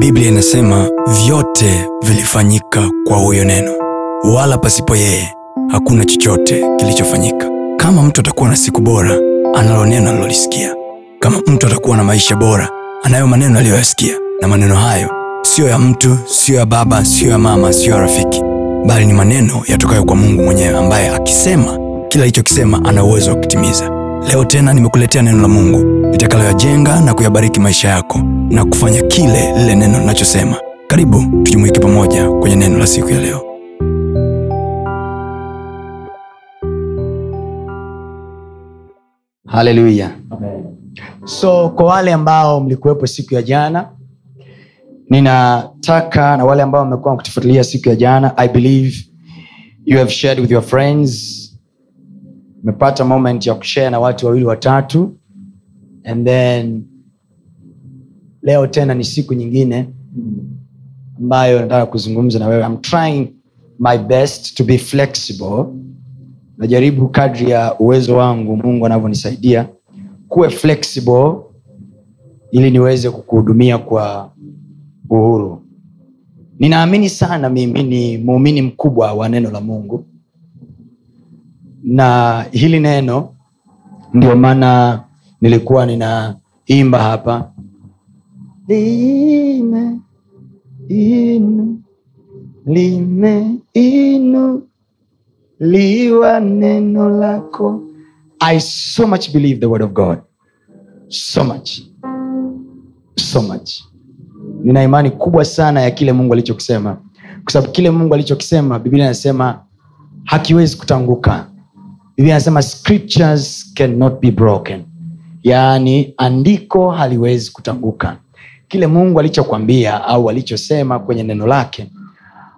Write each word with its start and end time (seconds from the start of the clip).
biblia 0.00 0.28
inasema 0.28 0.88
vyote 1.24 1.84
vilifanyika 2.02 2.90
kwa 3.06 3.16
huyo 3.16 3.44
neno 3.44 3.72
wala 4.34 4.58
pasipo 4.58 4.96
yeye 4.96 5.34
hakuna 5.68 6.04
chochote 6.04 6.64
kilichofanyika. 6.76 7.46
Kama 7.76 8.02
mtu 8.02 8.20
atakuwa 8.20 8.48
na 8.48 8.56
siku 8.56 8.80
bora 8.80 9.10
analo 9.54 9.86
neno 9.86 10.10
alilolisikia 10.10 10.74
kama 11.18 11.38
mtu 11.46 11.66
atakuwa 11.66 11.96
na 11.96 12.04
maisha 12.04 12.36
bora 12.36 12.68
anayo 13.02 13.26
maneno 13.26 13.58
aliyoyasikia. 13.58 14.14
Na 14.40 14.48
maneno 14.48 14.74
hayo 14.76 15.08
siyo 15.42 15.68
ya 15.68 15.78
mtu 15.78 16.18
siyo 16.26 16.58
ya 16.58 16.66
baba 16.66 17.04
siyo 17.04 17.30
ya 17.30 17.38
mama 17.38 17.72
siyo 17.72 17.94
ya 17.94 18.00
rafiki 18.00 18.42
bali 18.86 19.06
ni 19.06 19.12
maneno 19.12 19.62
yatokayo 19.66 20.04
kwa 20.04 20.16
mungu 20.16 20.42
mwenyewe 20.42 20.78
ambaye 20.78 21.08
akisema 21.08 21.78
kila 22.08 22.22
alichokisema 22.24 22.84
ana 22.84 23.04
uwezo 23.04 23.30
wa 23.30 23.36
kutimiza 23.36 23.90
leo 24.30 24.44
tena 24.44 24.72
nimekuletea 24.72 25.22
neno 25.22 25.42
la 25.42 25.48
mungu 25.48 25.99
litakaloyajenga 26.12 27.00
na 27.00 27.14
kuyabariki 27.14 27.60
maisha 27.60 27.88
yako 27.88 28.18
na 28.50 28.64
kufanya 28.64 29.02
kile 29.02 29.52
lile 29.58 29.74
neno 29.74 29.98
linachosema 30.00 30.56
karibu 30.86 31.42
tujumuike 31.42 31.80
pamoja 31.80 32.30
kwenye 32.30 32.56
neno 32.56 32.78
la 32.78 32.86
siku 32.86 33.10
ya 33.10 33.20
leo. 33.20 33.42
Haleluya 39.46 40.10
so 41.24 41.68
kwa 41.68 41.84
wale 41.84 42.12
ambao 42.12 42.60
mlikuwepo 42.60 43.06
siku 43.06 43.34
ya 43.34 43.42
jana 43.42 43.88
ninataka 45.10 46.36
na 46.36 46.44
wale 46.44 46.62
ambao 46.62 46.80
wamekuwa 46.82 47.16
kutufuatilia 47.16 47.64
siku 47.64 47.88
ya 47.88 47.96
jana 47.96 48.36
i 48.38 48.48
believe 48.48 48.96
you 49.84 49.98
have 49.98 50.10
shared 50.10 50.40
with 50.40 50.50
your 50.50 50.62
friends. 50.62 51.36
Umepata 52.62 53.04
moment 53.04 53.46
ya 53.46 53.54
kushare 53.54 53.90
na 53.90 54.00
watu 54.00 54.26
wawili 54.26 54.44
watatu 54.44 55.16
and 56.04 56.26
then 56.26 56.82
leo 58.42 58.66
tena 58.66 58.94
ni 58.94 59.04
siku 59.04 59.34
nyingine 59.34 59.86
ambayo 61.18 61.60
nataka 61.60 61.86
kuzungumza 61.86 62.38
na 62.38 62.46
wewe. 62.48 62.64
I'm 62.66 62.76
trying 62.76 63.28
my 63.78 63.98
best 63.98 64.54
to 64.56 64.64
be 64.64 64.78
flexible. 64.78 65.64
Najaribu 66.58 67.08
kadri 67.08 67.50
ya 67.50 67.78
uwezo 67.78 68.16
wangu 68.16 68.56
mungu 68.56 68.86
anavyonisaidia 68.86 69.68
kuwe 70.28 70.50
flexible 70.50 71.34
ili 72.50 72.70
niweze 72.70 73.10
kukuhudumia 73.10 73.78
kwa 73.78 74.30
uhuru. 75.10 75.62
Ninaamini 76.58 77.08
sana 77.08 77.48
mimi 77.50 77.82
ni 77.82 78.18
muumini 78.18 78.62
mkubwa 78.62 79.12
wa 79.12 79.28
neno 79.28 79.50
la 79.50 79.60
mungu. 79.60 80.04
Na 81.82 82.42
hili 82.50 82.80
neno 82.80 83.28
ndio 84.14 84.36
maana 84.36 85.00
nilikuwa 85.40 85.86
ninaimba 85.86 86.98
hapa. 87.02 87.52
Lime 88.68 89.98
inu 90.88 91.82
lime 92.66 93.58
inu 93.74 94.62
liwa 95.60 96.40
neno 96.40 97.08
lako. 97.10 97.82
I 98.40 98.60
so 98.60 99.06
much 99.06 99.32
believe 99.32 99.60
the 99.60 99.66
word 99.66 99.82
of 99.82 99.92
god. 99.92 100.18
So 101.08 101.44
much. 101.44 101.80
So 103.16 103.42
much. 103.42 103.80
Nina 104.64 104.82
imani 104.82 105.10
kubwa 105.10 105.44
sana 105.44 105.80
ya 105.80 105.90
kile 105.90 106.12
mungu 106.12 106.32
alichokisema. 106.32 106.94
Kwa 107.44 107.52
sababu 107.52 107.72
kile 107.72 107.90
mungu 107.90 108.14
alichokisema 108.14 108.78
biblia 108.78 109.04
inasema 109.04 109.60
hakiwezi 110.24 110.76
kutanguka. 110.76 111.46
Biblia 112.16 112.34
anasema 112.34 112.62
scriptures 112.62 113.72
cannot 113.74 114.20
be 114.20 114.30
broken 114.30 114.84
yaani 115.42 116.14
andiko 116.16 116.90
haliwezi 116.90 117.50
kutanguka. 117.50 118.16
Kile 118.68 118.86
mungu 118.86 119.20
alichokwambia 119.20 120.04
au 120.04 120.30
alichosema 120.30 120.98
kwenye 120.98 121.22
neno 121.22 121.46
lake 121.46 121.86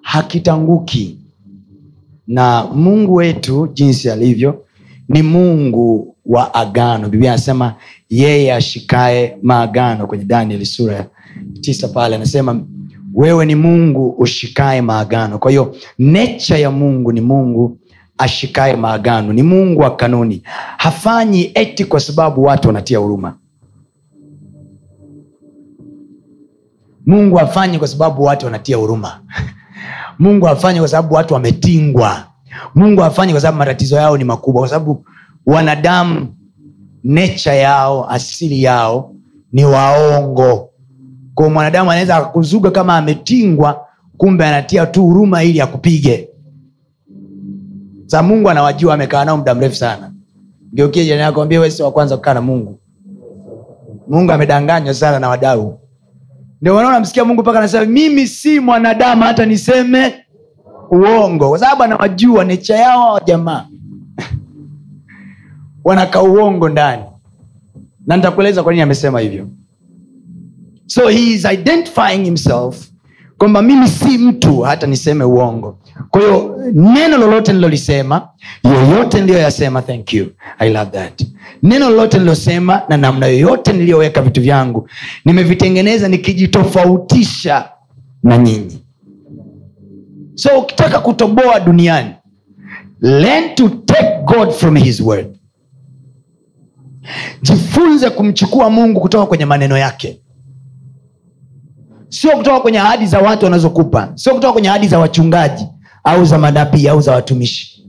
hakitanguki. 0.02 1.18
Na 2.26 2.64
mungu 2.74 3.14
wetu 3.14 3.68
jinsi 3.74 4.10
alivyo 4.10 4.64
ni 5.08 5.22
mungu 5.22 6.16
wa 6.26 6.54
agano. 6.54 7.08
Biblia 7.08 7.32
anasema 7.32 7.74
yeye 8.10 8.54
ashikae 8.54 9.36
maagano 9.42 10.06
kwenye 10.06 10.24
danieli 10.24 10.66
sura 10.66 10.94
ya 10.94 11.06
tisa 11.60 11.88
pale 11.88 12.16
anasema 12.16 12.60
wewe 13.14 13.46
ni 13.46 13.54
mungu 13.54 14.08
ushikae 14.18 14.80
maagano. 14.82 15.38
Kwa 15.38 15.50
hiyo 15.50 15.76
necha 15.98 16.58
ya 16.58 16.70
mungu 16.70 17.12
ni 17.12 17.20
mungu 17.20 17.78
ashikae 18.22 18.76
maagano. 18.76 19.32
Ni 19.32 19.42
mungu 19.42 19.80
wa 19.80 19.96
kanuni. 19.96 20.42
Hafanyi 20.76 21.50
eti 21.54 21.84
kwa 21.84 22.00
sababu 22.00 22.42
watu 22.42 22.68
wanatia 22.68 22.98
huruma. 22.98 23.34
Mungu 27.06 27.36
hafanyi 27.36 27.78
kwa 27.78 27.88
sababu 27.88 28.22
watu 28.22 28.46
wanatia 28.46 28.76
huruma. 28.76 29.20
Mungu 30.18 30.46
hafanyi 30.46 30.78
kwa 30.78 30.88
sababu 30.88 31.14
watu 31.14 31.34
wametingwa. 31.34 32.24
Mungu 32.74 33.00
hafanyi 33.00 33.32
kwa 33.32 33.40
sababu 33.40 33.58
matatizo 33.58 33.96
yao 33.96 34.16
ni 34.18 34.24
makubwa. 34.24 34.60
Kwa 34.62 34.68
sababu 34.68 35.06
wanadamu 35.46 36.26
necha 37.04 37.54
yao 37.54 38.10
asili 38.10 38.62
yao 38.62 39.14
ni 39.52 39.64
waongo. 39.64 40.68
Kwa 41.34 41.50
mwanadamu 41.50 41.90
anaweza 41.90 42.16
akakuzuga 42.16 42.70
kama 42.70 42.96
ametingwa 42.96 43.86
kumbe 44.16 44.46
anatia 44.46 44.86
tu 44.86 45.02
huruma 45.04 45.44
ili 45.44 45.60
akupige 45.60 46.28
sa 48.12 48.22
mungu 48.22 48.50
anawajua 48.50 48.94
amekaa 48.94 49.24
nao 49.24 49.36
muda 49.36 49.54
mrefu 49.54 49.74
sana. 49.76 50.12
Geukie 50.72 51.04
jirani 51.04 51.22
yako 51.22 51.42
ambia 51.42 51.60
wesi 51.60 51.82
wa 51.82 51.92
kwanza 51.92 52.16
kukaa 52.16 52.34
na 52.34 52.40
mungu. 52.40 52.78
Mungu 54.08 54.32
amedanganywa 54.32 54.94
sana 54.94 55.18
na 55.18 55.28
wadau. 55.28 55.80
Ndio 56.60 56.74
wanaona 56.74 57.00
msikia 57.00 57.24
mungu 57.24 57.42
mpaka 57.42 57.58
anasema 57.58 57.84
mimi 57.84 58.26
si 58.26 58.60
mwanadamu 58.60 59.22
hata 59.22 59.46
niseme 59.46 60.14
uongo. 60.90 61.48
Kwa 61.48 61.58
sababu 61.58 61.82
anawajua 61.82 62.44
necha 62.44 62.76
yao 62.76 63.00
hawa 63.02 63.20
jamaa. 63.20 63.66
Wanaka 65.84 66.22
uongo 66.22 66.68
ndani. 66.68 67.02
Na 68.06 68.16
nitakueleza 68.16 68.62
kwa 68.62 68.72
nini 68.72 68.82
amesema 68.82 69.20
hivyo. 69.20 69.48
So 70.86 71.08
he 71.08 71.26
is 71.34 71.44
identifying 71.44 72.24
himself 72.24 72.91
kwamba 73.42 73.62
mimi 73.62 73.88
si 73.88 74.18
mtu 74.18 74.60
hata 74.60 74.86
niseme 74.86 75.24
uongo. 75.24 75.78
Kwa 76.10 76.20
hiyo 76.20 76.56
neno 76.74 77.16
lolote 77.18 77.52
nilolisema 77.52 78.28
yoyote 78.64 79.20
niliyoyasema 79.20 79.82
thank 79.82 80.14
you. 80.14 80.26
I 80.58 80.70
love 80.72 80.90
that. 80.90 81.22
Neno 81.62 81.90
lolote 81.90 82.16
nililosema 82.18 82.82
na 82.88 82.96
namna 82.96 83.26
yoyote 83.26 83.72
niliyoweka 83.72 84.22
vitu 84.22 84.40
vyangu 84.40 84.88
nimevitengeneza 85.24 86.08
nikijitofautisha 86.08 87.68
na 88.22 88.38
nyinyi. 88.38 88.78
So 90.34 90.58
ukitaka 90.58 90.98
kutoboa 90.98 91.60
duniani 91.60 92.10
learn 93.00 93.54
to 93.54 93.68
take 93.68 94.18
god 94.24 94.50
from 94.50 94.76
his 94.76 95.00
word. 95.00 95.26
Jifunze 97.42 98.10
kumchukua 98.10 98.70
mungu 98.70 99.00
kutoka 99.00 99.26
kwenye 99.26 99.44
maneno 99.44 99.78
yake 99.78 100.21
sio 102.12 102.30
kutoka 102.36 102.60
kwenye 102.60 102.78
ahadi 102.78 103.06
za 103.06 103.18
watu 103.18 103.44
wanazokupa. 103.44 104.12
Sio 104.14 104.34
kutoka 104.34 104.52
kwenye 104.52 104.68
ahadi 104.68 104.88
za 104.88 104.98
wachungaji 104.98 105.66
au 106.04 106.24
za 106.24 106.38
manabii 106.38 106.88
au 106.88 107.00
za 107.00 107.12
watumishi. 107.12 107.86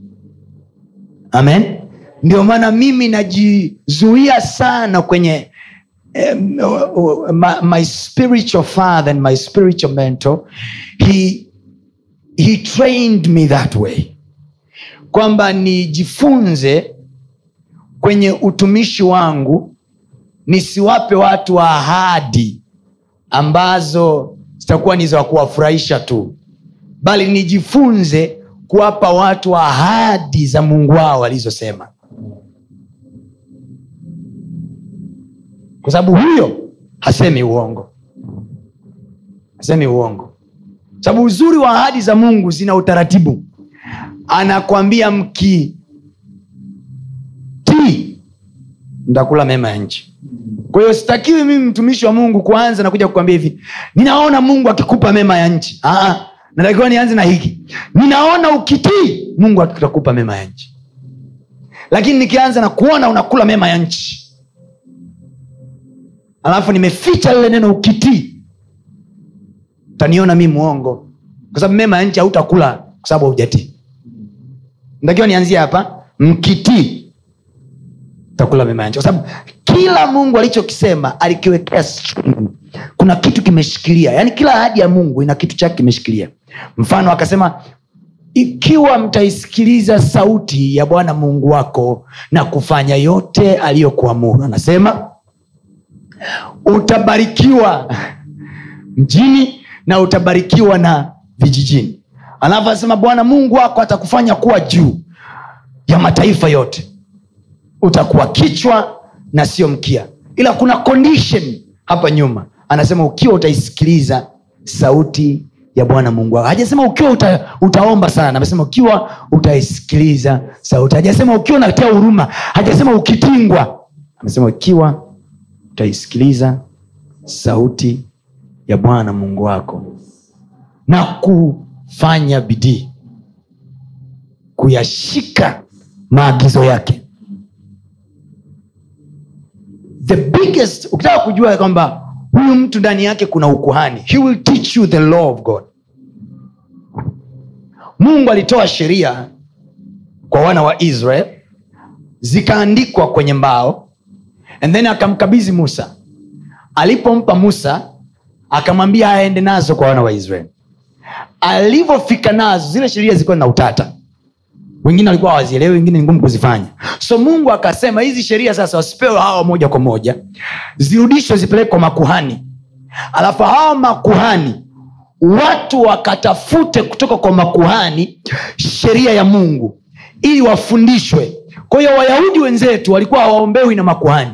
Amen? 1.30 1.76
Ndio 2.22 2.44
maana 2.44 2.70
mimi 2.70 3.08
najizuia 3.08 4.40
sana 4.40 5.02
kwenye 5.02 5.50
um, 6.32 6.60
my, 7.32 7.48
my 7.62 7.84
spiritual 7.84 8.64
father 8.64 9.10
and 9.10 9.20
my 9.20 9.36
spiritual 9.36 9.92
mentor. 9.92 10.44
He, 10.98 11.46
he 12.36 12.56
trained 12.56 13.26
me 13.28 13.46
that 13.46 13.76
way. 13.76 14.16
Kwamba 15.10 15.52
nijifunze 15.52 16.94
kwenye 18.00 18.32
utumishi 18.32 19.02
wangu 19.02 19.76
nisiwape 20.46 21.14
watu 21.14 21.60
ahadi 21.60 22.63
ambazo 23.34 24.36
zitakuwa 24.58 24.96
ni 24.96 25.06
za 25.06 25.24
kuwafurahisha 25.24 26.00
tu 26.00 26.34
bali 27.02 27.32
nijifunze 27.32 28.38
kuwapa 28.68 29.12
watu 29.12 29.56
ahadi 29.56 30.46
za 30.46 30.62
mungu 30.62 30.92
wao 30.92 31.24
alizosema. 31.24 31.88
Kwa 35.82 35.92
sababu 35.92 36.16
huyo 36.16 36.70
hasemi 37.00 37.42
uongo. 37.42 37.90
Hasemi 39.58 39.86
uongo. 39.86 40.36
Sababu 41.00 41.24
uzuri 41.24 41.56
wa 41.56 41.70
ahadi 41.70 42.00
za 42.00 42.14
mungu 42.14 42.50
zina 42.50 42.74
utaratibu. 42.74 43.44
Anakwambia 44.28 45.10
mkitii 45.10 45.76
mtakula 49.06 49.44
mema 49.44 49.68
ya 49.70 49.76
nchi 49.76 50.13
kwa 50.74 50.82
hiyo 50.82 50.94
sitakiwi 50.94 51.44
mimi 51.44 51.64
mtumishi 51.66 52.06
wa 52.06 52.12
mungu 52.12 52.42
kuanza 52.42 52.82
na 52.82 52.90
kuja 52.90 53.06
kukwambia 53.08 53.32
hivi. 53.38 53.60
Ninaona 53.94 54.40
mungu 54.40 54.68
akikupa 54.68 55.12
mema 55.12 55.38
ya 55.38 55.48
nchi. 55.48 55.80
Aa, 55.84 56.26
natakiwa 56.56 56.88
nianze 56.88 57.14
na 57.14 57.22
hiki. 57.22 57.60
Ninaona 57.94 58.50
ukitii 58.50 59.34
mungu 59.38 59.62
atakupa 59.62 60.12
mema 60.12 60.36
ya 60.36 60.44
nchi. 60.44 60.74
Lakini 61.90 62.18
nikianza 62.18 62.60
na 62.60 62.68
kuona 62.68 63.08
unakula 63.08 63.44
mema 63.44 63.68
ya 63.68 63.78
nchi. 63.78 64.32
Alafu 66.42 66.72
nimeficha 66.72 67.34
lile 67.34 67.48
neno 67.48 67.70
ukitii 67.72 68.42
utaniona 69.94 70.34
mi 70.34 70.48
mwongo. 70.48 71.08
Kwa 71.52 71.60
sababu 71.60 71.74
mema 71.74 71.96
ya 71.98 72.04
nchi 72.04 72.20
hautakula 72.20 72.72
kwa 72.72 73.08
sababu 73.08 73.24
haujatii. 73.26 73.74
Ntakiwa 75.02 75.26
nianzie 75.26 75.58
hapa. 75.58 76.02
Mkitii 76.18 77.03
takula 78.36 78.64
mema 78.64 78.90
kwa 78.90 79.02
sababu 79.02 79.28
kila 79.64 80.06
mungu 80.06 80.38
alichokisema 80.38 81.20
alikiwekea 81.20 81.82
string. 81.82 82.48
kuna 82.96 83.16
kitu 83.16 83.42
kimeshikilia. 83.42 84.12
Yaani 84.12 84.30
kila 84.30 84.54
ahadi 84.54 84.80
ya 84.80 84.88
mungu 84.88 85.22
ina 85.22 85.34
kitu 85.34 85.56
chake 85.56 85.74
kimeshikilia. 85.74 86.28
Mfano 86.76 87.12
akasema 87.12 87.54
ikiwa 88.34 88.98
mtaisikiliza 88.98 89.98
sauti 90.02 90.76
ya 90.76 90.86
bwana 90.86 91.14
mungu 91.14 91.48
wako 91.50 92.06
na 92.30 92.44
kufanya 92.44 92.96
yote 92.96 93.56
aliyokuamuru 93.56 94.44
anasema 94.44 95.10
utabarikiwa 96.66 97.94
mjini 98.96 99.60
na 99.86 100.00
utabarikiwa 100.00 100.78
na 100.78 101.12
vijijini. 101.38 102.00
Alafu 102.40 102.68
anasema 102.68 102.96
bwana 102.96 103.24
mungu 103.24 103.54
wako 103.54 103.80
atakufanya 103.80 104.34
kuwa 104.34 104.60
juu 104.60 105.00
ya 105.86 105.98
mataifa 105.98 106.48
yote 106.48 106.93
utakuwa 107.84 108.26
kichwa 108.26 109.00
na 109.32 109.46
sio 109.46 109.68
mkia. 109.68 110.06
Ila 110.36 110.52
kuna 110.52 110.76
condition 110.76 111.42
hapa 111.84 112.10
nyuma. 112.10 112.46
Anasema 112.68 113.04
ukiwa 113.06 113.34
utaisikiliza 113.34 114.26
sauti 114.64 115.46
ya 115.74 115.84
bwana 115.84 116.10
mungu 116.10 116.34
wako. 116.34 116.48
Hajasema 116.48 116.86
ukiwa 116.86 117.10
uta, 117.10 117.48
utaomba 117.60 118.08
sana. 118.08 118.36
Amesema 118.36 118.62
ukiwa 118.62 119.10
utaisikiliza 119.32 120.40
sauti. 120.62 120.96
Hajasema 120.96 121.34
ukiwa 121.36 121.58
unatia 121.58 121.86
huruma. 121.92 122.24
Hajasema 122.30 122.94
ukitingwa. 122.94 123.80
Amesema 124.18 124.46
ukiwa 124.46 125.02
utaisikiliza 125.72 126.60
sauti 127.24 128.04
ya 128.68 128.76
bwana 128.76 129.12
mungu 129.12 129.42
wako 129.42 129.82
na 130.88 131.04
kufanya 131.04 132.40
bidii 132.40 132.88
kuyashika 134.56 135.62
maagizo 136.10 136.64
yake 136.64 137.03
the 140.06 140.16
biggest 140.16 140.88
ukitaka 140.92 141.18
kujua 141.18 141.56
kwamba 141.56 142.00
huyu 142.32 142.54
mtu 142.54 142.78
ndani 142.78 143.04
yake 143.04 143.26
kuna 143.26 143.48
ukuhani 143.48 144.00
he 144.04 144.18
will 144.18 144.42
teach 144.42 144.76
you 144.76 144.86
the 144.86 144.98
law 145.00 145.32
of 145.32 145.42
god. 145.42 145.64
Mungu 147.98 148.30
alitoa 148.30 148.66
sheria 148.68 149.28
kwa 150.28 150.40
wana 150.40 150.62
wa 150.62 150.82
israel 150.82 151.26
zikaandikwa 152.20 153.12
kwenye 153.12 153.34
mbao 153.34 153.88
and 154.60 154.74
then 154.74 154.86
akamkabidhi 154.86 155.52
musa. 155.52 155.96
Alipompa 156.74 157.34
musa 157.34 157.88
akamwambia 158.50 159.10
aende 159.12 159.40
nazo 159.40 159.74
kwa 159.74 159.88
wana 159.88 160.02
wa 160.02 160.12
israeli 160.12 160.48
alivyofika 161.40 162.32
nazo 162.32 162.72
zile 162.72 162.88
sheria 162.88 163.12
zilikuwa 163.12 163.36
na 163.36 163.46
utata 163.46 163.92
wengine 164.84 165.08
walikuwa 165.08 165.32
hawazielewi 165.32 165.72
wengine 165.74 165.98
ni 165.98 166.04
ngumu 166.04 166.20
kuzifanya. 166.20 166.66
So 166.98 167.18
mungu 167.18 167.52
akasema 167.52 168.00
hizi 168.02 168.22
sheria 168.22 168.54
sasa 168.54 168.76
wasipewe 168.76 169.18
hawa 169.18 169.44
moja 169.44 169.68
kwa 169.68 169.80
moja 169.80 170.14
zirudishwe 170.76 171.36
zipelekwe 171.36 171.70
kwa 171.70 171.78
makuhani. 171.78 172.44
Alafu 173.12 173.42
hawa 173.42 173.74
makuhani 173.74 174.54
watu 175.20 175.82
wakatafute 175.82 176.82
kutoka 176.82 177.16
kwa 177.16 177.32
makuhani 177.32 178.18
sheria 178.56 179.12
ya 179.12 179.24
mungu 179.24 179.78
ili 180.22 180.40
wafundishwe. 180.40 181.32
Kwa 181.68 181.80
hiyo 181.80 181.92
wayahudi 181.96 182.38
wenzetu 182.38 182.92
walikuwa 182.92 183.20
hawaombewi 183.20 183.74
na 183.74 183.82
makuhani. 183.82 184.30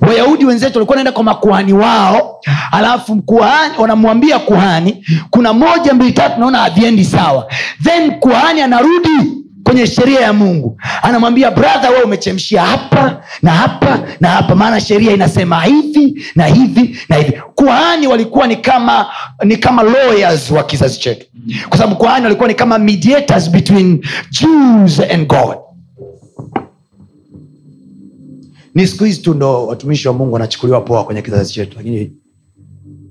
Wayahudi 0.00 0.44
wenzetu 0.44 0.78
walikuwa 0.78 0.96
naenda 0.96 1.12
kwa 1.12 1.24
makuhani 1.24 1.72
wao 1.72 2.40
alafu 2.72 3.16
kuhani 3.22 3.74
wanamwambia 3.78 4.38
kuhani 4.38 5.06
kuna 5.30 5.52
moja 5.52 5.94
mbili 5.94 6.12
tatu 6.12 6.40
naona 6.40 6.58
haviendi 6.58 7.04
sawa. 7.04 7.46
Then 7.82 8.10
kuhani 8.18 8.60
anarudi 8.60 9.39
kwenye 9.70 9.86
sheria 9.86 10.20
ya 10.20 10.32
mungu. 10.32 10.80
Anamwambia 11.02 11.50
brother 11.50 11.90
we 11.90 12.02
umechemshia 12.02 12.62
hapa 12.62 13.22
na 13.42 13.50
hapa 13.50 14.02
na 14.20 14.28
hapa. 14.28 14.54
Maana 14.54 14.80
sheria 14.80 15.12
inasema 15.12 15.60
hivi 15.62 16.24
na 16.34 16.46
hivi 16.46 16.98
na 17.08 17.16
hivi. 17.16 17.32
Kuhani 17.54 18.06
walikuwa 18.06 18.46
ni 18.46 18.56
kama 18.56 19.06
ni 19.44 19.56
kama 19.56 19.82
lawyers 19.82 20.50
wa 20.50 20.62
kizazi 20.62 20.98
chetu. 21.00 21.26
Kwa 21.68 21.78
sababu 21.78 21.96
kuhani 21.96 22.24
walikuwa 22.24 22.48
ni 22.48 22.54
kama 22.54 22.78
mediators 22.78 23.50
between 23.50 24.04
jews 24.30 25.00
and 25.00 25.26
god. 25.26 25.56
Ni 28.74 28.86
siku 28.86 29.04
hizi 29.04 29.20
tu 29.22 29.34
ndo 29.34 29.66
watumishi 29.66 30.08
wa 30.08 30.14
mungu 30.14 30.32
wanachukuliwa 30.32 30.80
poa 30.80 31.04
kwenye 31.04 31.22
kizazi 31.22 31.52
chetu. 31.52 31.76
Lakini 31.76 32.12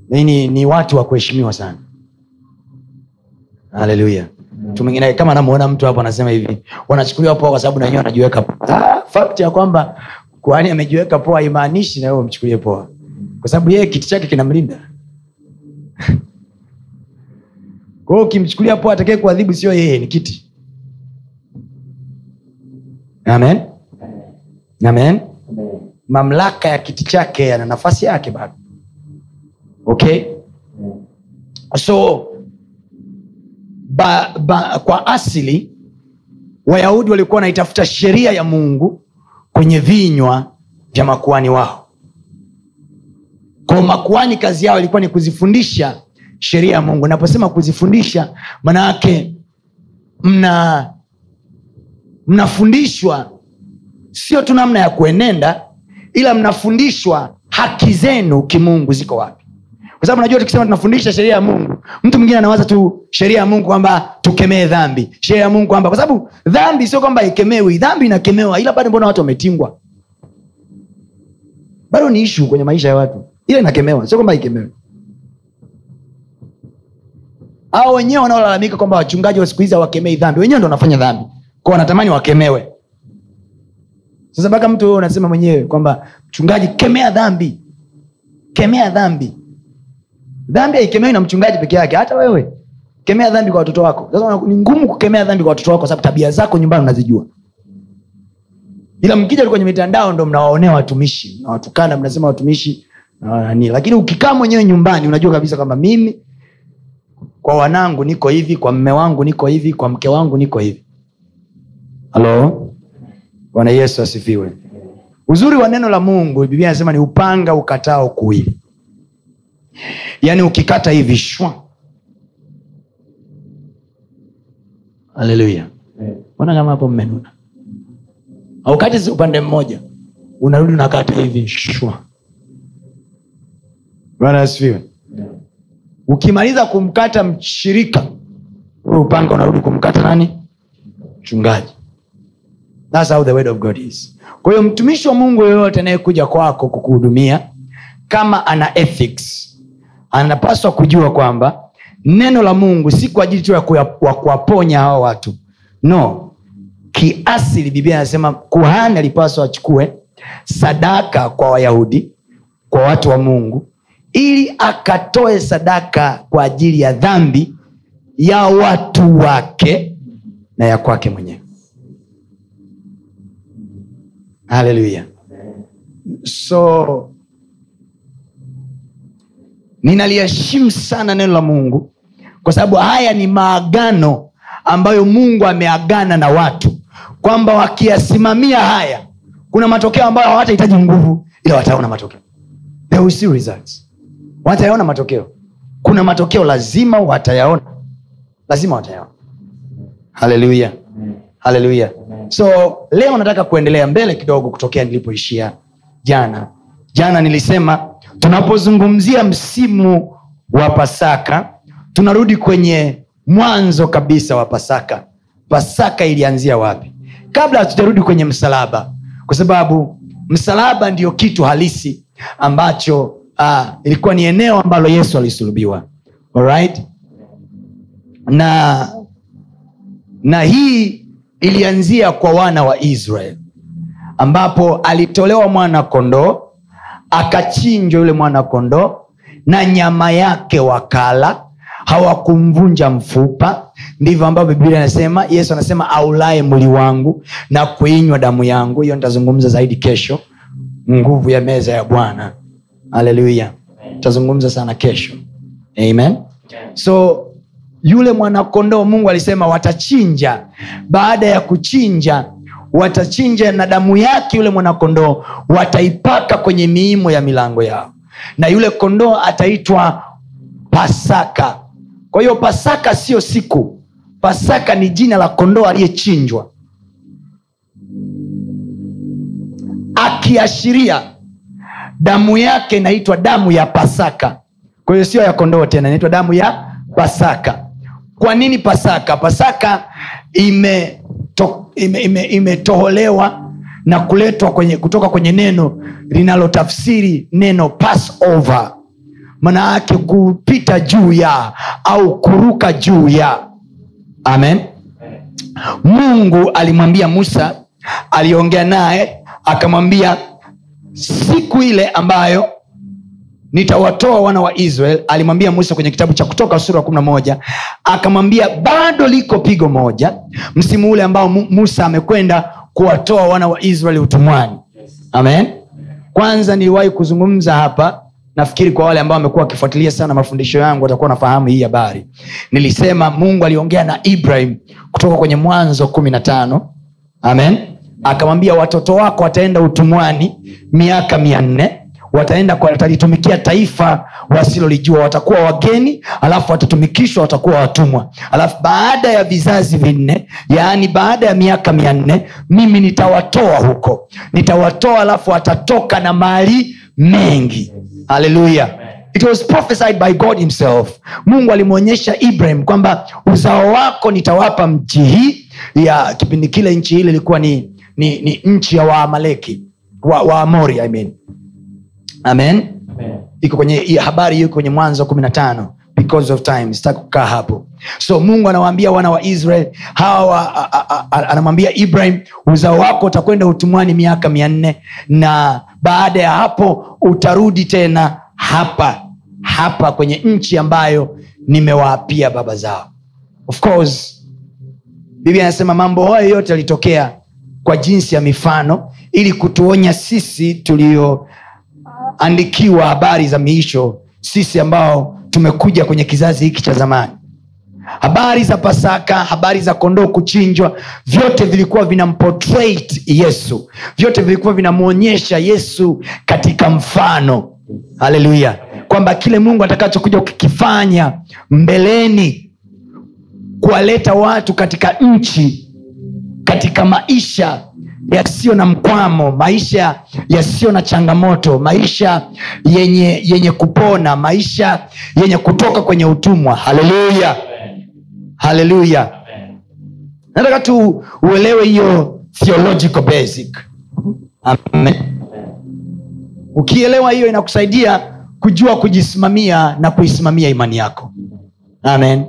ni, 0.09 0.47
ni 0.47 0.65
watu 0.65 0.97
wa 0.97 1.05
kuheshimiwa 1.05 1.53
sana. 1.53 1.77
Haleluya 3.71 4.25
mtu 4.67 4.83
mwingine 4.83 5.13
kama 5.13 5.31
anamuona 5.31 5.67
mtu 5.67 5.85
hapo 5.85 5.99
anasema 5.99 6.29
hivi 6.29 6.57
wanachukuliwa 6.87 7.35
poa 7.35 7.49
kwa 7.49 7.59
sababu 7.59 7.79
nanyewe 7.79 7.97
wanajiweka 7.97 8.43
ah, 8.67 9.01
fact 9.09 9.39
ya 9.39 9.51
kwamba 9.51 9.95
kuhani 10.41 10.69
amejiweka 10.69 11.19
poa 11.19 11.35
haimaanishi 11.35 12.01
na 12.01 12.07
wewe 12.07 12.19
umchukulie 12.19 12.57
poa. 12.57 12.89
Kwa 13.39 13.49
sababu 13.49 13.71
yeye 13.71 13.85
kiti 13.85 14.07
chake 14.07 14.27
kinamlinda. 14.27 14.79
Kwao 18.05 18.23
ukimchukulia 18.23 18.77
poa 18.77 18.93
atakae 18.93 19.17
kuadhibu 19.17 19.53
sio 19.53 19.73
yeye 19.73 19.99
ni 19.99 20.07
kiti. 20.07 20.45
Amen? 23.25 23.61
Amen? 24.85 25.19
Mamlaka 26.07 26.69
ya 26.69 26.77
kiti 26.77 27.03
chake 27.03 27.47
yana 27.47 27.65
nafasi 27.65 28.05
yake 28.05 28.31
bado. 28.31 28.53
Okay? 29.85 30.23
So 31.75 32.27
ba, 33.99 34.33
ba, 34.39 34.79
kwa 34.79 35.07
asili 35.07 35.71
wayahudi 36.65 37.11
walikuwa 37.11 37.35
wanaitafuta 37.35 37.85
sheria 37.85 38.31
ya 38.31 38.43
mungu 38.43 39.01
kwenye 39.53 39.79
vinywa 39.79 40.51
vya 40.93 41.05
makuani 41.05 41.49
wao. 41.49 41.87
Kwa 43.65 43.81
makuani 43.81 44.37
kazi 44.37 44.65
yao 44.65 44.79
ilikuwa 44.79 45.01
ni 45.01 45.07
kuzifundisha 45.07 46.01
sheria 46.39 46.71
ya 46.71 46.81
mungu. 46.81 47.07
Naposema 47.07 47.49
kuzifundisha 47.49 48.33
manaake 48.63 49.35
mna 50.23 50.89
mnafundishwa 52.27 53.31
sio 54.11 54.41
tu 54.41 54.53
namna 54.53 54.79
ya 54.79 54.89
kuenenda 54.89 55.61
ila 56.13 56.33
mnafundishwa 56.33 57.35
haki 57.49 57.93
zenu 57.93 58.43
kimungu 58.43 58.93
ziko 58.93 59.15
wapi. 59.15 59.45
Kwa 59.97 60.07
sababu 60.07 60.21
najua 60.21 60.39
tukisema 60.39 60.63
tunafundisha 60.63 61.13
sheria 61.13 61.33
ya 61.33 61.41
mungu 61.41 61.68
mtu 62.03 62.17
mwingine 62.17 62.37
anawaza 62.39 62.65
tu 62.65 63.07
sheria 63.11 63.37
ya 63.37 63.45
mungu 63.45 63.65
kwamba 63.67 64.15
tukemee 64.21 64.65
dhambi. 64.65 65.09
Sheria 65.21 65.41
ya 65.41 65.49
mungu 65.49 65.67
kwamba 65.67 65.89
kwa 65.89 65.97
sababu 65.97 66.29
dhambi 66.45 66.87
sio 66.87 66.99
kwamba 66.99 67.23
ikemewi. 67.23 67.77
Dhambi 67.77 68.05
inakemewa 68.05 68.59
ila 68.59 68.73
bado 68.73 68.89
mbona 68.89 69.07
watu 69.07 69.21
wametingwa? 69.21 69.77
Bado 71.91 72.09
ni 72.09 72.21
ishu 72.21 72.47
kwenye 72.49 72.63
maisha 72.63 72.87
ya 72.87 72.95
watu. 72.95 73.23
Ila 73.47 73.59
inakemewa 73.59 74.07
sio 74.07 74.17
kwamba 74.17 74.33
ikemewi. 74.33 74.69
Au 77.71 77.93
wenyewe 77.95 78.23
wanaolalamika 78.23 78.77
kwamba 78.77 78.97
wachungaji 78.97 79.39
wa 79.39 79.45
siku 79.45 79.61
hizi 79.61 79.73
hawakemei 79.73 80.15
dhambi 80.15 80.39
wenyewe 80.39 80.59
ndo 80.59 80.65
wanafanya 80.65 80.97
dhambi. 80.97 81.23
Kwa 81.63 81.71
wanatamani 81.71 82.09
wakemewe. 82.09 82.67
Sasa 84.31 84.49
mpaka 84.49 84.67
mtu 84.67 84.85
wewe 84.85 84.97
unasema 84.97 85.27
mwenyewe 85.27 85.63
kwamba 85.63 86.07
mchungaji 86.27 86.67
kemea 86.67 87.11
dhambi. 87.11 87.59
Kemea 88.53 88.89
dhambi 88.89 89.33
dhambi 90.49 90.77
haikemewi 90.77 91.13
na 91.13 91.19
mchungaji 91.21 91.57
peke 91.57 91.75
yake 91.75 91.95
hata 91.95 92.15
wewe. 92.15 92.51
Kemea 93.03 93.29
dhambi 93.29 93.51
kwa 93.51 93.59
watoto 93.59 93.83
wako. 93.83 94.09
Sasa 94.11 94.41
ni 94.47 94.55
ngumu 94.55 94.87
kukemea 94.87 95.23
dhambi 95.25 95.43
kwa 95.43 95.49
watoto 95.49 95.71
wako 95.71 95.87
sababu 95.87 96.03
tabia 96.03 96.31
zako 96.31 96.57
nyumbani 96.57 96.83
unazijua. 96.83 97.25
Ila 99.01 99.15
mkija 99.15 99.49
kwenye 99.49 99.65
mitandao 99.65 100.13
ndo 100.13 100.25
mnawaonea 100.25 100.71
watumishi 100.73 101.39
nawatukana 101.43 101.97
mnasema 101.97 102.27
watumishi 102.27 102.85
nani. 103.21 103.69
Lakini 103.69 103.95
ukikaa 103.95 104.33
mwenyewe 104.33 104.63
nyumbani 104.65 105.07
unajua 105.07 105.31
kabisa 105.31 105.55
kwamba 105.55 105.75
mimi 105.75 106.19
kwa 107.41 107.55
wanangu 107.57 108.05
niko 108.05 108.29
hivi 108.29 108.57
kwa 108.57 108.71
mme 108.71 108.91
wangu 108.91 109.23
niko 109.23 109.47
hivi 109.47 109.73
kwa 109.73 109.89
mke 109.89 110.09
wangu 110.09 110.37
niko 110.37 110.59
hivi. 110.59 110.83
Halo? 112.11 112.69
Bwana 113.53 113.71
yesu 113.71 114.01
asifiwe. 114.01 114.51
Uzuri 115.27 115.55
wa 115.55 115.67
neno 115.69 115.89
la 115.89 115.99
mungu 115.99 116.41
biblia 116.41 116.69
anasema 116.69 116.91
ni 116.93 116.99
upanga 116.99 117.53
ukatao 117.55 118.09
kuwili 118.09 118.58
yaani 120.21 120.41
ukikata 120.41 120.91
hivi 120.91 121.17
shwa. 121.17 121.63
Haleluya 125.15 125.67
ona 126.39 126.53
kama 126.55 126.71
hapo 126.71 126.87
mmenuna? 126.87 127.31
Aukati 128.63 128.99
si 128.99 129.11
upande 129.11 129.41
mmoja? 129.41 129.79
Unarudi 130.41 130.73
unakata 130.73 131.13
hivi 131.21 131.47
shwa. 131.47 132.01
Bwana 134.19 134.41
asifiwe. 134.41 134.81
Ukimaliza 136.07 136.65
kumkata 136.65 137.23
mshirika 137.23 138.05
ule 138.83 138.97
upanga 138.97 139.33
unarudi 139.35 139.59
kumkata 139.59 140.01
nani? 140.01 140.29
Mchungaji. 141.21 141.67
That's 142.91 143.09
how 143.13 143.23
the 143.23 143.31
word 143.31 143.47
of 143.47 143.57
God 143.59 143.77
is. 143.77 144.15
kwa 144.41 144.51
hiyo 144.53 144.63
mtumishi 144.63 145.07
wa 145.07 145.13
mungu 145.13 145.43
yoyote 145.43 145.79
anayekuja 145.79 146.25
kwako 146.27 146.69
kukuhudumia 146.69 147.47
kama 148.07 148.47
ana 148.47 148.77
ethics 148.77 149.48
anapaswa 150.11 150.71
kujua 150.71 151.11
kwamba 151.11 151.63
neno 152.05 152.43
la 152.43 152.53
mungu 152.53 152.91
si 152.91 153.07
kwa 153.09 153.23
ajili 153.23 153.41
tu 153.41 153.51
ya 153.51 153.59
wa 154.01 154.13
kuwaponya 154.13 154.79
hawa 154.79 154.99
watu. 154.99 155.35
No. 155.83 156.31
Kiasili 156.91 157.71
biblia 157.71 157.95
anasema 157.95 158.33
kuhani 158.33 158.99
alipaswa 158.99 159.45
achukue 159.45 159.93
sadaka 160.45 161.29
kwa 161.29 161.51
wayahudi 161.51 162.11
kwa 162.69 162.81
watu 162.81 163.09
wa 163.09 163.17
mungu 163.17 163.67
ili 164.13 164.55
akatoe 164.57 165.39
sadaka 165.39 166.25
kwa 166.29 166.43
ajili 166.43 166.79
ya 166.79 166.93
dhambi 166.93 167.53
ya 168.17 168.43
watu 168.43 169.17
wake 169.17 169.95
na 170.57 170.65
ya 170.65 170.77
kwake 170.77 171.09
mwenyewe. 171.09 171.41
Haleluya 174.45 175.05
so 176.23 177.11
ninaliheshimu 179.83 180.71
sana 180.71 181.15
neno 181.15 181.33
la 181.33 181.41
mungu 181.41 181.91
kwa 182.43 182.53
sababu 182.53 182.75
haya 182.75 183.13
ni 183.13 183.27
maagano 183.27 184.29
ambayo 184.65 185.05
mungu 185.05 185.45
ameagana 185.47 186.17
na 186.17 186.27
watu 186.29 186.71
kwamba 187.21 187.53
wakiyasimamia 187.53 188.59
haya 188.59 189.07
kuna 189.51 189.67
matokeo 189.67 190.05
ambayo 190.05 190.27
hawatahitaji 190.29 190.73
nguvu 190.75 191.27
ila 191.43 191.55
wataona 191.55 191.87
matokeo. 191.87 192.19
Watayaona 194.45 194.83
matokeo. 194.83 195.27
Kuna 195.81 196.03
matokeo 196.03 196.43
lazima 196.43 196.99
watayaona. 196.99 197.61
Lazima 198.49 198.75
watayaona. 198.75 199.09
Haleluya 200.11 200.71
haleluya 201.39 201.89
so 202.29 202.77
leo 202.91 203.17
nataka 203.17 203.43
kuendelea 203.43 203.87
mbele 203.87 204.15
kidogo 204.15 204.49
kutokea 204.49 204.83
nilipoishia 204.83 205.51
jana. 206.03 206.47
Jana 206.93 207.21
nilisema 207.21 207.88
tunapozungumzia 208.19 209.23
msimu 209.23 210.13
wa 210.53 210.69
pasaka 210.69 211.49
tunarudi 211.93 212.37
kwenye 212.37 213.03
mwanzo 213.27 213.87
kabisa 213.87 214.35
wa 214.35 214.45
pasaka. 214.45 215.03
Pasaka 215.49 216.05
ilianzia 216.05 216.57
wapi? 216.57 216.91
Kabla 217.31 217.59
hatujarudi 217.59 218.01
kwenye 218.01 218.25
msalaba 218.25 218.91
kwa 219.25 219.35
sababu 219.35 219.99
msalaba 220.29 220.91
ndio 220.91 221.11
kitu 221.11 221.43
halisi 221.43 222.03
ambacho 222.39 223.03
uh, 223.39 223.65
ilikuwa 223.83 224.13
ni 224.15 224.23
eneo 224.23 224.61
ambalo 224.61 224.89
yesu 224.89 225.17
alisulubiwa. 225.17 225.83
Alright? 226.35 226.81
na 228.29 228.87
na 230.23 230.41
hii 230.41 231.05
ilianzia 231.41 232.11
kwa 232.11 232.31
wana 232.31 232.63
wa 232.63 232.79
israel 232.79 233.37
ambapo 234.17 234.75
alitolewa 234.75 235.47
mwana 235.47 235.83
kondoo 235.83 236.41
akachinjwa 237.09 237.99
yule 237.99 238.11
mwana 238.11 238.43
kondoo 238.43 238.95
na 239.45 239.65
nyama 239.65 240.11
yake 240.11 240.59
wakala. 240.59 241.41
Hawakumvunja 241.85 242.89
mfupa. 242.89 243.65
Ndivyo 243.99 244.25
ambavyo 244.27 244.55
biblia 244.55 244.77
anasema 244.79 245.25
yesu 245.29 245.53
anasema 245.53 245.89
aulaye 245.89 246.43
mwili 246.43 246.67
wangu 246.67 247.23
na 247.49 247.65
kuinywa 247.65 248.19
damu 248.19 248.43
yangu. 248.43 248.81
Hiyo 248.81 248.95
nitazungumza 248.95 249.49
zaidi 249.49 249.75
kesho. 249.75 250.19
Nguvu 250.91 251.29
ya 251.29 251.41
meza 251.41 251.71
ya 251.73 251.83
bwana. 251.83 252.31
Haleluya 252.91 253.51
tazungumza 253.99 254.49
sana 254.49 254.73
kesho. 254.73 255.13
Amen. 255.77 256.17
So 256.73 257.25
yule 257.83 258.11
mwanakondoo 258.11 258.85
mungu 258.85 259.09
alisema 259.09 259.47
watachinja. 259.47 260.45
Baada 260.89 261.25
ya 261.27 261.41
kuchinja 261.41 262.25
watachinja 262.73 263.51
na 263.51 263.65
damu 263.67 263.97
yake 263.97 264.37
yule 264.37 264.49
mwanakondoo 264.49 265.25
wataipaka 265.49 266.37
kwenye 266.37 266.67
miimo 266.67 267.11
ya 267.11 267.21
milango 267.21 267.63
yao. 267.63 267.93
Na 268.37 268.47
yule 268.47 268.69
kondoo 268.69 269.15
ataitwa 269.17 270.03
pasaka. 270.71 271.55
Kwa 272.11 272.21
hiyo 272.21 272.35
pasaka 272.35 272.95
sio 272.95 273.21
siku. 273.21 273.79
Pasaka 274.21 274.75
ni 274.75 274.89
jina 274.89 275.17
la 275.17 275.29
kondoo 275.29 275.63
aliyechinjwa. 275.65 276.49
Akiashiria 279.95 281.01
damu 281.99 282.37
yake 282.37 282.77
inaitwa 282.77 283.17
damu 283.17 283.51
ya 283.51 283.65
pasaka. 283.65 284.37
Kwa 284.85 284.95
hiyo 284.95 285.05
sio 285.05 285.21
ya 285.23 285.33
kondoo 285.33 285.65
tena 285.65 285.87
inaitwa 285.89 286.09
damu 286.09 286.33
ya 286.33 286.65
pasaka. 286.95 287.65
Kwa 288.15 288.35
nini 288.35 288.57
pasaka? 288.57 289.17
Pasaka 289.17 289.83
imetoholewa 291.75 293.25
ime, 293.27 293.37
ime, 293.37 293.49
na 293.85 293.99
kuletwa 293.99 294.51
kwenye, 294.51 294.77
kutoka 294.77 295.09
kwenye 295.09 295.31
neno 295.31 295.77
linalotafsiri 296.09 297.27
neno 297.31 297.69
passover. 297.69 298.73
Maana 299.41 299.79
kupita 299.97 300.79
juu 300.79 301.13
ya 301.13 301.53
au 301.83 302.21
kuruka 302.21 302.73
juu 302.73 303.09
ya. 303.09 303.39
Amen. 304.23 304.59
Mungu 305.83 306.51
alimwambia 306.51 307.07
musa 307.07 307.55
aliongea 308.11 308.63
naye 308.63 309.17
akamwambia 309.45 310.17
siku 310.93 311.61
ile 311.63 311.87
ambayo 311.89 312.45
nitawatoa 313.53 314.21
wana 314.21 314.41
wa 314.41 314.57
israel 314.57 315.03
alimwambia 315.07 315.51
musa 315.51 315.75
kwenye 315.75 315.91
kitabu 315.91 316.13
cha 316.13 316.25
kutoka 316.25 316.59
sura 316.59 316.81
kumi 316.81 316.95
na 316.95 317.01
moja 317.01 317.37
akamwambia 317.83 318.49
bado 318.49 319.07
liko 319.07 319.39
pigo 319.39 319.69
moja 319.69 320.13
msimu 320.55 320.91
ule 320.91 321.03
ambao 321.03 321.29
musa 321.29 321.85
amekwenda 321.85 322.49
kuwatoa 322.73 323.27
wana 323.27 323.47
wa 323.47 323.61
israeli 323.63 323.99
utumwani. 323.99 324.53
Amen. 325.11 325.47
Kwanza 326.13 326.55
niliwahi 326.55 326.89
kuzungumza 326.89 327.53
hapa 327.53 328.01
nafikiri 328.35 328.71
kwa 328.71 328.85
wale 328.85 328.99
ambao 328.99 329.15
wamekuwa 329.17 329.43
wakifuatilia 329.43 329.91
sana 329.91 330.13
mafundisho 330.13 330.59
yangu 330.59 330.83
watakuwa 330.83 331.09
nafahamu 331.09 331.47
hii 331.47 331.63
habari. 331.63 332.05
Nilisema 332.51 333.09
mungu 333.09 333.45
aliongea 333.45 333.83
na 333.83 333.99
ibrahim 334.03 334.57
kutoka 334.91 335.15
kwenye 335.17 335.35
mwanzo 335.35 335.87
kumi 335.87 336.11
na 336.11 336.19
tano. 336.19 336.69
Amen. 337.21 337.57
Akamwambia 338.03 338.53
watoto 338.53 338.95
wako 338.95 339.23
wataenda 339.23 339.61
utumwani 339.61 340.35
miaka 340.73 341.17
mia 341.17 341.41
nne 341.41 341.78
wataenda 342.13 342.55
watalitumikia 342.61 343.37
taifa 343.37 344.05
wasilolijua. 344.29 344.99
Watakuwa 344.99 345.39
wageni 345.39 346.03
alafu 346.21 346.51
watatumikishwa 346.51 347.21
watakuwa 347.21 347.55
watumwa. 347.59 348.09
Alafu 348.31 348.55
baada 348.63 349.11
ya 349.11 349.23
vizazi 349.23 349.77
vinne 349.77 350.27
yaani 350.49 350.87
baada 350.87 351.25
ya 351.25 351.35
miaka 351.35 351.73
mia 351.73 351.93
nne 351.93 352.25
mimi 352.49 352.79
nitawatoa 352.79 353.57
huko. 353.57 354.09
Nitawatoa 354.33 354.99
alafu 355.01 355.31
watatoka 355.31 355.99
na 355.99 356.13
mali 356.13 356.75
mengi. 356.97 357.73
Haleluya. 358.07 358.69
It 359.13 359.23
was 359.23 359.43
prophesied 359.43 359.99
by 359.99 360.13
god 360.13 360.37
himself. 360.39 360.99
Mungu 361.25 361.51
alimwonyesha 361.51 362.19
ibrahim 362.19 362.63
kwamba 362.63 363.07
uzao 363.25 363.71
wako 363.73 364.11
nitawapa 364.11 364.67
nchi 364.67 364.99
hii 365.03 365.45
ya 365.75 366.13
kipindi 366.13 366.47
kile 366.47 366.75
nchi 366.75 366.95
hile 366.95 367.09
ilikuwa 367.09 367.39
ni, 367.39 367.69
ni, 367.97 368.21
ni 368.21 368.41
nchi 368.45 368.77
ya 368.77 368.83
waamaleki. 368.83 369.61
Wa, 370.01 370.21
waamori 370.21 370.79
I 370.79 370.87
mean. 370.89 371.11
Amen? 372.23 372.67
Iko 373.41 373.57
kwenye 373.57 373.97
habari 373.97 374.35
hiyo 374.35 374.49
kwenye 374.49 374.69
mwanzo 374.69 375.05
kumi 375.05 375.21
na 375.21 375.29
tano 375.29 375.73
because 375.95 376.33
of 376.33 376.41
time. 376.41 376.73
Sitaki 376.73 376.99
kukaa 376.99 377.25
hapo. 377.25 377.65
So 377.97 378.19
mungu 378.19 378.49
anawaambia 378.49 378.91
wana 378.91 379.09
wa 379.11 379.21
israel 379.23 379.67
hawa 379.93 380.71
anamwambia 381.11 381.75
ibrahim 381.75 382.19
uzao 382.47 382.79
wako 382.79 383.05
utakwenda 383.05 383.47
utumwani 383.47 383.93
miaka 383.93 384.29
mia 384.29 384.47
nne 384.47 384.75
na 385.09 385.61
baada 385.81 386.19
ya 386.21 386.31
hapo 386.31 386.97
utarudi 387.01 387.65
tena 387.65 388.21
hapa 388.35 389.01
hapa 389.41 389.91
kwenye 389.91 390.15
nchi 390.17 390.57
ambayo 390.57 391.17
nimewaapia 391.47 392.29
baba 392.29 392.55
zao. 392.55 392.85
Of 393.47 393.59
course 393.59 394.23
biblia 395.23 395.43
anasema 395.43 395.73
mambo 395.73 396.05
hayo 396.13 396.29
yote 396.29 396.51
yalitokea 396.53 397.11
kwa 397.63 397.77
jinsi 397.77 398.15
ya 398.15 398.21
mifano 398.21 398.91
ili 399.11 399.33
kutuonya 399.33 399.93
sisi 399.93 400.53
tulioandikiwa 402.19 402.85
habari 402.85 403.27
za 403.27 403.39
miisho 403.39 403.97
sisi 404.21 404.59
ambao 404.59 405.19
tumekuja 405.29 405.85
kwenye 405.85 406.03
kizazi 406.03 406.45
hiki 406.45 406.61
cha 406.61 406.73
zamani. 406.73 407.11
Habari 407.99 408.43
za 408.43 408.57
pasaka 408.57 409.15
habari 409.15 409.61
za 409.61 409.73
kondoo 409.73 410.07
kuchinjwa 410.07 410.77
vyote 411.05 411.45
vilikuwa 411.45 411.85
vinamportrait 411.85 413.01
yesu. 413.05 413.69
Vyote 413.97 414.21
vilikuwa 414.21 414.53
vinamwonyesha 414.53 415.37
yesu 415.37 416.03
katika 416.25 416.69
mfano. 416.69 417.49
Haleluya. 417.97 418.59
Kwamba 418.87 419.15
kile 419.15 419.39
mungu 419.39 419.63
atakachokuja 419.63 420.19
kukifanya 420.19 421.13
mbeleni 421.49 422.51
kuwaleta 423.59 424.13
watu 424.13 424.53
katika 424.53 424.91
nchi 425.01 425.69
katika 426.43 426.85
maisha 426.85 427.61
yasiyo 428.11 428.55
na 428.55 428.65
mkwamo 428.65 429.31
maisha 429.31 429.99
yasiyo 430.29 430.71
na 430.71 430.81
changamoto 430.81 431.59
maisha 431.59 432.21
yenye 432.65 433.21
yenye 433.23 433.51
kupona 433.51 434.15
maisha 434.15 434.79
yenye 435.21 435.37
kutoka 435.37 435.81
kwenye 435.81 436.05
utumwa. 436.05 436.55
Haleluya! 436.55 437.35
Haleluya! 438.35 439.11
Nataka 440.35 440.59
tu 440.59 441.03
uelewe 441.21 441.65
hiyo 441.65 442.19
theological 442.39 443.01
basic. 443.01 443.57
Amen. 444.43 444.95
ukielewa 446.55 447.11
hiyo 447.11 447.27
inakusaidia 447.27 447.99
kujua 448.39 448.75
kujisimamia 448.77 449.77
na 449.79 449.91
kuisimamia 449.91 450.49
imani 450.49 450.77
yako. 450.77 451.13
Amen. 451.83 452.25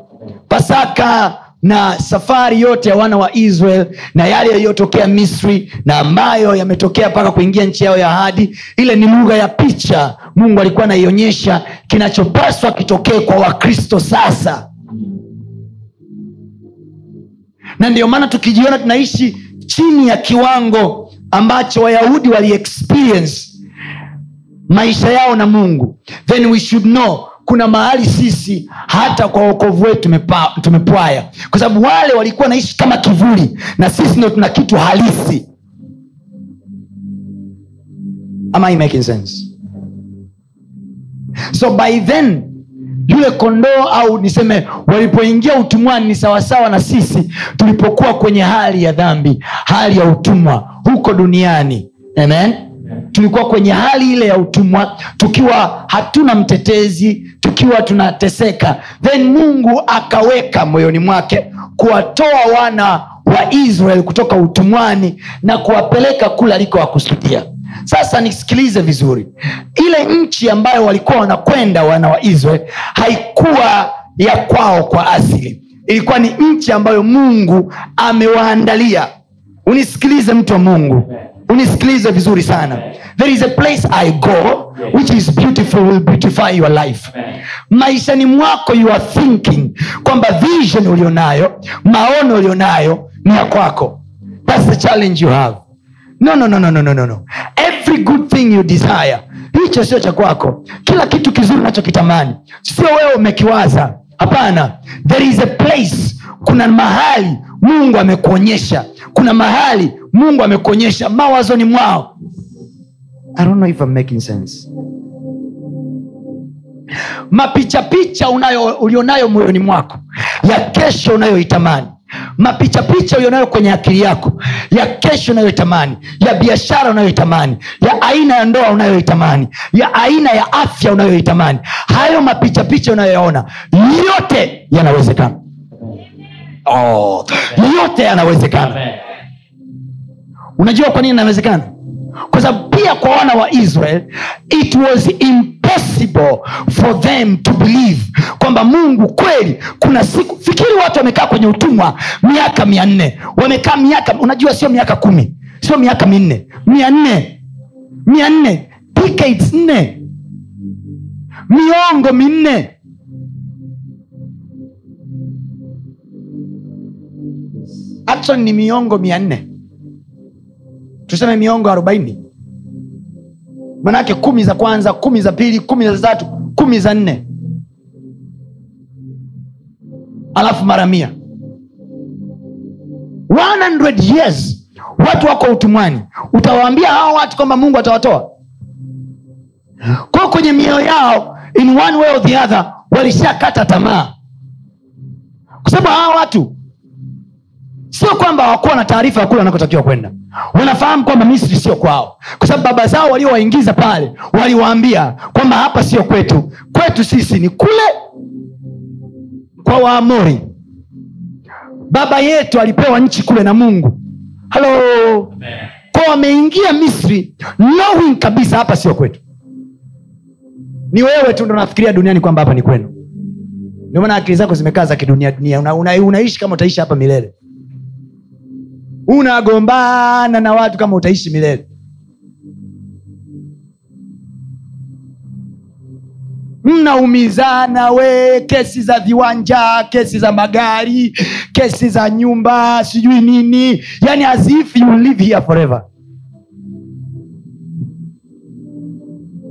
Pasaka 0.48 1.38
na 1.62 1.98
safari 1.98 2.60
yote 2.60 2.88
ya 2.88 2.96
wana 2.96 3.16
wa 3.16 3.34
israel 3.36 3.86
na 4.14 4.26
yale 4.26 4.50
yaliyotokea 4.50 5.06
misri 5.06 5.72
na 5.84 5.98
ambayo 5.98 6.56
yametokea 6.56 7.08
mpaka 7.10 7.30
kuingia 7.30 7.64
nchi 7.64 7.84
yao 7.84 7.96
ya 7.98 8.10
ahadi. 8.10 8.58
Ile 8.76 8.96
ni 8.96 9.06
lugha 9.06 9.34
ya 9.36 9.48
picha. 9.48 10.16
Mungu 10.36 10.60
alikuwa 10.60 10.84
anaionyesha 10.84 11.62
kinachopaswa 11.86 12.72
kitokee 12.72 13.20
kwa 13.20 13.36
wakristo 13.36 14.00
sasa. 14.00 14.70
Na 17.78 17.90
ndio 17.90 18.08
maana 18.08 18.28
tukijiona 18.28 18.78
tunaishi 18.78 19.36
chini 19.66 20.08
ya 20.08 20.16
kiwango 20.16 21.12
ambacho 21.30 21.82
wayahudi 21.82 22.28
waliexperience 22.28 23.50
maisha 24.68 25.08
yao 25.12 25.36
na 25.36 25.46
mungu. 25.46 25.98
Then 26.26 26.46
we 26.46 26.60
should 26.60 26.84
know 26.84 27.29
kuna 27.50 27.68
mahali 27.68 28.06
sisi 28.06 28.70
hata 28.86 29.28
kwa 29.28 29.42
wokovu 29.42 29.84
wetu 29.84 30.08
tumepwaya. 30.62 31.24
Kwa 31.50 31.60
sababu 31.60 31.82
wale 31.86 32.12
walikuwa 32.12 32.48
naishi 32.48 32.76
kama 32.76 32.96
kivuli 32.96 33.58
na 33.78 33.90
sisi 33.90 34.18
ndo 34.18 34.30
tuna 34.30 34.48
kitu 34.48 34.76
halisi. 34.76 35.46
Am 38.52 38.64
I 38.64 38.76
making 38.76 39.02
sense? 39.02 39.46
So 41.52 41.70
by 41.70 42.00
then 42.00 42.42
yule 43.06 43.30
kondoo 43.30 43.82
au 43.92 44.18
niseme 44.20 44.66
walipoingia 44.86 45.58
utumwani 45.60 46.06
ni 46.06 46.14
sawasawa 46.14 46.68
na 46.68 46.80
sisi 46.80 47.32
tulipokuwa 47.56 48.14
kwenye 48.14 48.42
hali 48.42 48.82
ya 48.82 48.92
dhambi 48.92 49.38
hali 49.64 49.98
ya 49.98 50.04
utumwa 50.04 50.70
huko 50.84 51.12
duniani. 51.12 51.90
Amen 52.16 52.69
tulikuwa 53.20 53.48
kwenye 53.48 53.72
hali 53.72 54.12
ile 54.12 54.26
ya 54.26 54.36
utumwa 54.38 54.96
tukiwa 55.16 55.84
hatuna 55.88 56.34
mtetezi 56.34 57.30
tukiwa 57.40 57.82
tunateseka. 57.82 58.76
Then 59.02 59.24
mungu 59.24 59.82
akaweka 59.86 60.66
moyoni 60.66 60.98
mwake 60.98 61.46
kuwatoa 61.76 62.40
wana 62.60 62.86
wa 63.26 63.52
israel 63.54 64.02
kutoka 64.02 64.36
utumwani 64.36 65.22
na 65.42 65.58
kuwapeleka 65.58 66.28
kule 66.30 66.54
alikowakusudia 66.54 67.44
sasa 67.84 68.20
nisikilize 68.20 68.80
vizuri. 68.80 69.26
Ile 69.86 70.04
nchi 70.22 70.50
ambayo 70.50 70.84
walikuwa 70.84 71.18
wanakwenda 71.18 71.82
wana 71.84 72.08
wa 72.08 72.22
israel 72.24 72.60
haikuwa 72.94 73.90
ya 74.18 74.36
kwao 74.36 74.84
kwa 74.84 75.12
asili. 75.12 75.62
Ilikuwa 75.86 76.18
ni 76.18 76.28
nchi 76.38 76.72
ambayo 76.72 77.02
mungu 77.02 77.72
amewaandalia. 77.96 79.08
Unisikilize 79.66 80.34
mtu 80.34 80.52
wa 80.52 80.58
mungu 80.58 81.14
unisikilize 81.50 82.10
vizuri 82.10 82.42
sana. 82.42 82.78
There 83.16 83.32
is 83.32 83.42
a 83.42 83.48
place 83.48 83.88
i 83.90 84.10
go 84.12 84.74
which 84.92 85.10
is 85.10 85.30
beautiful 85.36 85.80
will 85.80 86.00
beautify 86.00 86.50
your 86.56 86.70
life. 86.70 87.12
Maishani 87.70 88.26
mwako 88.26 88.74
you 88.74 88.90
are 88.92 89.04
thinking 89.04 89.70
kwamba 90.02 90.28
vision 90.32 90.86
ulionayo 90.86 91.60
maono 91.84 92.34
ulionayo 92.34 93.10
ni 93.24 93.36
ya 93.36 93.44
kwako. 93.44 94.00
Thats 94.46 94.66
the 94.66 94.76
challenge 94.76 95.24
you 95.24 95.30
have. 95.30 95.56
No, 96.20 96.34
no, 96.36 96.48
no, 96.48 96.58
no, 96.58 96.70
no, 96.70 96.82
no, 96.82 97.06
no, 97.06 97.24
every 97.56 98.02
good 98.04 98.28
thing 98.30 98.52
you 98.54 98.62
desire 98.62 99.18
hicho 99.62 99.84
sio 99.84 100.00
cha 100.00 100.12
kwako. 100.12 100.64
Kila 100.84 101.06
kitu 101.06 101.32
kizuri 101.32 101.60
unachokitamani 101.60 102.34
sio 102.62 102.84
wewe 102.84 103.12
umekiwaza. 103.16 103.94
Hapana. 104.18 104.72
There 105.08 105.26
is 105.26 105.38
a 105.38 105.46
place 105.46 106.16
kuna 106.44 106.68
mahali 106.68 107.38
mungu 107.62 107.98
amekuonyesha. 107.98 108.84
Kuna 109.14 109.34
mahali 109.34 109.92
mungu 110.12 110.42
amekuonyesha 110.44 111.08
mawazoni 111.08 111.64
mwao. 111.64 112.16
I 113.36 113.44
don't 113.44 113.56
know 113.58 113.68
if 113.68 113.80
I'm 113.80 113.94
making 113.94 114.20
sense. 114.20 114.68
Mapichapicha 117.30 118.28
ulionayo 118.80 119.28
moyoni 119.28 119.58
mwako 119.58 119.98
ya 120.50 120.60
kesho 120.60 121.14
unayoitamani. 121.14 121.86
Mapichapicha 122.38 123.16
ulionayo 123.18 123.46
kwenye 123.46 123.72
akili 123.72 124.00
yako 124.00 124.42
ya 124.70 124.86
kesho 124.86 125.32
unayoitamani. 125.32 125.96
Ya 126.26 126.34
biashara 126.34 126.90
unayoitamani. 126.90 127.56
Ya 127.80 128.02
aina 128.02 128.36
ya 128.36 128.44
ndoa 128.44 128.70
unayoitamani. 128.70 129.48
Ya 129.72 129.94
aina 129.94 130.30
ya 130.30 130.52
afya 130.52 130.92
unayoitamani. 130.92 131.58
Hayo 131.86 132.22
mapichapicha 132.22 132.92
unayoyaona 132.92 133.44
yote 134.06 134.66
yanawezekana 134.70 135.34
oh, 136.66 137.26
yote 137.82 138.02
yanawezekana. 138.02 138.74
Unajua 140.58 140.90
kwa 140.90 141.02
nini 141.02 141.12
inawezekana 141.14 141.62
kwa 142.30 142.40
sababu 142.40 142.68
pia 142.68 142.94
kwa 142.94 143.10
wana 143.10 143.34
wa 143.34 143.50
israel 143.50 144.02
it 144.62 144.74
was 144.74 145.08
impossible 145.18 146.38
for 146.70 147.00
them 147.00 147.36
to 147.36 147.52
believe 147.52 148.00
kwamba 148.38 148.64
mungu 148.64 149.14
kweli 149.14 149.58
kuna 149.78 150.04
siku 150.04 150.36
fikiri 150.40 150.74
watu 150.84 150.98
wamekaa 150.98 151.26
kwenye 151.26 151.46
utumwa 151.46 151.94
miaka 152.22 152.66
mia 152.66 152.86
nne. 152.86 153.18
Wamekaa 153.36 153.76
miaka 153.76 154.14
unajua 154.20 154.54
sio 154.54 154.68
miaka 154.68 154.96
kumi 154.96 155.34
sio 155.60 155.78
miaka 155.78 156.06
minne 156.06 156.46
mia 156.66 156.90
nne 156.90 157.42
mia 158.06 158.28
nne 158.30 158.68
decades 158.94 159.52
nne 159.52 159.98
miongo 161.48 162.12
minne 162.12 162.70
actually 168.12 168.42
ni 168.42 168.52
miongo 168.52 168.98
mia 168.98 169.18
nne. 169.18 169.48
Tuseme 171.06 171.36
miongo 171.36 171.70
arobaini. 171.70 172.24
Manake 173.82 174.14
kumi 174.14 174.44
za 174.44 174.54
kwanza 174.54 174.92
kumi 174.92 175.20
za 175.20 175.32
pili 175.32 175.60
kumi 175.60 175.84
za 175.96 175.98
tatu 175.98 176.24
kumi 176.54 176.80
za 176.80 176.94
nne. 176.94 177.26
Alafu 180.34 180.64
mara 180.64 180.86
mia. 180.86 181.10
100 183.28 184.14
years 184.16 184.66
watu 184.98 185.26
wako 185.26 185.46
utumwani. 185.52 186.00
Utawaambia 186.32 186.88
hawa 186.88 187.12
watu 187.12 187.36
kwamba 187.36 187.56
mungu 187.56 187.78
atawatoa? 187.78 188.30
Kwao 190.10 190.28
kwenye 190.30 190.52
mioyo 190.52 190.80
yao 190.80 191.38
in 191.60 191.68
one 191.68 191.96
way 191.96 192.14
or 192.16 192.22
the 192.22 192.36
other 192.38 192.74
walishakata 192.90 193.64
tamaa. 193.64 194.14
Kwa 195.62 195.70
sababu 195.70 195.88
hawa 195.88 196.14
watu 196.16 196.56
sio 198.00 198.14
kwamba 198.16 198.44
hawakuwa 198.44 198.76
na 198.76 198.84
taarifa 198.84 199.20
ya 199.20 199.26
kule 199.26 199.38
wanakotakiwa 199.38 199.82
kwenda. 199.82 200.10
Wanafahamu 200.54 201.04
kwamba 201.04 201.24
misri 201.24 201.56
sio 201.56 201.76
kwao. 201.76 202.16
Kwa 202.38 202.48
sababu 202.48 202.64
baba 202.64 202.86
zao 202.86 203.10
waliowaingiza 203.10 203.72
pale 203.72 204.12
waliwaambia 204.32 205.14
kwamba 205.32 205.56
hapa 205.56 205.82
sio 205.82 206.04
kwetu. 206.04 206.52
Kwetu 206.72 207.04
sisi 207.04 207.38
ni 207.38 207.48
kule 207.48 207.82
kwa 209.64 209.78
waamori. 209.78 210.40
Baba 211.90 212.18
yetu 212.18 212.60
alipewa 212.60 213.00
nchi 213.00 213.22
kule 213.22 213.42
na 213.42 213.54
mungu. 213.54 214.00
Halo? 214.48 214.68
Kwa 215.92 216.02
wameingia 216.10 216.72
misri 216.72 217.34
knowing 217.56 218.16
kabisa 218.18 218.56
hapa 218.58 218.76
sio 218.76 218.94
kwetu. 218.94 219.20
Ni 220.92 221.02
wewe 221.02 221.34
tu 221.34 221.44
ndo 221.44 221.54
nafikiria 221.54 221.92
duniani 221.92 222.20
kwamba 222.20 222.42
hapa 222.42 222.54
ni 222.54 222.62
kwenu. 222.62 222.94
Ndio 223.90 224.00
maana 224.02 224.14
akili 224.14 224.36
zako 224.36 224.54
zimekaa 224.54 224.84
za 224.84 224.96
kidunia. 224.96 225.32
Dunia 225.32 225.60
una, 225.60 225.74
una, 225.74 226.02
unaishi 226.02 226.40
kama 226.40 226.54
utaishi 226.54 226.80
hapa 226.80 226.96
milele 226.96 227.34
unagombana 229.18 230.40
na 230.40 230.52
watu 230.52 230.78
kama 230.78 230.96
utaishi 230.96 231.30
milele. 231.30 231.66
Mnaumizana 236.64 237.90
we 237.90 238.40
kesi 238.40 238.82
za 238.82 239.00
viwanja 239.00 239.84
kesi 239.90 240.18
za 240.18 240.32
magari 240.32 241.12
kesi 241.52 241.88
za 241.88 242.10
nyumba 242.10 242.84
sijui 242.84 243.20
nini. 243.20 243.82
Yani 244.06 244.24
as 244.24 244.48
if 244.50 244.76
you 244.76 244.92
live 244.98 245.24
here 245.24 245.40
forever. 245.40 245.84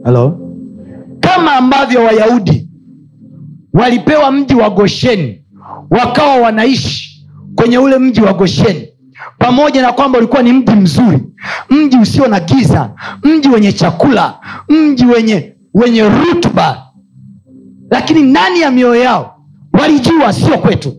Halo 0.03 0.39
kama 1.19 1.53
ambavyo 1.55 2.03
wayahudi 2.03 2.69
walipewa 3.73 4.31
mji 4.31 4.55
wa 4.55 4.69
gosheni 4.69 5.45
wakawa 5.89 6.35
wanaishi 6.35 7.27
kwenye 7.55 7.77
ule 7.77 7.97
mji 7.97 8.21
wa 8.21 8.33
gosheni 8.33 8.88
pamoja 9.37 9.81
na 9.81 9.91
kwamba 9.91 10.17
ulikuwa 10.17 10.41
ni 10.43 10.53
mji 10.53 10.71
mzuri 10.71 11.19
mji 11.69 11.97
usio 11.97 12.27
na 12.27 12.39
giza 12.39 12.89
mji 13.23 13.49
wenye 13.49 13.73
chakula 13.73 14.33
mji 14.69 15.05
wenye 15.05 15.55
wenye 15.73 16.03
rutuba. 16.09 16.83
Lakini 17.91 18.21
ndani 18.21 18.59
ya 18.61 18.71
mioyo 18.71 19.01
yao 19.03 19.35
walijua 19.73 20.33
sio 20.33 20.57
kwetu. 20.57 20.95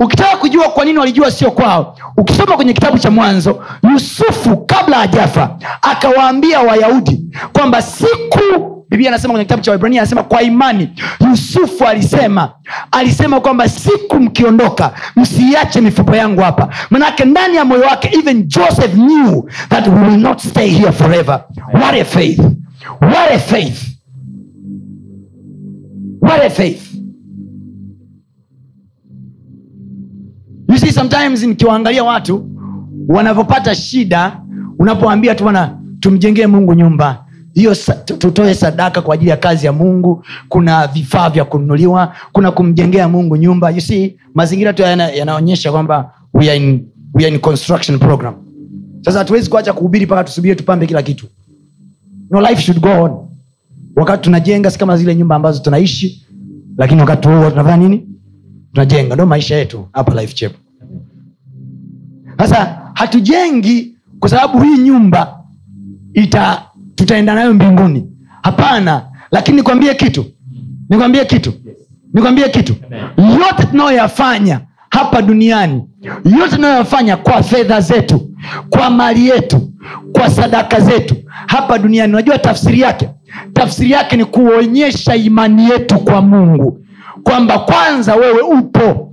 Ukitaka 0.00 0.36
kujua 0.36 0.68
kwa 0.68 0.84
nini 0.84 0.98
walijua 0.98 1.30
sio 1.30 1.50
kwao 1.50 1.96
ukisoma 2.16 2.56
kwenye 2.56 2.72
kitabu 2.72 2.98
cha 2.98 3.10
mwanzo 3.10 3.64
yusufu 3.92 4.56
kabla 4.56 4.96
hajafa 4.98 5.56
akawaambia 5.82 6.60
wayahudi 6.60 7.24
kwamba 7.52 7.82
siku 7.82 8.71
biblia 8.92 9.08
anasema 9.10 9.32
kwenye 9.32 9.44
kitabu 9.44 9.62
cha 9.62 9.70
waibrania 9.70 10.00
anasema 10.02 10.22
kwa 10.22 10.42
imani 10.42 10.88
yusufu 11.30 11.84
alisema 11.84 12.52
alisema 12.90 13.40
kwamba 13.40 13.68
siku 13.68 14.20
mkiondoka 14.20 14.94
msiache 15.16 15.80
mifupa 15.80 16.16
yangu 16.16 16.40
hapa. 16.40 16.68
Manake 16.90 17.24
ndani 17.24 17.56
ya 17.56 17.64
moyo 17.64 17.80
wake 17.82 18.10
even 18.18 18.42
joseph 18.48 18.92
knew 18.94 19.42
that 19.68 19.86
we 19.86 19.94
will 20.08 20.18
not 20.20 20.38
stay 20.40 20.68
here 20.68 20.92
forever. 20.92 21.44
What 21.74 21.94
a 22.00 22.04
faith. 22.04 22.38
What 23.00 23.32
a 23.34 23.38
faith. 23.38 23.82
What 26.20 26.44
a 26.46 26.50
faith. 26.50 26.94
You 30.68 30.78
see 30.78 30.92
sometimes 30.92 31.42
nikiwaangalia 31.42 32.04
watu 32.04 32.48
wanavyopata 33.08 33.74
shida 33.74 34.40
unapoambia 34.78 35.34
tu 35.34 35.44
bana 35.44 35.78
tumjengee 36.00 36.46
mungu 36.46 36.74
nyumba 36.74 37.24
hiyo 37.54 37.74
tutoe 38.18 38.54
sadaka 38.54 39.02
kwa 39.02 39.14
ajili 39.14 39.30
ya 39.30 39.36
kazi 39.36 39.66
ya 39.66 39.72
mungu. 39.72 40.24
Kuna 40.48 40.86
vifaa 40.86 41.30
vya 41.30 41.44
kununuliwa 41.44 42.14
kuna 42.32 42.50
kumjengea 42.50 43.08
mungu 43.08 43.36
nyumba. 43.36 43.70
You 43.70 43.80
see 43.80 44.16
mazingira 44.34 44.72
tu 44.72 44.82
yana- 44.82 45.10
yanaonyesha 45.10 45.72
kwamba 45.72 46.12
we 46.34 46.50
are 46.50 46.56
in, 46.56 46.86
we 47.14 47.24
are 47.24 47.34
in 47.34 47.40
construction 47.40 47.98
program. 47.98 48.34
Sasa 49.04 49.18
hatuwezi 49.18 49.50
kuacha 49.50 49.72
kuhubiri 49.72 50.06
mpaka 50.06 50.24
tusubiri 50.24 50.56
tupambe 50.56 50.86
kila 50.86 51.02
kitu. 51.02 51.26
No 52.30 52.40
life 52.40 52.62
should 52.62 52.80
go 52.80 53.02
on. 53.02 53.28
Wakati 53.96 54.22
tunajenga 54.22 54.70
si 54.70 54.78
kama 54.78 54.96
zile 54.96 55.14
nyumba 55.14 55.36
ambazo 55.36 55.62
tunaishi 55.62 56.26
lakini 56.78 57.00
wakati 57.00 57.28
huo 57.28 57.50
tunafanya 57.50 57.76
nini? 57.76 58.06
Tunajenga. 58.72 59.14
Ndo 59.14 59.26
maisha 59.26 59.56
yetu 59.56 59.88
hapa 59.92 60.20
life 60.20 60.34
chep 60.34 60.52
sasa 62.38 62.78
hatujengi 62.94 63.94
kwa 64.20 64.28
sababu 64.30 64.62
hii 64.62 64.78
nyumba 64.78 65.38
ita 66.14 66.62
tutaenda 67.02 67.34
nayo 67.34 67.54
mbinguni. 67.54 68.06
Hapana 68.42 69.02
lakini 69.30 69.56
nikwambie 69.56 69.94
kitu. 69.94 70.24
Nikwambie 70.88 71.24
kitu. 71.24 71.52
Nikwambie 72.14 72.48
kitu. 72.48 72.74
Yote 73.18 73.66
tunayoyafanya 73.70 74.60
hapa 74.90 75.22
duniani 75.22 75.82
yote 76.38 76.56
tunayoyafanya 76.56 77.16
kwa 77.16 77.42
fedha 77.42 77.80
zetu 77.80 78.28
kwa 78.70 78.90
mali 78.90 79.28
yetu 79.28 79.68
kwa 80.12 80.30
sadaka 80.30 80.80
zetu 80.80 81.16
hapa 81.46 81.78
duniani. 81.78 82.12
Unajua 82.12 82.38
tafsiri 82.38 82.80
yake? 82.80 83.08
Tafsiri 83.52 83.90
yake 83.90 84.16
ni 84.16 84.24
kuonyesha 84.24 85.16
imani 85.16 85.70
yetu 85.70 85.98
kwa 85.98 86.22
mungu. 86.22 86.78
Kwamba 87.22 87.58
kwanza 87.58 88.14
wewe 88.14 88.40
upo. 88.40 89.12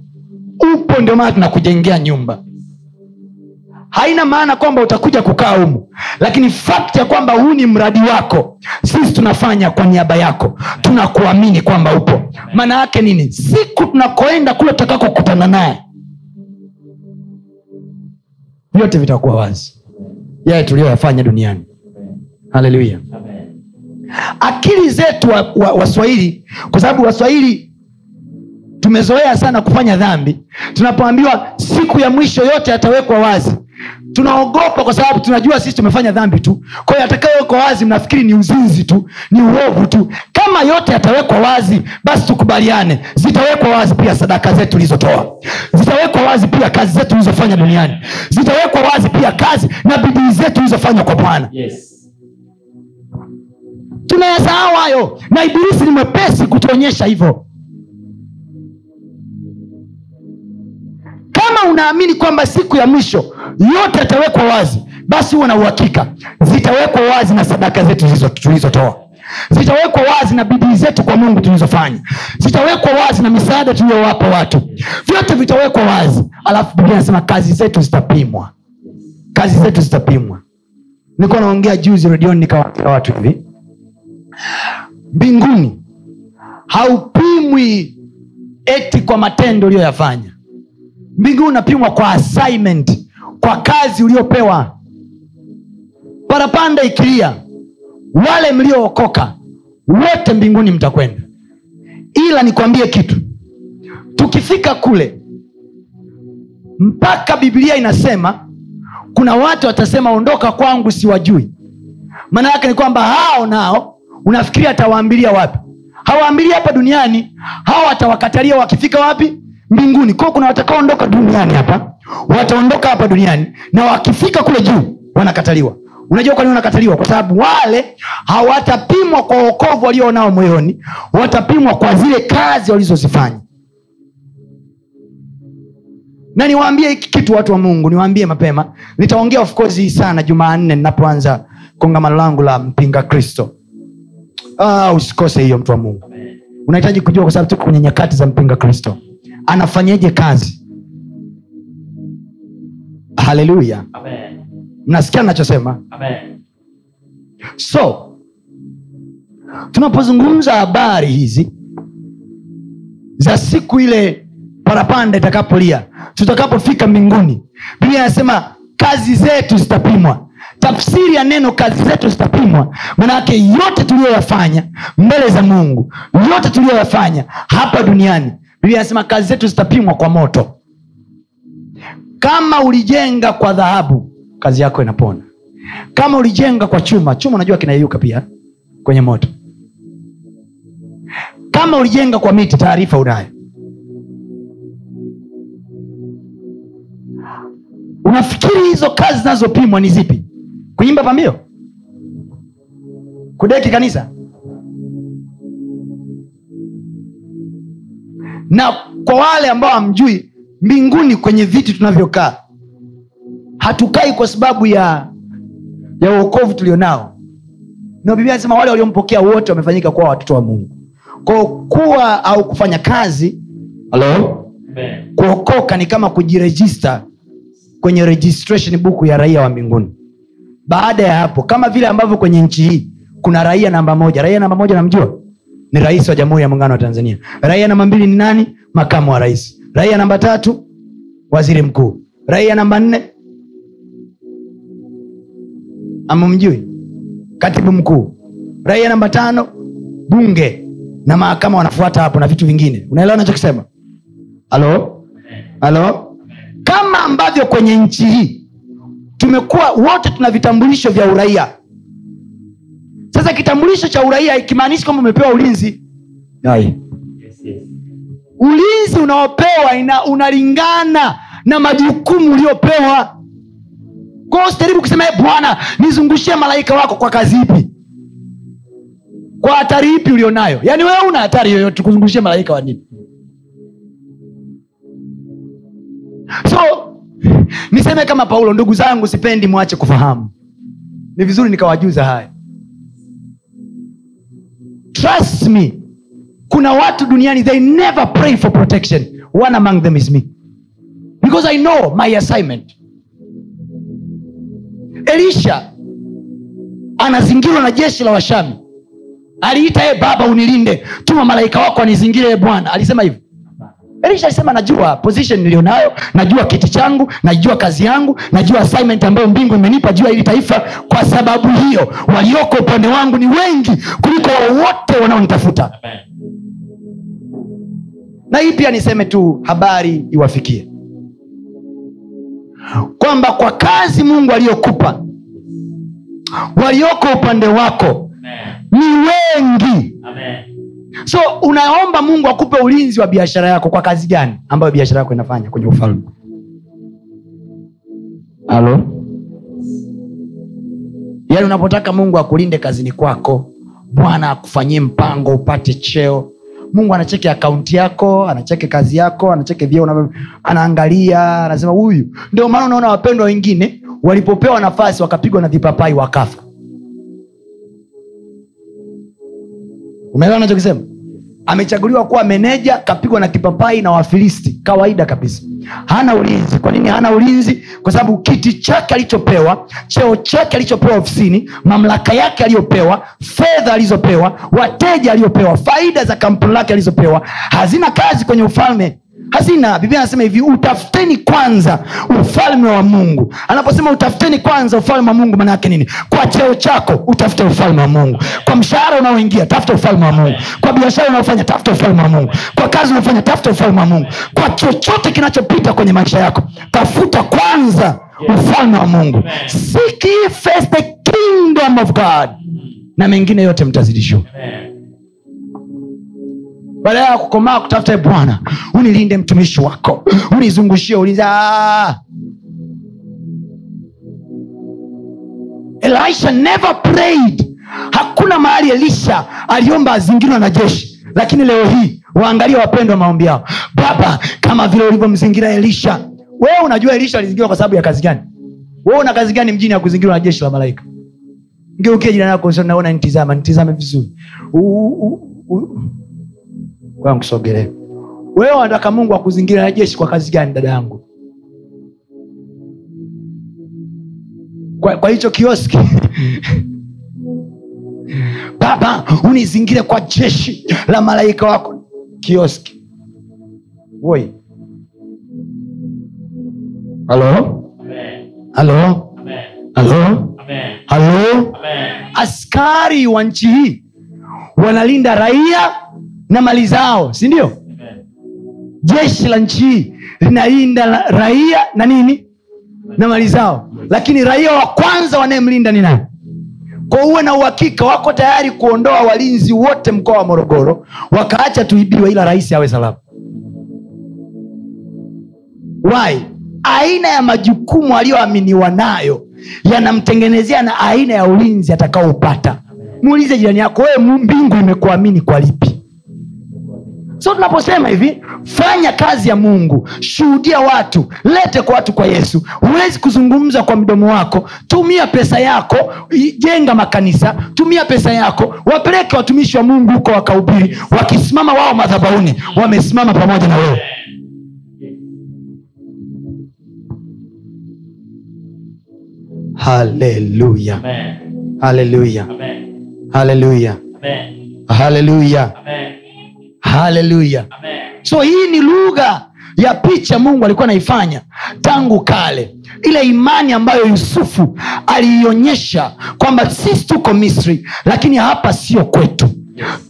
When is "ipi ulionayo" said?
279.96-280.60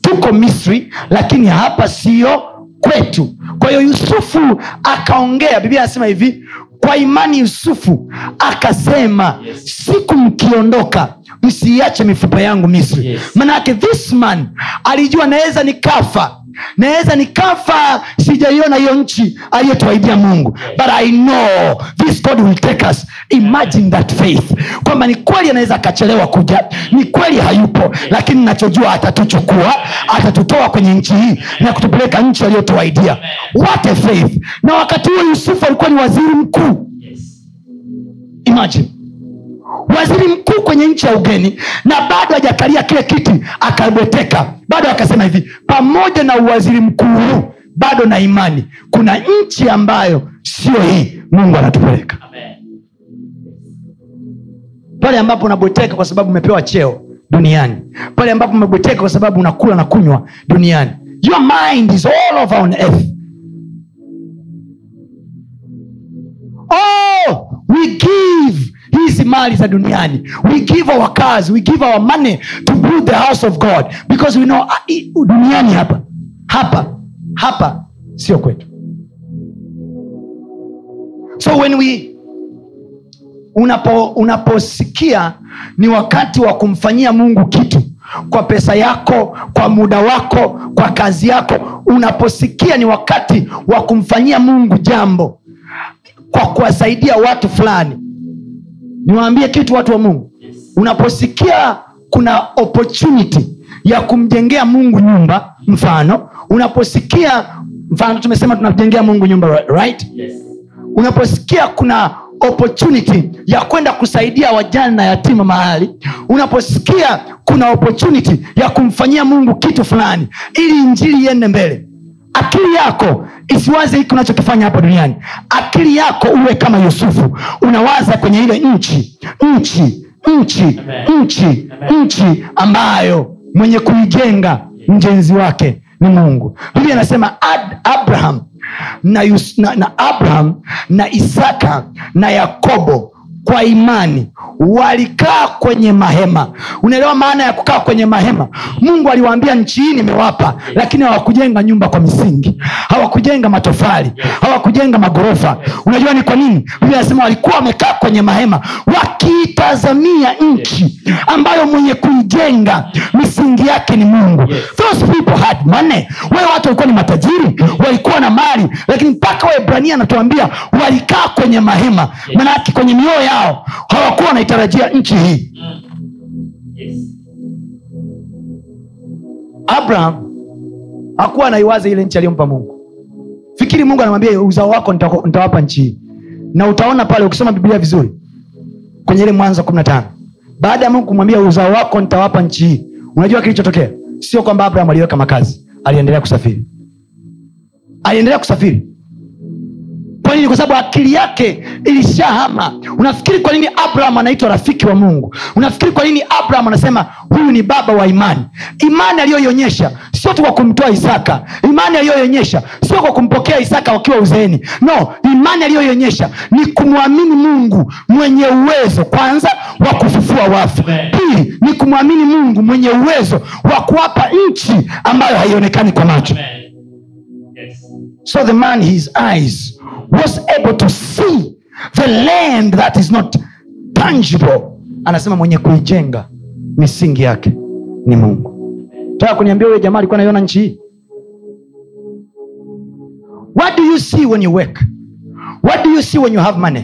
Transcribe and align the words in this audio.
Tuko 0.01 0.31
misri 0.33 0.93
lakini 1.09 1.47
hapa 1.47 1.87
sio 1.87 2.41
kwetu. 2.81 3.35
Kwa 3.59 3.69
hiyo 3.69 3.81
yusufu 3.81 4.61
akaongea 4.83 5.59
biblia 5.59 5.81
anasema 5.81 6.05
hivi 6.05 6.43
kwa 6.79 6.97
imani 6.97 7.39
yusufu 7.39 8.13
akasema 8.39 9.39
siku 9.63 10.13
mkiondoka 10.17 11.15
msiiache 11.43 12.03
mifupa 12.03 12.41
yangu 12.41 12.67
misri. 12.67 13.05
Yes. 13.07 13.21
manake 13.35 13.73
this 13.73 14.11
man 14.13 14.47
alijua 14.83 15.27
naweza 15.27 15.63
nikafa 15.63 16.38
naweza 16.77 17.15
nikafa 17.15 18.01
sijaiona 18.25 18.75
hiyo 18.75 18.93
nchi 18.95 19.39
aliyotuaidia 19.51 20.15
mungu. 20.15 20.51
But 20.77 20.87
i 20.99 21.11
know 21.11 21.81
this 22.05 22.23
god 22.23 22.39
will 22.39 22.55
take 22.55 22.85
us. 22.85 23.05
Imagine 23.29 23.89
that 23.89 24.13
faith. 24.15 24.53
Kwamba 24.83 25.07
ni 25.07 25.15
kweli 25.15 25.49
anaweza 25.49 25.75
akachelewa 25.75 26.27
kuja 26.27 26.63
ni 26.91 27.03
kweli 27.05 27.39
hayupo 27.39 27.95
lakini 28.09 28.45
nachojua 28.45 28.93
atatuchukua 28.93 29.73
atatutoa 30.07 30.69
kwenye 30.69 30.93
nchi 30.93 31.13
hii 31.13 31.43
na 31.59 31.73
kutupeleka 31.73 32.21
nchi 32.21 32.45
aliyotuaidia 32.45 33.17
what 33.55 33.85
a 33.85 33.95
faith. 33.95 34.37
Na 34.63 34.73
wakati 34.73 35.09
huo 35.09 35.23
yusufu 35.29 35.65
alikuwa 35.65 35.89
ni 35.89 35.95
waziri 35.95 36.27
mkuu. 36.35 36.89
Yes. 36.99 37.19
imagine 38.45 38.85
waziri 39.97 40.27
mkuu 40.27 40.61
kwenye 40.61 40.87
nchi 40.87 41.05
ya 41.05 41.15
ugeni 41.15 41.59
na 41.85 41.95
bado 42.01 42.33
hajakalia 42.33 42.83
kile 42.83 43.03
kiti 43.03 43.31
akabweteka 43.59 44.53
bado 44.69 44.89
akasema 44.89 45.23
hivi 45.23 45.49
pamoja 45.67 46.23
na 46.23 46.37
uwaziri 46.37 46.81
mkuu 46.81 47.43
bado 47.75 48.05
na 48.05 48.19
imani. 48.19 48.65
Kuna 48.91 49.17
nchi 49.45 49.69
ambayo 49.69 50.29
sio 50.43 50.81
hii. 50.81 51.21
Mungu 51.31 51.57
anatupeleka. 51.57 52.17
Pale 55.01 55.19
ambapo 55.19 55.45
unabweteka 55.45 55.95
kwa 55.95 56.05
sababu 56.05 56.29
umepewa 56.29 56.61
cheo 56.61 57.01
duniani. 57.31 57.75
Pale 58.15 58.31
ambapo 58.31 58.53
umebweteka 58.53 58.99
kwa 58.99 59.09
sababu 59.09 59.39
unakula 59.39 59.75
na 59.75 59.83
kunywa 59.83 60.27
duniani. 60.47 60.91
Your 61.21 61.39
mind 61.41 61.91
is 61.93 62.05
all 62.05 62.43
over 62.43 62.59
on 62.61 62.73
earth 62.73 63.05
mali 69.29 69.55
za 69.55 69.67
duniani. 69.67 70.23
We 70.43 70.59
give 70.59 70.89
our 70.91 71.13
cars 71.13 71.49
we 71.49 71.61
give 71.61 71.85
our 71.85 71.99
money 71.99 72.39
to 72.65 72.73
build 72.73 73.05
the 73.05 73.15
house 73.15 73.47
of 73.47 73.57
god. 73.59 73.85
Because 74.07 74.39
we 74.39 74.45
know 74.45 74.61
ah, 74.69 74.83
duniani 75.25 75.73
hapa. 75.73 76.01
Hapa. 76.47 76.85
Hapa 77.35 77.85
sio 78.15 78.39
kwetu. 78.39 78.65
So 81.37 81.57
when 81.57 81.77
we 81.77 82.09
unapo 83.55 84.25
ni 85.77 85.87
wakati 85.87 86.41
wa 86.41 86.53
kumfanyia 86.53 87.13
mungu 87.13 87.45
kitu 87.45 87.81
kwa 88.29 88.43
pesa 88.43 88.75
yako 88.75 89.37
kwa 89.53 89.69
muda 89.69 89.99
wako 89.99 90.59
kwa 90.75 90.89
kazi 90.89 91.27
yako 91.27 91.83
unaposikia 91.85 92.77
ni 92.77 92.85
wakati 92.85 93.47
wa 93.67 93.81
kumfanyia 93.83 94.39
mungu 94.39 94.77
jambo 94.77 95.39
kwa 96.31 96.45
kuwasaidia 96.47 97.15
watu 97.15 97.49
fulani 97.49 97.98
niwaambie 99.09 99.47
kitu 99.47 99.73
watu 99.73 99.91
wa 99.91 99.97
mungu. 99.97 100.31
Unaposikia 100.75 101.77
kuna 102.09 102.41
opportunity 102.55 103.47
ya 103.83 104.01
kumjengea 104.01 104.65
mungu 104.65 104.99
nyumba 104.99 105.55
mfano 105.67 106.29
unaposikia 106.49 107.45
mfano 107.89 108.19
tumesema 108.19 108.55
tunamjengea 108.55 109.03
mungu 109.03 109.27
nyumba 109.27 109.61
right? 109.67 110.07
Yes. 110.15 110.33
unaposikia 110.95 111.67
kuna 111.67 112.11
opportunity 112.39 113.29
ya 113.45 113.61
kwenda 113.61 113.93
kusaidia 113.93 114.51
wajani 114.51 114.95
na 114.95 115.03
yatima 115.03 115.43
mahali 115.43 115.89
unaposikia 116.29 117.19
kuna 117.45 117.71
opportunity 117.71 118.45
ya 118.55 118.69
kumfanyia 118.69 119.25
mungu 119.25 119.55
kitu 119.55 119.85
fulani 119.85 120.27
ili 120.53 120.79
injili 120.79 121.23
iende 121.23 121.47
mbele 121.47 121.85
akili 122.33 122.75
yako 122.75 123.27
isiwaze 123.47 123.97
hiki 123.97 124.13
unachokifanya 124.13 124.65
hapa 124.65 124.81
duniani. 124.81 125.15
Akili 125.49 125.97
yako 125.97 126.27
uwe 126.27 126.55
kama 126.55 126.77
yusufu. 126.77 127.37
Unawaza 127.61 128.17
kwenye 128.17 128.43
ile 128.43 128.59
nchi 128.59 129.19
nchi 129.55 130.05
nchi 130.39 130.79
nchi 131.21 131.69
nchi 132.03 132.45
ambayo 132.55 133.35
mwenye 133.55 133.79
kuijenga 133.79 134.59
mjenzi 134.87 135.33
wake 135.33 135.81
ni 135.99 136.09
mungu. 136.09 136.57
Biblia 136.75 136.93
anasema 136.95 137.35
abraham 137.83 138.41
na, 139.03 139.23
na, 139.57 139.75
na 139.75 139.97
abraham 139.97 140.55
na 140.89 141.11
isaka 141.11 141.83
na 142.13 142.29
yakobo 142.31 143.11
kwa 143.51 143.63
imani 143.63 144.27
walikaa 144.59 145.47
kwenye 145.47 145.91
mahema. 145.91 146.47
Unaelewa 146.83 147.15
maana 147.15 147.43
ya 147.43 147.53
kukaa 147.53 147.79
kwenye 147.79 148.05
mahema? 148.05 148.47
Mungu 148.81 149.09
aliwaambia 149.09 149.55
nchi 149.55 149.81
hii 149.81 149.93
nimewapa 149.93 150.53
lakini 150.75 151.03
hawakujenga 151.03 151.63
nyumba 151.63 151.89
kwa 151.89 151.99
misingi 151.99 152.57
hawakujenga 152.89 153.49
matofali 153.49 154.11
hawakujenga 154.41 154.97
magorofa. 154.97 155.57
Unajua 155.85 156.13
ni 156.13 156.21
kwa 156.23 156.35
nini? 156.35 156.65
Biblia 156.81 156.99
anasema 156.99 157.23
walikuwa 157.23 157.55
wamekaa 157.55 157.93
kwenye 157.93 158.21
mahema 158.21 158.61
wakiitazamia 158.97 160.33
nchi 160.33 161.01
ambayo 161.27 161.65
mwenye 161.65 161.93
kuijenga 161.93 162.85
misingi 163.13 163.67
yake 163.67 163.95
ni 163.95 164.05
mungu. 164.05 164.47
Those 164.77 165.05
people 165.05 165.35
had 165.45 165.57
money. 165.65 166.07
Wale 166.31 166.47
watu 166.53 166.67
walikuwa 166.67 166.85
ni 166.87 166.93
matajiri 166.93 167.63
walikuwa 167.85 168.19
na 168.19 168.29
mali 168.29 168.67
lakini 168.87 169.09
mpaka 169.09 169.47
waebrania 169.47 169.93
anatuambia 169.95 170.49
walikaa 170.83 171.27
kwenye 171.35 171.59
mahema. 171.59 172.07
Manake 172.35 172.71
kwenye 172.71 172.93
mioyo 172.93 173.21
yao 173.21 173.38
hawakuwa 173.89 174.27
wanaitarajia 174.27 174.89
nchi 174.89 175.15
hii. 175.15 175.51
Abraham 179.67 180.25
hakuwa 181.17 181.47
anaiwaza 181.47 181.89
ile 181.89 182.05
nchi 182.05 182.17
aliyompa 182.17 182.45
mungu. 182.45 182.75
Fikiri 183.55 183.83
mungu 183.83 184.01
anamwambia 184.01 184.41
uzao 184.41 184.69
wako 184.69 184.93
nitawapa 184.93 185.61
nchi 185.61 185.81
hii. 185.81 185.99
Na 186.53 186.67
utaona 186.67 187.05
pale 187.05 187.25
ukisoma 187.25 187.51
biblia 187.51 187.79
vizuri 187.79 188.09
kwenye 189.05 189.23
ile 189.23 189.31
mwanzo 189.31 189.63
kumi 189.63 189.75
na 189.75 189.83
tano 189.83 190.07
baada 190.59 190.85
ya 190.85 190.91
mungu 190.91 191.05
kumwambia 191.07 191.39
uzao 191.41 191.71
wako 191.71 192.01
nitawapa 192.01 192.41
nchi 192.41 192.67
hii. 192.67 192.85
Unajua 193.15 193.41
kilichotokea? 193.41 193.89
Sio 194.19 194.43
kwamba 194.43 194.65
abraham 194.65 194.89
aliweka 194.89 195.15
makazi 195.17 195.65
aliendelea 195.83 196.21
kusafiri. 196.21 196.65
Aliendelea 198.03 198.39
kusafiri 198.39 198.88
kwa 200.29 200.35
nini? 200.35 200.47
Kwa 200.47 200.57
sababu 200.57 200.79
akili 200.87 201.13
yake 201.13 201.63
ilishahama. 201.85 202.73
Unafikiri 202.97 203.39
kwa 203.39 203.53
nini 203.53 203.67
abraham 203.89 204.17
anaitwa 204.17 204.49
rafiki 204.49 204.85
wa 204.85 204.95
mungu? 204.95 205.35
Unafikiri 205.55 205.91
kwa 205.91 206.03
nini 206.03 206.23
abraham 206.43 206.67
anasema 206.67 207.05
huyu 207.29 207.51
ni 207.51 207.63
baba 207.63 207.93
wa 207.93 208.07
imani 208.07 208.41
imani 208.79 209.21
aliyoionyesha 209.21 209.91
sio 210.13 210.33
tu 210.33 210.41
kwa 210.41 210.51
kumtoa 210.51 210.89
isaka. 210.89 211.41
Imani 211.63 211.97
aliyoionyesha 211.97 212.61
sio 212.87 213.01
kwa 213.01 213.11
kumpokea 213.13 213.59
isaka 213.59 213.91
wakiwa 213.91 214.17
uzeeni. 214.17 214.59
No 214.81 215.13
imani 215.23 215.63
aliyoionyesha 215.63 216.29
ni 216.51 216.65
kumwamini 216.65 217.35
mungu 217.35 217.93
mwenye 218.09 218.47
uwezo 218.47 219.05
kwanza 219.05 219.51
wa 219.79 219.93
kufufua 219.93 220.43
wafu. 220.43 220.83
Pili 220.83 221.57
ni 221.61 221.73
kumwamini 221.73 222.23
mungu 222.23 222.61
mwenye 222.63 222.89
uwezo 222.89 223.41
wa 223.63 223.81
kuwapa 223.81 224.29
nchi 224.49 224.73
ambayo 225.03 225.37
haionekani 225.37 225.91
kwa 225.91 226.05
macho. 226.05 226.33
Amen. 226.33 226.68
So 228.23 228.43
the 228.43 228.53
man, 228.53 228.81
his 228.81 229.09
eyes 229.15 229.79
was 230.11 230.39
able 230.59 230.73
to 230.77 230.89
see 230.89 231.55
the 231.95 232.07
land 232.07 232.73
that 232.73 232.97
is 232.97 233.11
not 233.11 233.35
tangible. 233.93 234.61
Anasema 235.05 235.35
mwenye 235.35 235.57
kuijenga 235.57 236.29
misingi 236.77 237.21
yake 237.21 237.53
ni 238.05 238.15
Mungu. 238.15 238.55
Taka 239.17 239.35
kuniambia 239.35 239.67
huyo 239.67 239.79
jamaa 239.79 239.99
alikuwa 239.99 240.15
anaiona 240.19 240.39
nchi 240.39 240.59
hii? 240.59 240.79
What 243.55 243.77
do 243.77 243.83
you 243.83 243.99
see 243.99 244.25
when 244.25 244.41
you 244.43 244.53
work? 244.53 244.79
What 245.63 245.83
do 245.83 245.89
you 245.91 246.01
see 246.03 246.17
when 246.19 246.33
you 246.33 246.39
have 246.39 246.59
money? 246.59 246.83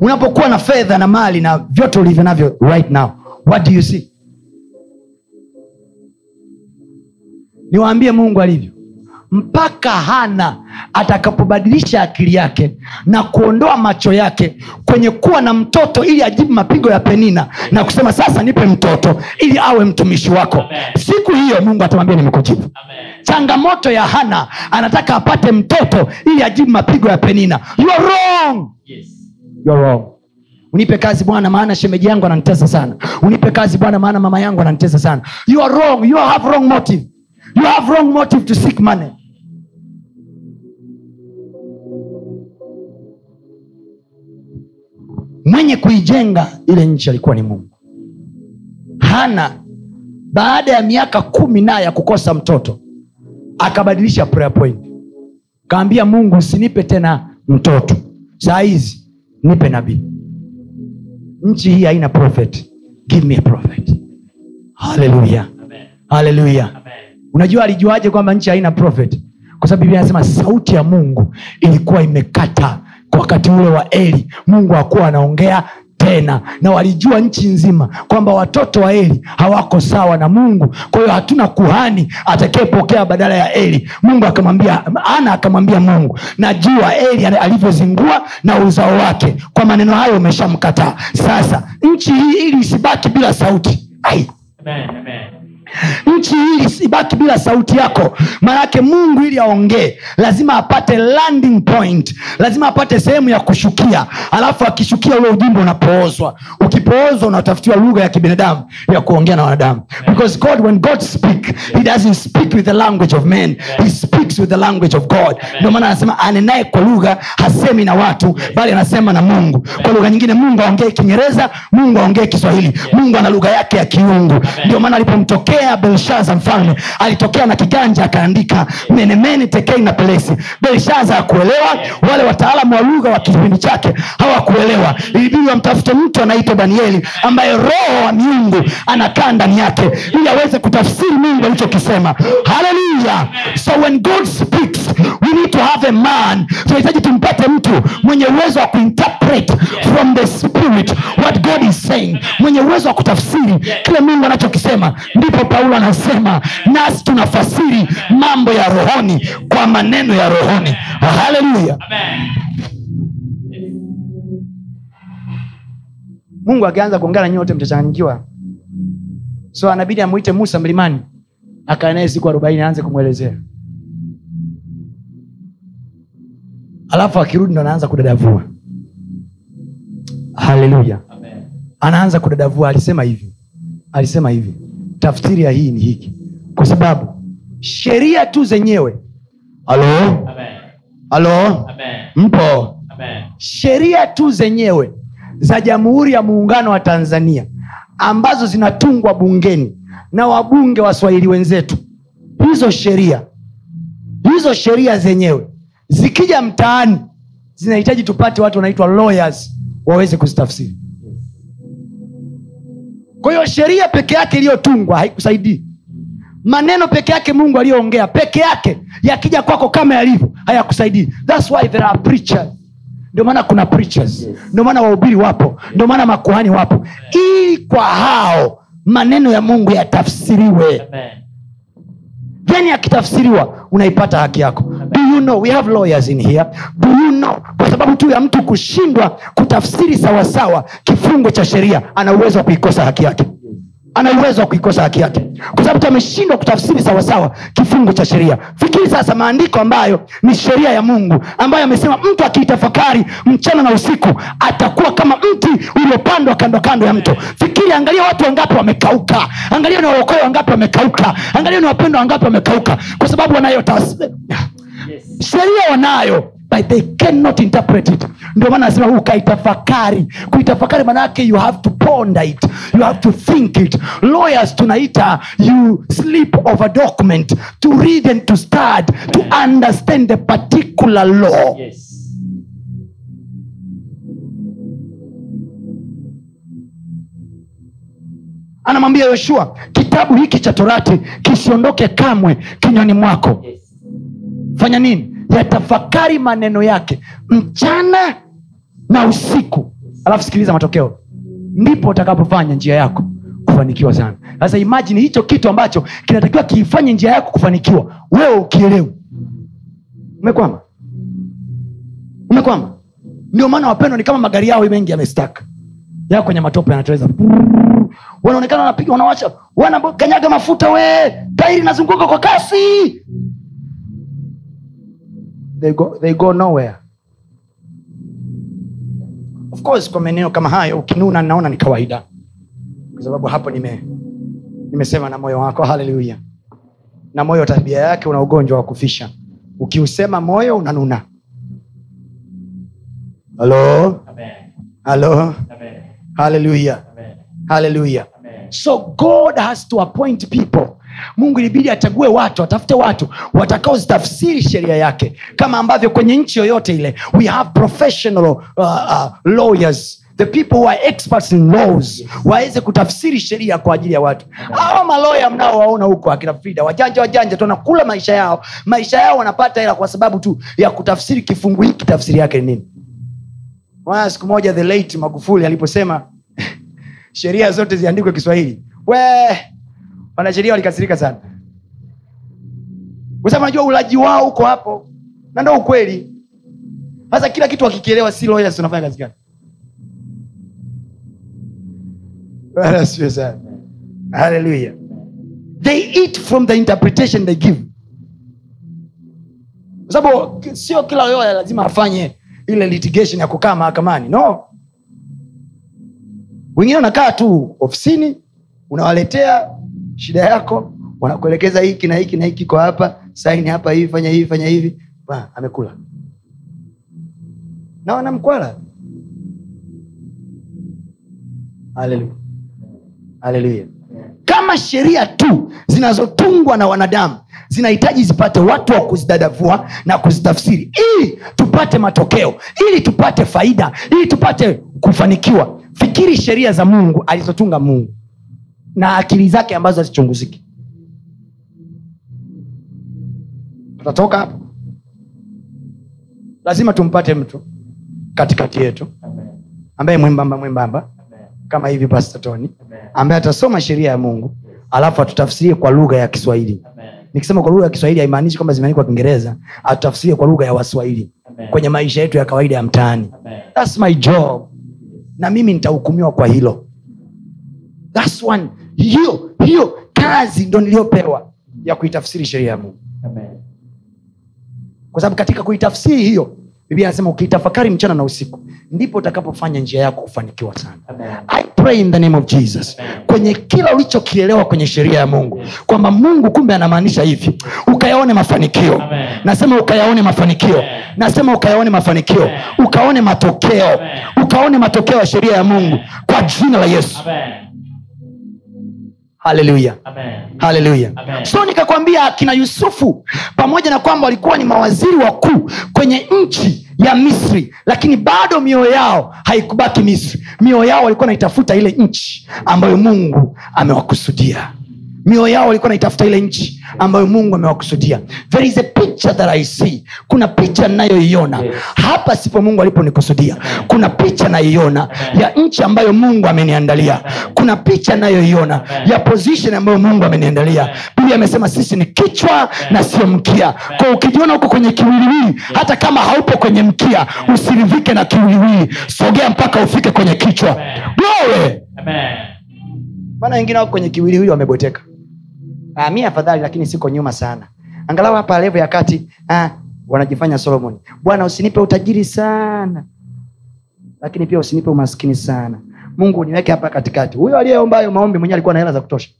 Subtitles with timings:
[0.00, 3.10] Unapokuwa na fedha na mali na vyote ulivyo navyo right now,
[3.46, 4.10] what do you see?
[7.72, 8.70] niwaambie mungu alivyo
[9.30, 10.56] mpaka hana
[10.92, 17.00] atakapobadilisha akili yake na kuondoa macho yake kwenye kuwa na mtoto ili ajibu mapigo ya
[17.00, 20.60] penina na kusema sasa nipe mtoto ili awe mtumishi wako.
[20.60, 20.80] Amen.
[20.98, 22.70] siku hiyo mungu atamwambia nimekujibu.
[23.22, 27.60] Changamoto ya hana anataka apate mtoto ili ajibu mapigo ya penina.
[27.78, 28.70] You are wrong.
[28.84, 29.06] Yes.
[29.66, 30.02] you are wrong.
[30.72, 32.96] Unipe kazi bwana maana shemeji yangu ananitesa sana.
[33.22, 35.22] Unipe kazi bwana maana mama yangu ananitesa sana.
[35.46, 36.04] You are wrong.
[36.08, 37.04] You have wrong motive
[37.56, 39.10] you have wrong motive to seek money.
[45.44, 47.68] Mwenye kuijenga ile nchi alikuwa ni mungu.
[48.98, 49.62] Hana.
[50.32, 52.78] Baada ya miaka kumi naye ya kukosa mtoto
[53.58, 54.78] akabadilisha prayer point.
[55.68, 57.96] Kaambia mungu usinipe tena mtoto.
[58.38, 59.08] Saa hizi
[59.42, 60.00] nipe nabii.
[61.42, 62.70] Nchi hii haina prophet.
[63.08, 64.00] Give me a prophet.
[64.74, 65.48] Haleluya
[66.08, 66.82] haleluya
[67.36, 69.20] unajua alijuaje kwamba nchi haina prophet?
[69.58, 72.78] Kwa sababu biblia anasema sauti ya mungu ilikuwa imekata
[73.10, 74.26] kwa wakati ule wa eli.
[74.46, 75.62] Mungu hakuwa anaongea
[75.96, 76.40] tena.
[76.62, 80.74] Na walijua nchi nzima kwamba watoto wa eli hawako sawa na mungu.
[80.90, 83.90] Kwa hiyo hatuna kuhani atakayepokea badala ya eli.
[84.02, 84.82] Mungu akamwambia
[85.18, 89.36] ana akamwambia mungu najua eli alivyozingua na uzao wake.
[89.52, 90.94] Kwa maneno hayo umeshamkataa.
[91.14, 91.62] Sasa
[91.94, 93.88] nchi hii ili isibaki bila sauti.
[94.02, 94.30] Ai
[94.66, 94.90] Amen.
[94.90, 95.35] Amen.
[96.18, 98.16] Nchi hii ibaki bila sauti yako.
[98.40, 102.14] Maanake mungu ili aongee lazima apate landing point.
[102.38, 104.06] Lazima apate sehemu ya kushukia.
[104.30, 106.34] Alafu akishukia ule ujumbe unapoozwa.
[106.60, 108.62] Ukipoozwa unatafutiwa lugha ya kibinadamu
[108.92, 109.80] ya kuongea na wanadamu.
[110.08, 113.56] Because god when god speak he doesn't speak with the language of men.
[113.84, 115.36] He speaks with the language of god.
[115.58, 119.66] Ndio maana anasema anenaye kwa lugha hasemi na watu bali anasema na mungu.
[119.82, 122.72] Kwa lugha nyingine mungu aongee kiingereza mungu aongee kiswahili.
[122.92, 124.34] Mungu ana lugha yake ya kiungu.
[124.64, 130.32] Ndio maana alipomtokea belshaza mfalme alitokea na kiganja akaandika menemene tekei na pelesi.
[130.62, 131.76] Belshaza akuelewa
[132.10, 134.94] wale wataalamu wa lugha wa kipindi chake hawakuelewa.
[135.14, 139.82] Ilibidi wamtafute mtu anaitwa danieli ambaye roho wa miungu anakaa ndani yake
[140.12, 142.14] ili aweze kutafsiri mungu alichokisema.
[142.44, 143.26] Haleluya
[143.64, 144.80] so when god speaks
[145.22, 146.46] we need to have a man.
[146.62, 147.70] Tunahitaji tumpate mtu
[148.02, 149.52] mwenye uwezo wa kuinterpret
[149.82, 150.94] from the spirit
[152.56, 154.94] mwenye uwezo wa kutafsiri kile mungu anachokisema.
[155.14, 156.40] Ndipo paulo anasema
[156.72, 157.88] nasi tunafasiri
[158.20, 160.70] mambo ya rohoni kwa maneno ya rohoni.
[161.00, 161.78] Haleluya
[166.46, 168.24] mungu akianza kuongea na nyote mtachanganyikiwa.
[169.52, 171.00] So anabidi amwite musa mlimani
[171.66, 173.36] akae naye siku arobaini aanze kumwelezea.
[176.88, 178.42] Alafu akirudi ndo anaanza kudadavua.
[180.34, 181.00] Haleluya.
[181.80, 183.32] Anaanza kudadavua alisema hivi.
[183.92, 184.54] Alisema hivi.
[184.98, 186.12] Tafsiri ya hii ni hiki.
[186.54, 187.22] Kwa sababu
[187.60, 188.96] sheria tu zenyewe.
[189.66, 190.28] Halo?
[191.10, 191.70] Halo?
[192.16, 192.80] Mpo?
[192.88, 193.22] Amen.
[193.38, 194.90] sheria tu zenyewe
[195.38, 197.46] za jamhuri ya muungano wa tanzania
[197.98, 199.76] ambazo zinatungwa bungeni
[200.12, 201.76] na wabunge waswahili wenzetu.
[202.50, 203.22] Hizo sheria
[204.34, 205.46] hizo sheria zenyewe
[205.88, 206.98] zikija mtaani
[207.54, 209.50] zinahitaji tupate watu wanaitwa lawyers
[209.86, 210.76] waweze kuzitafsiri
[213.26, 215.62] kwa hiyo sheria peke yake iliyotungwa haikusaidii.
[216.44, 221.08] Maneno peke yake mungu aliyoongea peke yake yakija kwako kama yalivyo hayakusaidii.
[221.26, 222.48] Thats why there are preachers.
[223.12, 224.28] Ndio maana kuna preachers.
[224.52, 225.60] Ndio maana wahubiri wapo.
[225.74, 226.86] Ndio maana makuhani wapo.
[227.12, 230.78] Ili kwa hao maneno ya mungu yatafsiriwe.
[232.44, 234.62] Then yakitafsiriwa akitafsiriwa unaipata haki yako.
[234.90, 235.40] Do you know?
[235.40, 236.44] We have lawyers in here.
[236.78, 237.36] Do you know
[237.78, 243.04] sababu tu ya mtu kushindwa kutafsiri sawasawa kifungo cha sheria ana uwezo wa kuikosa haki
[243.04, 243.24] yake.
[243.94, 245.20] Ana uwezo wa kuikosa haki yake.
[245.54, 248.38] Kwa sababu tu ameshindwa kutafsiri sawasawa kifungo cha sheria.
[248.56, 254.08] Fikiri sasa maandiko ambayo ni sheria ya mungu ambayo amesema mtu akiitafakari mchana na usiku
[254.40, 257.16] atakuwa kama mti uliopandwa kando kando ya mto.
[257.38, 259.28] Fikiri angalia watu wangapi wamekauka.
[259.50, 261.14] Angalia ni waokoe wangapi wamekauka.
[261.34, 262.78] Angalia ni wapendwa wangapi wamekauka.
[262.98, 263.62] Kwa sababu wanayo
[265.20, 268.04] sheria wanayo but they cannot interpret it.
[268.36, 272.44] Ndio maana anasema ukaitafakari kuitafakari maanaake you have to ponder it.
[272.74, 273.78] You have to think it.
[274.02, 281.04] Lawyers tunaita you sleep a document to read and to start to understand the particular
[281.06, 281.56] law.
[281.58, 281.92] Yes.
[288.64, 293.42] anamwambia yoshua kitabu hiki cha torati kisiondoke kamwe kinywani mwako.
[293.44, 293.60] Yes.
[294.56, 298.16] fanya nini yatafakari maneno yake mchana
[298.88, 299.72] na usiku.
[300.04, 300.98] Alafu sikiliza matokeo.
[301.54, 303.04] Ndipo utakapofanya njia yako
[303.44, 304.16] kufanikiwa sana.
[304.40, 307.94] Sasa imajini hicho kitu ambacho kinatakiwa kiifanye njia yako kufanikiwa.
[308.10, 308.92] Wewe ukielewi.
[310.22, 310.60] Umekwama?
[312.30, 312.70] Umekwama?
[313.32, 315.44] Ndio maana wapendwa ni kama magari yao mengi yamestaka
[316.10, 317.08] yao kwenye matope yanateleza
[318.22, 320.82] wanaonekana wanapiga wanawacha wanakanyaga mafuta we
[321.36, 322.56] tairi nazunguka kwa kasi
[325.60, 326.74] they go, they go nowhere.
[329.52, 332.02] Of course kwa maeneo kama hayo ukinuna naona ni kawaida.
[332.94, 333.84] Kwa sababu hapo nime
[334.70, 336.18] nimesema na moyo wako haleluya
[337.14, 339.10] na moyo tabia yake una ugonjwa wa kufisha.
[339.58, 341.02] Ukiusema moyo unanuna.
[343.38, 344.00] Halo
[344.84, 345.34] halo
[346.14, 346.84] haleluya
[347.48, 348.06] haleluya
[348.48, 350.76] so god has to appoint people
[351.16, 356.94] mungu ilibidi achague watu atafute watu watakaozitafsiri sheria yake kama ambavyo kwenye nchi yoyote ile
[357.12, 360.02] we have professional uh, uh, lawyers.
[360.16, 364.26] The people who are experts in laws waweze kutafsiri sheria kwa ajili ya watu.
[364.30, 368.42] Hawa maloya mnaowaona huko akina frida wajanja wajanja tunakula maisha yao.
[368.64, 372.66] Maisha yao wanapata hela kwa sababu tu ya kutafsiri kifungu hiki tafsiri yake ni nini?
[373.86, 376.02] Maana siku moja the late magufuli aliposema
[377.12, 378.62] sheria zote ziandikwe kiswahili.
[378.86, 378.98] We
[380.16, 381.16] wanasheria walikasirika sana.
[383.22, 384.88] Kwa sababu najua ulaji wao uko hapo
[385.34, 386.12] na ndo ukweli.
[387.10, 389.12] Sasa kila kitu wakikielewa si lawyers tunafanya kazi gani?
[394.12, 394.72] Haleluya
[395.60, 397.64] they eat from the interpretation they give.
[399.86, 404.44] Kwa sababu sio kila lawyer lazima afanye ile litigation ya kukaa mahakamani no.
[406.56, 408.16] Wengine wanakaa tu ofisini
[408.70, 409.50] unawaletea
[409.96, 414.26] shida yako wanakuelekeza hiki na hiki na hiki kwa hapa saini hapa hivi fanya hivi
[414.26, 414.82] fanya hivi.
[415.06, 415.76] Ba, amekula.
[417.84, 418.56] Na wanamkwala.
[423.20, 423.66] Haleluya
[424.24, 427.14] kama sheria tu zinazotungwa na wanadamu
[427.48, 432.34] zinahitaji zipate watu wa kuzidadavua na kuzitafsiri ili tupate matokeo
[432.70, 435.60] ili tupate faida ili tupate kufanikiwa.
[435.72, 437.94] Fikiri sheria za mungu alizotunga mungu
[438.76, 440.44] na akili zake ambazo hazichunguziki.
[443.78, 444.40] Tutatoka hapo.
[446.44, 447.40] Lazima tumpate mtu
[448.14, 448.86] katikati yetu
[449.76, 450.88] ambaye mwembamba mwembamba
[451.48, 452.50] kama hivi pastatoni
[452.94, 454.36] ambaye atasoma sheria ya mungu
[454.70, 456.62] alafu atutafsirie kwa lugha ya kiswahili.
[456.72, 456.86] Amen.
[457.14, 461.10] nikisema kwa lugha ya kiswahili haimaanishi kwamba zimeandikwa kiingereza atutafsirie kwa lugha ya waswahili
[461.50, 463.10] kwenye maisha yetu ya kawaida ya mtaani.
[463.54, 464.42] Thats my job.
[465.18, 466.66] Na mimi nitahukumiwa kwa hilo.
[467.92, 471.30] Thats one hiyo hiyo kazi ndo niliyopewa
[471.64, 472.78] ya kuitafsiri sheria ya mungu
[474.92, 476.36] kwa sababu katika kuitafsiri hiyo
[476.68, 481.08] biblia anasema ukiitafakari mchana na usiku ndipo utakapofanya njia yako kufanikiwa sana Amen.
[481.28, 485.90] I pray in the name of jesus kwenye kila ulichokielewa kwenye sheria ya mungu kwamba
[485.90, 487.38] mungu kumbe anamaanisha hivi
[487.74, 489.06] ukayaone mafanikio Amen.
[489.24, 490.68] nasema ukayaone mafanikio Amen.
[490.96, 492.38] nasema ukayaone mafanikio Amen.
[492.58, 493.88] ukaone matokeo Amen.
[494.22, 497.45] ukaone matokeo ya sheria ya mungu kwa jina la yesu Amen.
[499.26, 499.74] Haleluya
[500.38, 500.90] haleluya
[501.22, 503.04] so nikakwambia akina yusufu
[503.36, 509.14] pamoja na kwamba walikuwa ni mawaziri wakuu kwenye nchi ya misri lakini bado mioyo yao
[509.24, 510.26] haikubaki misri.
[510.40, 514.52] Mioyo yao walikuwa naitafuta ile nchi ambayo mungu amewakusudia
[515.06, 518.00] mioyo yao walikuwa naitafuta ile nchi ambayo mungu amewakusudia.
[518.30, 519.84] There is a picture that i see.
[520.08, 521.42] Kuna picha ninayoiona.
[521.74, 523.36] Hapa sipo mungu aliponikusudia.
[523.66, 524.88] Kuna picha naiona
[525.20, 527.00] ya nchi ambayo mungu ameniandalia.
[527.34, 530.62] Kuna picha nayoiona ya position ambayo mungu ameniandalia.
[530.62, 530.76] Amen.
[530.96, 533.54] biblia amesema sisi ni kichwa na sio mkia.
[533.78, 538.74] Kwa ukijiona huko kwenye kiwiliwili hata kama haupo kwenye mkia usiridhike na kiwiliwili.
[538.86, 540.50] Sogea mpaka ufike kwenye kichwa.
[540.50, 540.82] Amen.
[540.96, 541.60] glory!
[541.76, 542.16] Amen.
[543.20, 544.80] maana wengine wako kwenye kiwiliwili wameboteka
[545.76, 547.48] ah, mi afadhali lakini siko nyuma sana.
[547.88, 549.50] Angalau hapa levo ya kati ah,
[549.88, 550.78] wanajifanya solomon.
[551.02, 552.84] Bwana usinipe utajiri sana.
[554.00, 555.60] Lakini pia usinipe umaskini sana.
[555.98, 557.18] Mungu niweke hapa katikati.
[557.18, 559.10] Huyo aliyeomba hayo maombi mwenyewe alikuwa na hela za kutosha.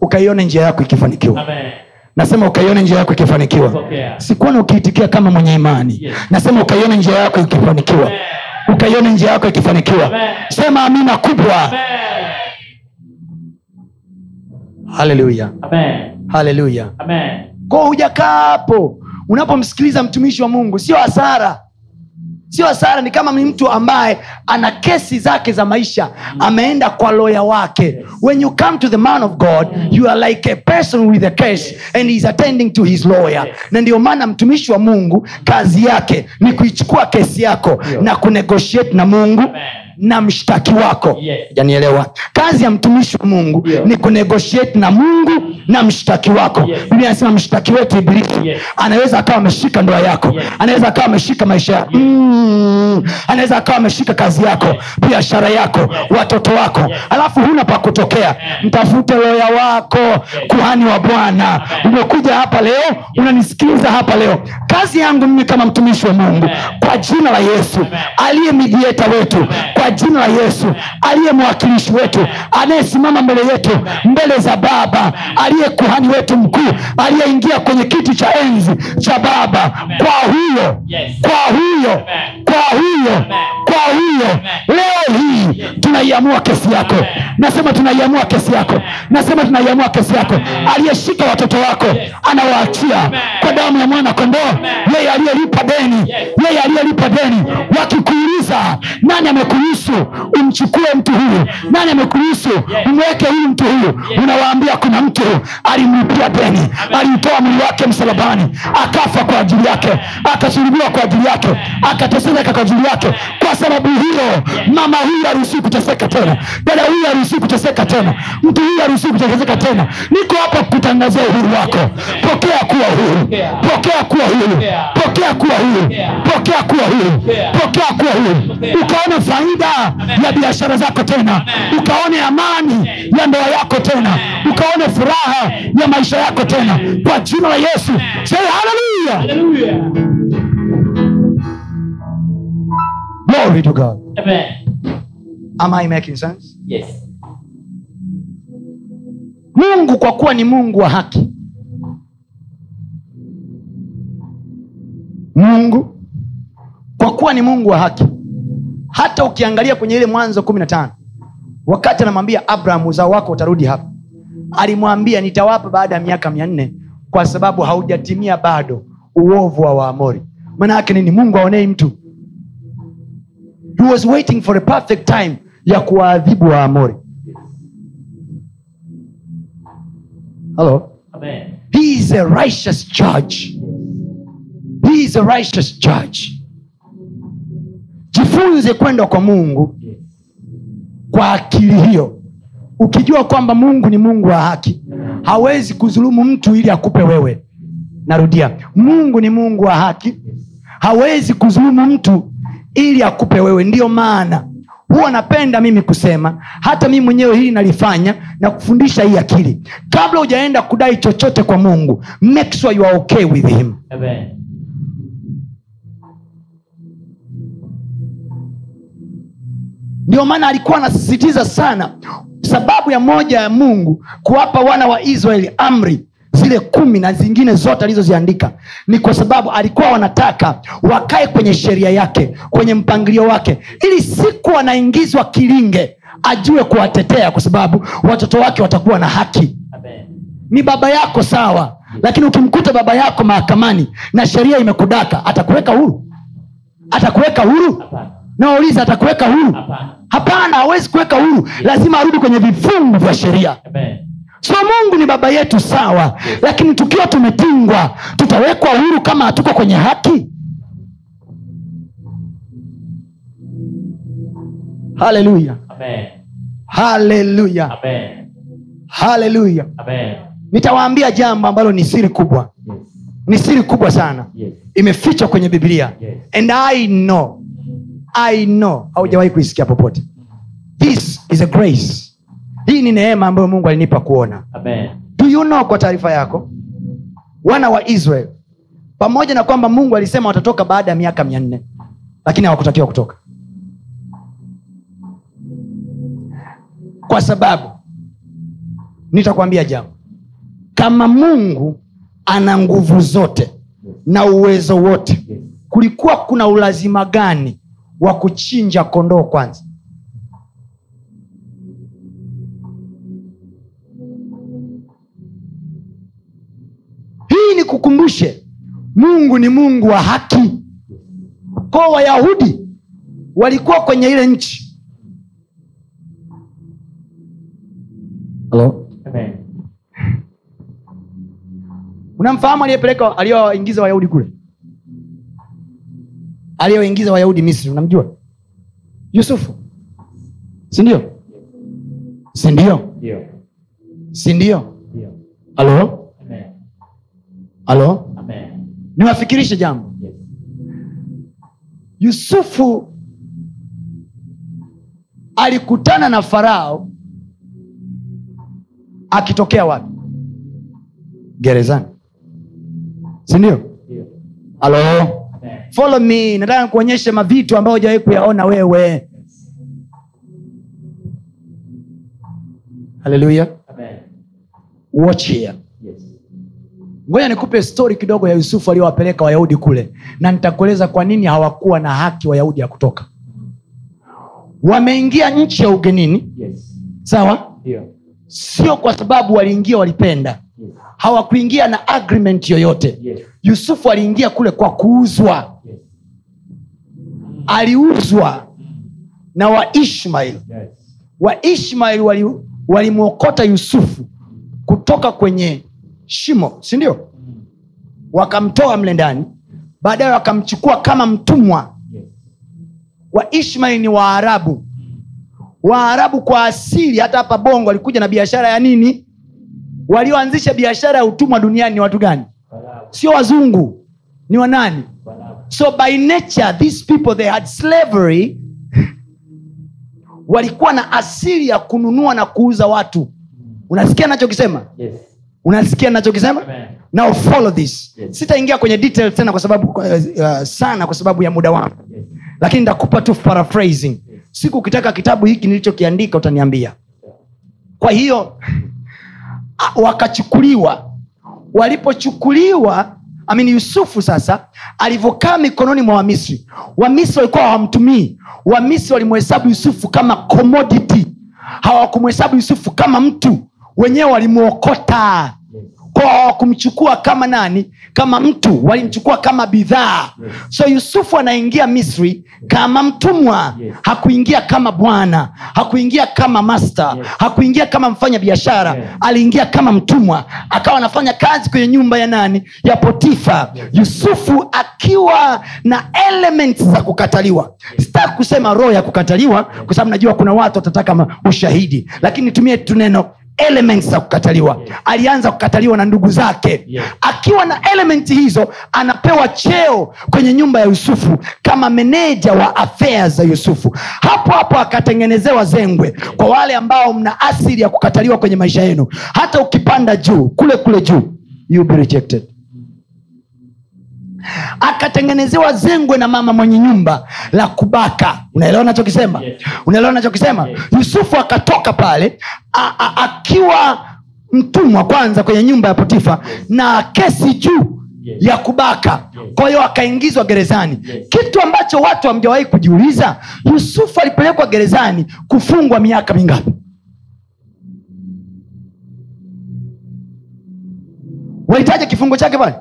[0.00, 1.42] Ukaione njia yako ikifanikiwa.
[1.42, 1.72] Amen.
[2.16, 3.84] nasema ukaione njia yako ikifanikiwa.
[4.18, 5.98] Sikuona ukiitikia kama mwenye imani.
[6.00, 6.14] Yes.
[6.30, 8.06] nasema ukaione njia yako ikifanikiwa.
[8.06, 8.18] Amen.
[8.74, 10.10] Ukaione njia yako ikifanikiwa.
[10.48, 11.62] Sema amina kubwa.
[11.64, 11.86] Amen.
[14.96, 15.50] haleluya
[16.28, 16.90] haleluya
[17.68, 18.98] ko hujakaa hapo
[19.28, 21.60] unapomsikiliza mtumishi wa mungu sio hasara
[22.48, 27.42] sio hasara ni kama ni mtu ambaye ana kesi zake za maisha ameenda kwa loya
[27.42, 31.24] wake when you come to the man of god you are like a person with
[31.24, 35.84] a case and he's attending to his lawyer na ndio maana mtumishi wa mungu kazi
[35.84, 39.62] yake ni kuichukua kesi yako na kunegotiate na mungu Amen.
[39.98, 41.16] Na mshtaki wako.
[41.20, 41.38] Yes.
[41.54, 43.86] janielewa kazi ya mtumishi wa mungu yeah.
[43.86, 46.60] ni kunegotiate na mungu na mshtaki wako.
[46.60, 46.80] Yes.
[46.90, 48.48] biblia anasema mshtaki wetu ibilisi.
[48.48, 48.58] Yes.
[48.76, 50.28] anaweza akawa ameshika ndoa yako.
[50.34, 50.44] Yes.
[50.58, 53.02] anaweza akawa ameshika maisha yako mm.
[53.28, 54.66] anaweza akawa ameshika kazi yako
[55.08, 56.80] biashara yako watoto wako.
[56.80, 56.98] Yes.
[57.10, 58.36] alafu huna pa kutokea.
[58.62, 59.98] Mtafute loya wako
[60.48, 61.60] kuhani wa bwana.
[61.84, 64.42] Umekuja hapa leo unanisikiliza hapa leo.
[64.66, 66.56] Kazi yangu mimi kama mtumishi wa mungu yes.
[66.80, 67.86] kwa jina la yesu
[68.28, 70.74] aliye midieta wetu kwa kwa jina la yesu.
[71.10, 72.26] Aliye mwakilishi wetu
[72.62, 73.70] anayesimama mbele yetu
[74.04, 75.12] mbele za baba
[75.44, 76.72] aliye kuhani wetu mkuu
[77.06, 78.70] aliyeingia kwenye kiti cha enzi
[79.00, 79.70] cha baba.
[79.98, 80.82] Kwa huyo
[81.22, 82.02] kwa huyo
[82.44, 83.24] kwa huyo
[83.64, 86.94] kwa huyo leo hii tunaiamua kesi yako.
[87.38, 88.82] Nasema tunaiamua kesi yako.
[89.10, 90.34] Nasema tunaiamua kesi yako.
[90.76, 91.86] Aliyeshika watoto wako
[92.30, 93.10] anawaachia
[93.40, 94.38] kwa damu ya mwana kondoo.
[94.96, 96.14] Yeye aliyelipa deni
[96.48, 97.42] yeye aliyelipa deni
[98.54, 99.92] wakikuuliza nani amekuruhusu
[100.40, 102.48] umchukue mtu huyu nani amekuruhusu
[102.86, 105.22] umweke huyu mtu huyu unawaambia kuna mtu
[105.64, 106.68] alimlipia deni
[107.00, 109.88] aliutoa mwili wake msalabani akafa kwa ajili yake
[110.34, 111.48] akasulubiwa kwa ajili yake
[111.82, 113.08] akateseka kwa ajili yake.
[113.38, 114.42] Kwa sababu hiyo
[114.74, 116.36] mama huyu haruhusii kuteseka tena.
[116.64, 118.14] Dada huyu haruhusii kuteseka tena.
[118.42, 119.86] Mtu huyu haruhusii kuteseka tena.
[120.10, 121.78] Niko hapa kutangazia uhuru wako.
[122.30, 123.26] Pokea kuwa huru.
[123.70, 124.62] Pokea kuwa huru.
[124.94, 125.88] Pokea kuwa huru.
[126.24, 127.20] Pokea kuwa huru.
[127.60, 128.35] Pokea kuwa huru
[128.82, 131.46] ukaone faida ya biashara zako tena.
[131.78, 134.18] Ukaone amani ya ndoa yako tena.
[134.50, 136.80] Ukaone furaha ya maisha yako tena.
[137.08, 137.92] Kwa jina la yesu.
[138.24, 139.20] Say hallelujah.
[139.20, 140.06] Hallelujah.
[143.26, 144.18] glory to god.
[144.18, 144.66] Amen.
[145.60, 146.56] am i making sense?
[146.66, 146.86] Yes.
[149.54, 151.30] mungu kwa kuwa ni mungu wa haki.
[155.34, 155.96] Mungu
[156.96, 158.04] kwa kuwa ni mungu wa haki
[158.96, 160.92] hata ukiangalia kwenye ile mwanzo kumi na tano
[161.66, 163.90] wakati anamwambia abraham uzao wako utarudi hapa
[164.50, 166.74] alimwambia nitawapa baada ya miaka mia nne
[167.10, 168.82] kwa sababu haujatimia bado
[169.16, 170.22] uovu wa waamori
[170.58, 171.90] manaake nini mungu aonei mtu
[173.78, 176.94] he was waiting for a perfect time ya kuwaadhibu waamori
[180.58, 180.90] Hello?
[181.12, 181.58] Amen.
[181.72, 183.60] He is a righteous judge.
[184.86, 186.35] He is a righteous judge.
[188.16, 189.76] Jifunze kwenda kwa Mungu
[191.10, 192.18] kwa akili hiyo,
[192.78, 194.82] ukijua kwamba Mungu ni Mungu wa haki,
[195.22, 197.42] hawezi kudhulumu mtu ili akupe wewe.
[198.06, 200.14] Narudia, Mungu ni Mungu wa haki,
[200.80, 202.32] hawezi kudhulumu mtu
[202.74, 203.64] ili akupe wewe.
[203.64, 204.44] Ndiyo maana
[204.88, 209.62] huwa napenda mimi kusema, hata mimi mwenyewe hili nalifanya na kufundisha hii akili.
[209.88, 213.74] Kabla hujaenda kudai chochote kwa Mungu, make sure you are okay with him.
[213.90, 214.35] Amen.
[220.08, 221.90] Ndio maana alikuwa anasisitiza sana
[222.40, 227.84] sababu ya moja ya mungu kuwapa wana wa israeli amri zile kumi na zingine zote
[227.84, 228.50] alizoziandika
[228.86, 235.24] ni kwa sababu alikuwa wanataka wakae kwenye sheria yake kwenye mpangilio wake ili siku wanaingizwa
[235.24, 240.06] kilinge ajue kuwatetea kwa sababu watoto wake watakuwa na haki Amen.
[240.50, 246.04] ni baba yako sawa lakini ukimkuta baba yako mahakamani na sheria imekudaka atakuweka huru
[246.90, 248.10] atakuweka huru Hapana.
[248.38, 249.52] Nawauliza atakuweka huru?
[249.52, 249.96] Hapana.
[250.08, 251.48] hapana hawezi kuweka huru.
[251.62, 253.56] Lazima arudi kwenye vifungu vya sheria.
[254.40, 260.26] So mungu ni baba yetu sawa lakini tukiwa tumetingwa tutawekwa huru kama hatuko kwenye haki?
[264.96, 265.56] Haleluya.
[266.66, 267.78] Haleluya.
[268.86, 269.66] Haleluya.
[270.52, 272.50] Nitawaambia jambo ambalo ni siri kubwa.
[272.68, 272.76] Yes.
[273.26, 274.26] ni siri kubwa sana.
[274.34, 274.52] Yes.
[274.74, 275.92] imefichwa kwenye biblia.
[276.00, 276.14] Yes.
[276.32, 277.42] and i know
[278.16, 278.90] i know.
[278.94, 280.02] Haujawahi kuisikia popote.
[280.78, 282.12] This is a grace.
[282.66, 284.44] Hii ni neema ambayo mungu alinipa kuona.
[284.52, 284.90] Amen.
[285.18, 286.50] do you know kwa taarifa yako
[287.44, 288.28] wana wa israel
[288.98, 291.62] pamoja na kwamba mungu alisema watatoka baada ya miaka mia nne
[292.26, 293.16] lakini hawakutakiwa kutoka?
[297.08, 297.70] Kwa sababu
[299.12, 299.90] nitakwambia jambo.
[300.74, 301.80] Kama mungu
[302.26, 303.50] ana nguvu zote
[304.06, 305.26] na uwezo wote
[305.68, 307.60] kulikuwa kuna ulazima gani
[308.00, 309.64] wa kuchinja kondoo kwanza
[317.28, 318.46] hii ni kukumbushe
[318.94, 320.62] mungu ni mungu wa haki
[321.70, 322.68] ko wayahudi
[323.36, 324.62] walikuwa kwenye ile nchi
[328.50, 328.88] Hello?
[329.04, 329.32] Amen.
[332.18, 334.26] unamfahamu aliyepeleka aliyowaingiza wayahudi kule
[336.58, 338.16] aliyoingiza wayahudi misri unamjua?
[339.12, 339.54] Yusufu.
[340.68, 341.12] Sindio
[342.32, 342.80] sindio
[344.12, 345.12] sindio Ndio.
[345.56, 346.02] halo?
[347.66, 348.14] Halo?
[348.96, 349.94] Niwafikirishe jambo.
[350.00, 350.14] Yes.
[351.98, 352.88] yusufu
[355.36, 356.88] alikutana na farao
[359.10, 359.92] akitokea wapi?
[361.40, 361.86] Gerezani.
[363.24, 364.06] Sindio Ndio.
[364.60, 364.76] halo?
[364.76, 365.08] Amen
[365.76, 366.38] follow me.
[366.38, 369.08] Nataka kuonyesha mavitu ambayo hujawahi kuyaona wewe.
[372.98, 373.46] Haleluya
[374.92, 375.52] watch here.
[377.10, 381.94] Ngoja nikupe stori kidogo ya yusufu aliyowapeleka wayahudi kule na nitakueleza kwa nini hawakuwa na
[381.94, 383.04] haki wayahudi ya kutoka.
[384.62, 386.32] Wameingia nchi ya ugenini.
[386.38, 386.76] Yes.
[387.02, 387.52] sawa?
[387.64, 387.84] Yeah.
[388.26, 390.30] sio kwa sababu waliingia walipenda.
[390.58, 390.70] Yes.
[390.96, 392.98] hawakuingia na agreement yoyote.
[393.02, 393.20] Yes.
[393.42, 395.55] yusufu aliingia kule kwa kuuzwa
[397.46, 398.46] aliuzwa
[399.34, 400.42] na waishmael Yes.
[402.68, 404.04] walimwokota wali- yusufu
[404.66, 405.62] kutoka kwenye
[406.06, 407.08] shimo sindio
[408.12, 409.24] wakamtoa mle ndani
[409.82, 411.74] baadaye wakamchukua kama mtumwa.
[411.92, 412.04] Yes.
[413.78, 414.64] ni waarabu
[415.62, 419.06] waarabu kwa asili hata hapa bongo walikuja na biashara ya nini?
[419.88, 422.22] Walioanzisha biashara ya utumwa duniani ni watu gani?
[422.90, 423.86] Sio wazungu
[424.28, 424.82] ni wanani.
[425.48, 428.36] So by nature these people they had slavery.
[430.28, 433.12] Walikuwa na asili ya kununua na kuuza watu.
[433.70, 434.94] Unasikia nachokisema Yes.
[435.44, 436.42] unasikia nachokisema
[436.92, 437.94] now follow this.
[437.98, 438.18] Yes.
[438.18, 439.84] sitaingia kwenye detail tena kwa sababu uh,
[440.16, 441.76] uh, sana kwa sababu ya muda wangu.
[441.90, 442.04] Yes.
[442.40, 444.00] lakini nitakupa tu paraphrasing.
[444.32, 446.74] Siku ukitaka kitabu hiki nilichokiandika utaniambia.
[447.78, 448.38] Kwa hiyo
[449.84, 450.90] wakachukuliwa.
[451.54, 452.95] Walipochukuliwa
[453.26, 454.46] amini yusufu sasa
[454.78, 456.46] alivyokaa mikononi mwa wamisri.
[456.76, 458.18] Wamisri walikuwa hawamtumii.
[458.44, 461.06] Wamisri walimhesabu yusufu kama commodity.
[461.62, 463.38] Hawakumhesabu yusufu kama mtu.
[463.76, 465.34] Wenyewe walimwokota
[466.00, 470.32] kwa hawakumchukua kama nani kama mtu walimchukua kama bidhaa Yes.
[470.48, 473.74] so yusufu anaingia misri kama mtumwa Yes.
[473.82, 477.06] hakuingia kama bwana hakuingia kama masta Yes.
[477.18, 478.84] hakuingia kama mfanya biashara Yes.
[479.00, 485.84] aliingia kama mtumwa akawa anafanya kazi kwenye nyumba ya nani ya potifa yusufu akiwa na
[486.08, 491.90] element za kukataliwa sitaki kusema roho ya kukataliwa kwa sababu najua kuna watu watataka ushahidi
[492.02, 494.56] lakini nitumie tu neno elements za kukataliwa.
[494.60, 494.70] Yes.
[494.84, 496.64] alianza kukataliwa na ndugu zake.
[496.66, 496.84] Yes.
[497.00, 503.22] akiwa na elementi hizo anapewa cheo kwenye nyumba ya yusufu kama meneja wa affairs za
[503.22, 503.76] yusufu.
[504.00, 508.86] Hapo hapo akatengenezewa zengwe kwa wale ambao mna asili ya kukataliwa kwenye maisha yenu.
[509.14, 511.02] Hata ukipanda juu kule kule juu
[511.48, 512.22] you be rejected
[514.60, 519.42] akatengenezewa zengwe na mama mwenye nyumba la kubaka unaelewa nachokisema Yes.
[519.66, 520.60] unaelewa nachokisema Yes.
[520.72, 522.18] yusufu akatoka pale
[522.52, 523.78] a, a, akiwa
[524.32, 527.72] mtumwa kwanza kwenye nyumba ya potifa na kesi juu
[528.02, 528.16] Yes.
[528.22, 528.90] ya kubaka
[529.22, 529.34] Yes.
[529.34, 531.08] kwa hiyo akaingizwa gerezani Yes.
[531.08, 533.16] kitu ambacho watu hamjawahi kujiuliza
[533.52, 536.50] yusufu alipelekwa gerezani kufungwa miaka mingapi
[541.48, 542.54] walitaja kifungo chake pale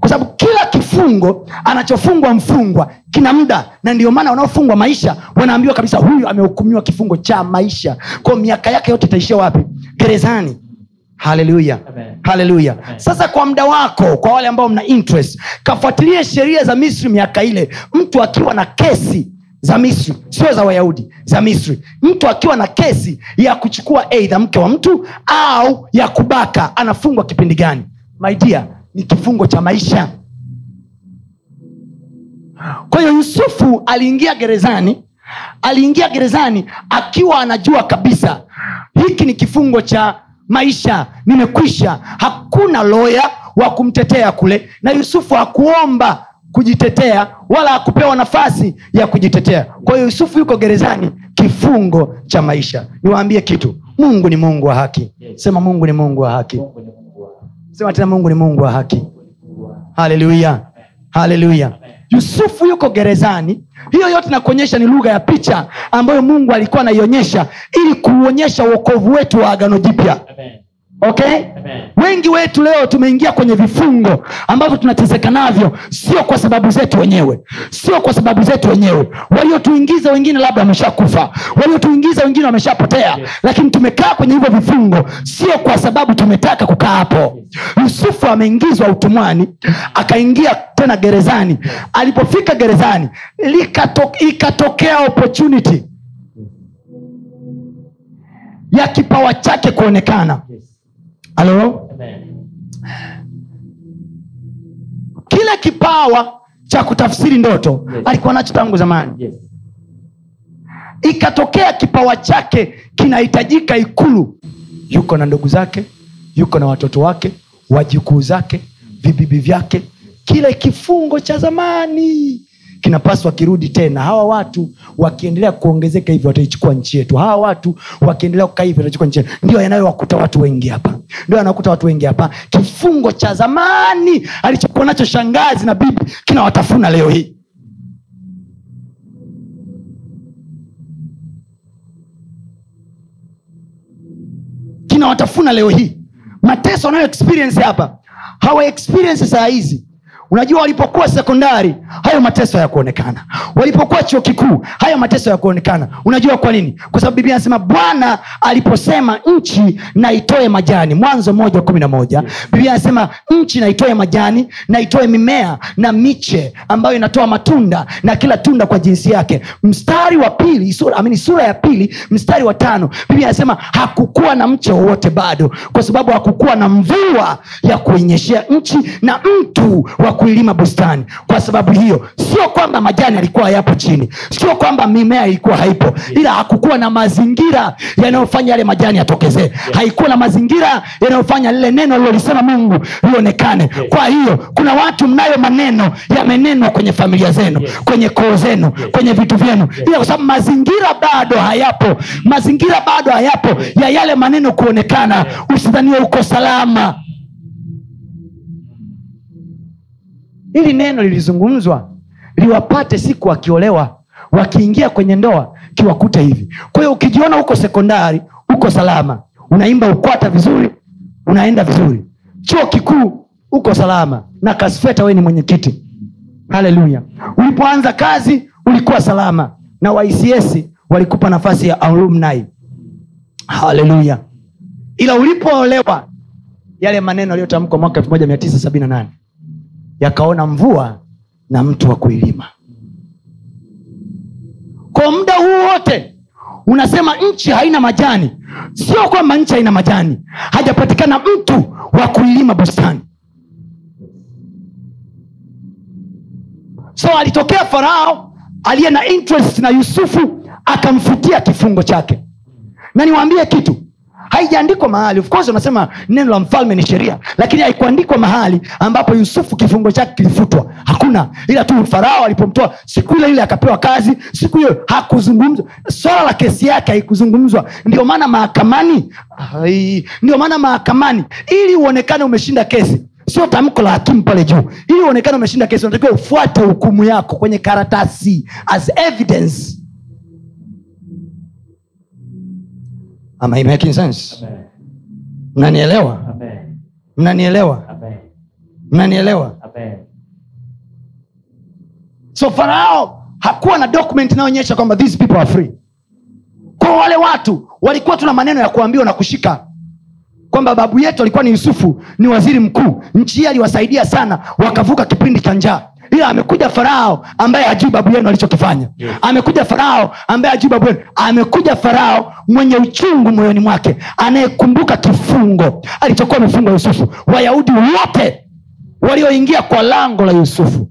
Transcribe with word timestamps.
kwa 0.00 0.08
sababu 0.08 0.32
kila 0.36 0.66
kifungo 0.96 1.46
anachofungwa 1.64 2.34
mfungwa 2.34 2.90
kina 3.10 3.32
muda. 3.32 3.64
Na 3.82 3.94
ndio 3.94 4.10
maana 4.10 4.30
wanaofungwa 4.30 4.76
maisha 4.76 5.16
wanaambiwa 5.36 5.74
kabisa 5.74 5.98
huyu 5.98 6.28
amehukumiwa 6.28 6.82
kifungo 6.82 7.16
cha 7.16 7.44
maisha. 7.44 7.96
Kwao 8.22 8.36
miaka 8.36 8.70
yake 8.70 8.90
yote 8.90 9.06
itaishia 9.06 9.36
wapi? 9.36 9.58
Gerezani. 9.96 10.56
Haleluya 11.16 11.78
haleluya 12.22 12.76
sasa 12.96 13.28
kwa 13.28 13.46
muda 13.46 13.64
wako 13.64 14.16
kwa 14.16 14.32
wale 14.32 14.48
ambao 14.48 14.68
mna 14.68 14.84
interest 14.84 15.40
kafuatilie 15.62 16.24
sheria 16.24 16.64
za 16.64 16.76
misri 16.76 17.08
miaka 17.08 17.42
ile. 17.42 17.68
Mtu 17.94 18.22
akiwa 18.22 18.54
na 18.54 18.64
kesi 18.64 19.32
za 19.60 19.78
misri 19.78 20.14
sio 20.28 20.52
za 20.52 20.64
wayahudi 20.64 21.08
za 21.24 21.40
misri. 21.40 21.78
Mtu 22.02 22.28
akiwa 22.28 22.56
na 22.56 22.66
kesi 22.66 23.18
ya 23.36 23.54
kuchukua 23.54 24.14
eidha 24.14 24.38
mke 24.38 24.58
wa 24.58 24.68
mtu 24.68 25.06
au 25.26 25.88
ya 25.92 26.08
kubaka 26.08 26.76
anafungwa 26.76 27.24
kipindi 27.24 27.54
gani? 27.54 27.82
Maidia 28.18 28.66
ni 28.94 29.02
kifungo 29.02 29.46
cha 29.46 29.60
maisha 29.60 30.08
kwa 32.92 33.00
hiyo 33.00 33.12
yusufu 33.12 33.82
aliingia 33.86 34.34
gerezani 34.34 35.02
aliingia 35.62 36.08
gerezani 36.08 36.64
akiwa 36.90 37.38
anajua 37.40 37.82
kabisa 37.82 38.40
hiki 39.06 39.24
ni 39.24 39.34
kifungo 39.34 39.80
cha 39.80 40.14
maisha 40.48 41.06
nimekwisha. 41.26 41.98
Hakuna 42.18 42.82
loya 42.82 43.30
wa 43.56 43.70
kumtetea 43.70 44.32
kule 44.32 44.68
na 44.82 44.90
yusufu 44.90 45.34
hakuomba 45.34 46.26
kujitetea 46.52 47.26
wala 47.48 47.70
hakupewa 47.70 48.16
nafasi 48.16 48.74
ya 48.92 49.06
kujitetea. 49.06 49.64
Kwa 49.64 49.94
hiyo 49.94 50.06
yusufu 50.06 50.38
yuko 50.38 50.56
gerezani 50.56 51.10
kifungo 51.34 52.14
cha 52.26 52.42
maisha. 52.42 52.86
Niwaambie 53.02 53.40
kitu 53.40 53.74
mungu 53.98 54.28
ni 54.28 54.36
mungu 54.36 54.66
wa 54.66 54.74
haki. 54.74 55.12
Sema 55.34 55.60
mungu 55.60 55.86
ni 55.86 55.92
mungu 55.92 56.20
wa 56.20 56.30
haki. 56.30 56.62
Sema 57.70 57.92
tena 57.92 58.06
mungu 58.06 58.28
ni 58.28 58.34
mungu 58.34 58.62
wa 58.62 58.72
haki. 58.72 59.02
Haleluya 59.96 60.60
haleluya 61.10 61.72
yusufu 62.12 62.66
yuko 62.66 62.90
gerezani 62.90 63.60
hiyo 63.90 64.08
yote 64.08 64.30
nakuonyesha 64.30 64.78
ni 64.78 64.86
lugha 64.86 65.10
ya 65.10 65.20
picha 65.20 65.66
ambayo 65.90 66.22
mungu 66.22 66.52
alikuwa 66.52 66.80
anaionyesha 66.80 67.46
ili 67.84 67.94
kuuonyesha 67.94 68.64
uokovu 68.64 69.12
wetu 69.12 69.38
wa 69.38 69.50
agano 69.50 69.78
jipya 69.78 70.20
Amen. 70.28 70.50
Okay? 71.08 71.36
Amen. 71.56 71.82
wengi 71.96 72.28
wetu 72.28 72.62
leo 72.62 72.86
tumeingia 72.86 73.32
kwenye 73.32 73.54
vifungo 73.54 74.24
ambavyo 74.48 74.76
tunateseka 74.76 75.30
navyo 75.30 75.78
sio 75.90 76.24
kwa 76.24 76.38
sababu 76.38 76.70
zetu 76.70 77.00
wenyewe 77.00 77.40
sio 77.70 78.00
kwa 78.00 78.12
sababu 78.14 78.42
zetu 78.42 78.68
wenyewe. 78.68 79.08
Waliotuingiza 79.30 80.12
wengine 80.12 80.38
labda 80.38 80.60
wameshakufa 80.62 81.30
waliotuingiza 81.56 82.24
wengine 82.24 82.46
wameshapotea 82.46 83.02
Yes. 83.16 83.30
lakini 83.42 83.70
tumekaa 83.70 84.14
kwenye 84.14 84.34
hivyo 84.34 84.50
vifungo 84.50 85.04
sio 85.24 85.58
kwa 85.58 85.78
sababu 85.78 86.14
tumetaka 86.14 86.66
kukaa 86.66 86.96
hapo. 86.96 87.38
Yusufu 87.82 88.26
ameingizwa 88.26 88.88
utumwani 88.88 89.48
akaingia 89.94 90.56
tena 90.74 90.96
gerezani. 90.96 91.58
Alipofika 91.92 92.54
gerezani 92.54 93.08
likato, 93.38 94.12
ikatokea 94.28 94.98
opportunity 94.98 95.84
ya 98.72 98.88
kipawa 98.88 99.34
chake 99.34 99.70
kuonekana. 99.70 100.42
Yes. 100.50 100.62
Halo 101.36 101.88
Amen. 101.94 102.46
kile 105.28 105.56
kipawa 105.60 106.40
cha 106.66 106.84
kutafsiri 106.84 107.38
ndoto 107.38 107.86
Yes. 107.94 108.02
alikuwa 108.06 108.34
nacho 108.34 108.54
tangu 108.54 108.76
zamani 108.76 109.12
Yes. 109.24 109.34
ikatokea 111.10 111.72
kipawa 111.72 112.16
chake 112.16 112.74
kinahitajika 112.94 113.76
ikulu 113.76 114.38
yuko 114.88 115.16
na 115.16 115.26
ndugu 115.26 115.48
zake 115.48 115.84
yuko 116.36 116.58
na 116.58 116.66
watoto 116.66 117.00
wake 117.00 117.30
wajukuu 117.70 118.20
zake 118.20 118.60
vibibi 119.02 119.38
vyake 119.38 119.82
kile 120.24 120.52
kifungo 120.54 121.20
cha 121.20 121.38
zamani 121.38 122.40
kinapaswa 122.82 123.32
kirudi 123.32 123.68
tena. 123.68 124.02
Hawa 124.02 124.24
watu 124.24 124.70
wakiendelea 124.98 125.52
kuongezeka 125.52 126.12
hivyo 126.12 126.28
wataichukua 126.28 126.74
nchi 126.74 126.98
yetu. 126.98 127.16
Hawa 127.16 127.36
watu 127.36 127.74
wakiendelea 128.00 128.46
kukaa 128.46 128.62
hivyo 128.62 128.80
wataichukua 128.80 129.06
nchi 129.06 129.18
yetu. 129.18 129.30
Ndio 129.42 129.60
yanayowakuta 129.62 130.16
watu 130.16 130.40
wengi 130.40 130.68
hapa. 130.68 130.98
Ndio 131.28 131.38
yanakuta 131.38 131.70
watu 131.70 131.86
wengi 131.86 132.04
hapa. 132.06 132.30
Kifungo 132.50 133.12
cha 133.12 133.34
zamani 133.34 134.28
alichokuwa 134.42 134.84
nacho 134.84 135.04
shangazi 135.04 135.66
na 135.66 135.74
bibi 135.74 136.04
kinawatafuna 136.24 136.90
leo 136.90 137.08
hii. 137.08 137.36
Kinawatafuna 144.86 145.52
leo 145.52 145.68
hii. 145.68 145.96
Mateso 146.42 146.86
wanayo 146.88 147.04
experience 147.04 147.60
hapa. 147.60 147.98
Hawa 148.40 148.64
experience 148.64 149.26
saa 149.26 149.46
hizi 149.46 149.84
unajua 150.32 150.60
walipokuwa 150.60 151.08
sekondari 151.08 151.74
hayo 152.02 152.20
mateso 152.20 152.56
hayakuonekana. 152.58 153.24
Walipokuwa 153.54 154.02
chuo 154.02 154.20
kikuu 154.20 154.64
hayo 154.78 154.98
mateso 154.98 155.30
hayakuonekana. 155.30 155.88
Unajua 156.04 156.36
kwa 156.38 156.52
nini? 156.52 156.80
Kwa 156.90 157.00
sababu 157.00 157.16
biblia 157.16 157.34
anasema 157.34 157.58
bwana 157.58 158.18
aliposema 158.40 159.20
nchi 159.36 159.80
na 159.94 160.12
majani. 160.48 160.94
Mwanzo 160.94 161.32
moja 161.32 161.60
kumi 161.60 161.80
na 161.80 161.88
moja. 161.88 162.22
Biblia 162.52 162.70
anasema 162.72 163.08
nchi 163.30 163.60
na 163.60 163.66
majani 163.94 164.48
na 164.68 164.80
mimea 165.08 165.58
na 165.76 165.92
miche 165.92 166.52
ambayo 166.68 166.96
inatoa 166.96 167.26
matunda 167.26 167.86
na 168.02 168.16
kila 168.16 168.36
tunda 168.36 168.66
kwa 168.66 168.78
jinsi 168.78 169.10
yake. 169.10 169.40
Mstari 169.62 170.16
wa 170.16 170.30
pili 170.30 170.72
sura, 170.72 170.96
amini, 170.96 171.16
sura 171.16 171.44
ya 171.44 171.54
pili 171.54 171.96
mstari 172.10 172.44
wa 172.44 172.54
tano 172.54 172.90
biblia 173.08 173.26
anasema 173.28 173.54
hakukuwa 173.60 174.34
na 174.34 174.46
mche 174.48 174.72
wowote 174.72 175.10
bado. 175.10 175.50
Kwa 175.72 175.82
sababu 175.82 176.10
hakukuwa 176.10 176.56
na 176.56 176.68
mvua 176.68 177.38
ya 177.62 177.78
kuinyeshea 177.78 178.44
nchi 178.50 178.78
na 179.02 179.20
mtu 179.40 179.88
wa 179.98 180.12
kuilima 180.22 180.54
bustani. 180.54 181.04
Kwa 181.26 181.40
sababu 181.40 181.72
hiyo 181.72 182.08
sio 182.16 182.48
kwamba 182.48 182.80
majani 182.80 183.16
yalikuwa 183.16 183.50
yapo 183.50 183.74
chini. 183.74 184.08
Sio 184.30 184.56
kwamba 184.56 184.86
mimea 184.86 185.26
ilikuwa 185.26 185.56
haipo. 185.56 185.94
Ila 186.14 186.32
hakukuwa 186.32 186.78
na 186.78 186.90
mazingira 186.90 187.76
yanayofanya 188.04 188.50
yale 188.50 188.64
majani 188.64 188.98
yatokezee 188.98 189.50
haikuwa 189.74 190.08
na 190.08 190.16
mazingira 190.16 190.82
yanayofanya 191.00 191.52
lile 191.52 191.70
neno 191.70 191.98
lilolisema 191.98 192.42
mungu 192.42 192.86
lionekane. 193.12 193.68
Kwa 193.88 194.06
hiyo 194.06 194.36
kuna 194.54 194.74
watu 194.74 195.08
mnayo 195.08 195.38
maneno 195.38 195.90
yamenenwa 196.16 196.70
kwenye 196.70 196.92
familia 196.92 197.32
zenu 197.32 197.60
kwenye 197.84 198.08
koo 198.08 198.36
zenu 198.36 198.72
kwenye 198.92 199.12
vitu 199.12 199.36
vyenu. 199.36 199.68
Ila 199.86 199.96
kwa 199.96 200.04
sababu 200.06 200.24
mazingira 200.24 200.88
bado 201.00 201.36
hayapo 201.38 202.02
mazingira 202.24 202.80
bado 202.86 203.10
hayapo 203.12 203.48
ya 203.80 203.88
yale 203.88 204.14
maneno 204.14 204.52
kuonekana 204.52 205.26
usidhaniwe 205.54 205.98
uko 205.98 206.22
salama 206.22 206.94
hili 210.52 210.72
neno 210.72 211.02
lilizungumzwa 211.02 211.88
liwapate 212.36 212.98
siku 212.98 213.28
wakiolewa 213.28 213.98
wakiingia 214.32 214.90
kwenye 214.90 215.16
ndoa 215.16 215.54
kiwakute 215.74 216.22
hivi. 216.22 216.54
Kwa 216.72 216.90
ukijiona 216.90 217.40
uko 217.40 217.56
sekondari 217.56 218.22
uko 218.54 218.70
salama 218.70 219.22
unaimba 219.50 219.90
ukwata 219.92 220.30
vizuri 220.30 220.70
unaenda 221.26 221.64
vizuri. 221.64 222.04
Chuo 222.40 222.66
kikuu 222.66 223.26
uko 223.52 223.74
salama. 223.74 224.22
Na 224.42 224.54
kasfeta 224.54 225.04
we 225.04 225.14
ni 225.14 225.20
mwenyekiti. 225.20 225.84
Haleluya. 226.48 227.02
Ulipoanza 227.36 227.92
kazi 227.92 228.50
ulikuwa 228.66 229.00
salama. 229.00 229.50
Na 229.80 229.92
waics 229.92 230.58
walikupa 230.90 231.30
nafasi 231.30 231.68
ya 231.68 231.80
alumni. 231.80 232.44
Haleluya. 233.46 234.18
Ila 234.96 235.14
ulipoolewa 235.14 236.08
yale 236.80 237.00
maneno 237.00 237.30
yaliyotamkwa 237.30 237.78
mwaka 237.78 238.00
1978 238.00 239.04
yakaona 240.02 240.46
mvua 240.46 241.00
na 241.50 241.62
mtu 241.62 241.88
wa 241.90 241.96
kuilima. 241.96 242.44
Kwa 244.92 245.10
muda 245.10 245.34
huu 245.34 245.72
wote 245.72 246.14
unasema 246.66 247.16
nchi 247.16 247.50
haina 247.50 247.80
majani. 247.80 248.30
Sio 248.74 249.08
kwamba 249.08 249.36
nchi 249.36 249.52
haina 249.54 249.70
majani. 249.72 250.20
Hajapatikana 250.26 251.18
mtu 251.18 251.76
wa 251.92 252.08
kuilima 252.08 252.54
bustani. 252.54 253.00
So 256.94 257.08
alitokea 257.18 257.64
farao 257.64 258.34
aliye 258.64 258.90
na 258.90 259.06
interest 259.06 259.58
na 259.58 259.68
yusufu 259.68 260.48
akamfutia 260.64 261.40
kifungo 261.40 261.82
chake. 261.82 262.24
Na 262.94 263.04
niwaambie 263.04 263.46
kitu 263.46 263.76
haijaandikwa 264.30 264.88
mahali. 264.88 265.20
Of 265.20 265.28
course 265.28 265.48
unasema 265.48 265.88
neno 266.08 266.30
la 266.30 266.40
mfalme 266.40 266.74
ni 266.74 266.86
sheria 266.86 267.18
lakini 267.38 267.62
haikuandikwa 267.62 268.18
mahali 268.18 268.60
ambapo 268.80 269.14
yusufu 269.14 269.56
kifungo 269.56 269.90
chake 269.92 270.12
kilifutwa. 270.16 270.72
Hakuna. 270.84 271.28
Ila 271.48 271.64
tu 271.64 271.86
farao 271.86 272.24
alipomtoa 272.24 272.74
siku 272.86 273.16
ile 273.16 273.28
ile 273.28 273.42
akapewa 273.42 273.78
kazi 273.78 274.12
siku 274.32 274.58
hiyo 274.58 274.84
hakuzungumzwa 274.88 275.64
swala 275.88 276.22
la 276.22 276.32
kesi 276.34 276.66
yake 276.66 276.92
haikuzungumzwa. 276.92 277.64
Ndio 277.84 278.04
maana 278.04 278.28
mahakamani 278.28 279.12
ndio 280.22 280.38
maana 280.38 280.58
mahakamani 280.58 281.24
ili 281.64 281.74
uonekane 281.76 282.24
umeshinda 282.24 282.64
kesi 282.64 283.02
sio 283.28 283.46
tamko 283.46 283.82
la 283.82 283.90
hakimu 283.90 284.22
pale 284.22 284.44
juu. 284.44 284.62
Ili 284.88 285.00
uonekane 285.00 285.36
umeshinda 285.36 285.66
kesi 285.66 285.86
unatakiwa 285.86 286.12
ufuate 286.18 286.60
hukumu 286.60 287.04
yako 287.04 287.36
kwenye 287.36 287.58
karatasi 287.58 288.48
as 288.66 288.90
evidence 289.08 289.78
Am 293.42 293.54
I 293.54 293.64
making 293.64 293.92
sense. 293.92 294.44
Mnanielewa? 295.56 296.34
Mnanielewa? 297.16 297.82
Mnanielewa? 298.90 299.56
So 302.32 302.50
farao 302.50 303.26
hakuwa 303.38 303.78
na 303.78 303.86
document 303.86 304.32
inayoonyesha 304.32 304.76
kwamba 304.76 304.96
these 304.96 305.18
people 305.18 305.36
are 305.36 305.46
free. 305.50 305.70
Kwa 306.78 306.96
wale 306.96 307.16
watu 307.16 307.68
walikuwa 307.82 308.16
tuna 308.16 308.32
maneno 308.32 308.60
ya 308.60 308.68
kuambiwa 308.68 309.04
na 309.04 309.12
kushika. 309.12 309.66
Kwamba 310.50 310.74
babu 310.74 310.98
yetu 311.00 311.22
alikuwa 311.22 311.42
ni 311.44 311.50
yusufu 311.50 312.02
ni 312.18 312.28
waziri 312.28 312.60
mkuu. 312.60 313.02
Nchi 313.14 313.40
hii 313.40 313.46
aliwasaidia 313.46 314.04
sana 314.04 314.38
wakavuka 314.58 315.04
kipindi 315.04 315.40
cha 315.40 315.54
njaa 315.54 315.88
ila 316.12 316.28
amekuja 316.28 316.68
farao 316.68 317.26
ambaye 317.38 317.64
hajui 317.64 317.90
babu 317.90 318.16
yenu 318.16 318.28
alichokifanya. 318.28 318.88
Yes. 318.98 319.10
amekuja 319.22 319.64
farao 319.64 320.14
ambaye 320.28 320.50
hajui 320.54 320.70
babu 320.70 320.86
yenu. 320.86 320.98
Amekuja 321.14 321.76
farao 321.76 322.32
mwenye 322.48 322.76
uchungu 322.76 323.32
moyoni 323.32 323.60
mwake 323.60 323.96
anayekumbuka 324.16 324.96
kifungo 324.96 325.82
alichokuwa 326.00 326.36
amefungwa 326.36 326.72
yusufu. 326.72 327.08
Wayahudi 327.26 327.72
wote 327.72 328.40
walioingia 329.00 329.62
kwa 329.62 329.82
lango 329.82 330.24
la 330.24 330.32
yusufu. 330.32 330.88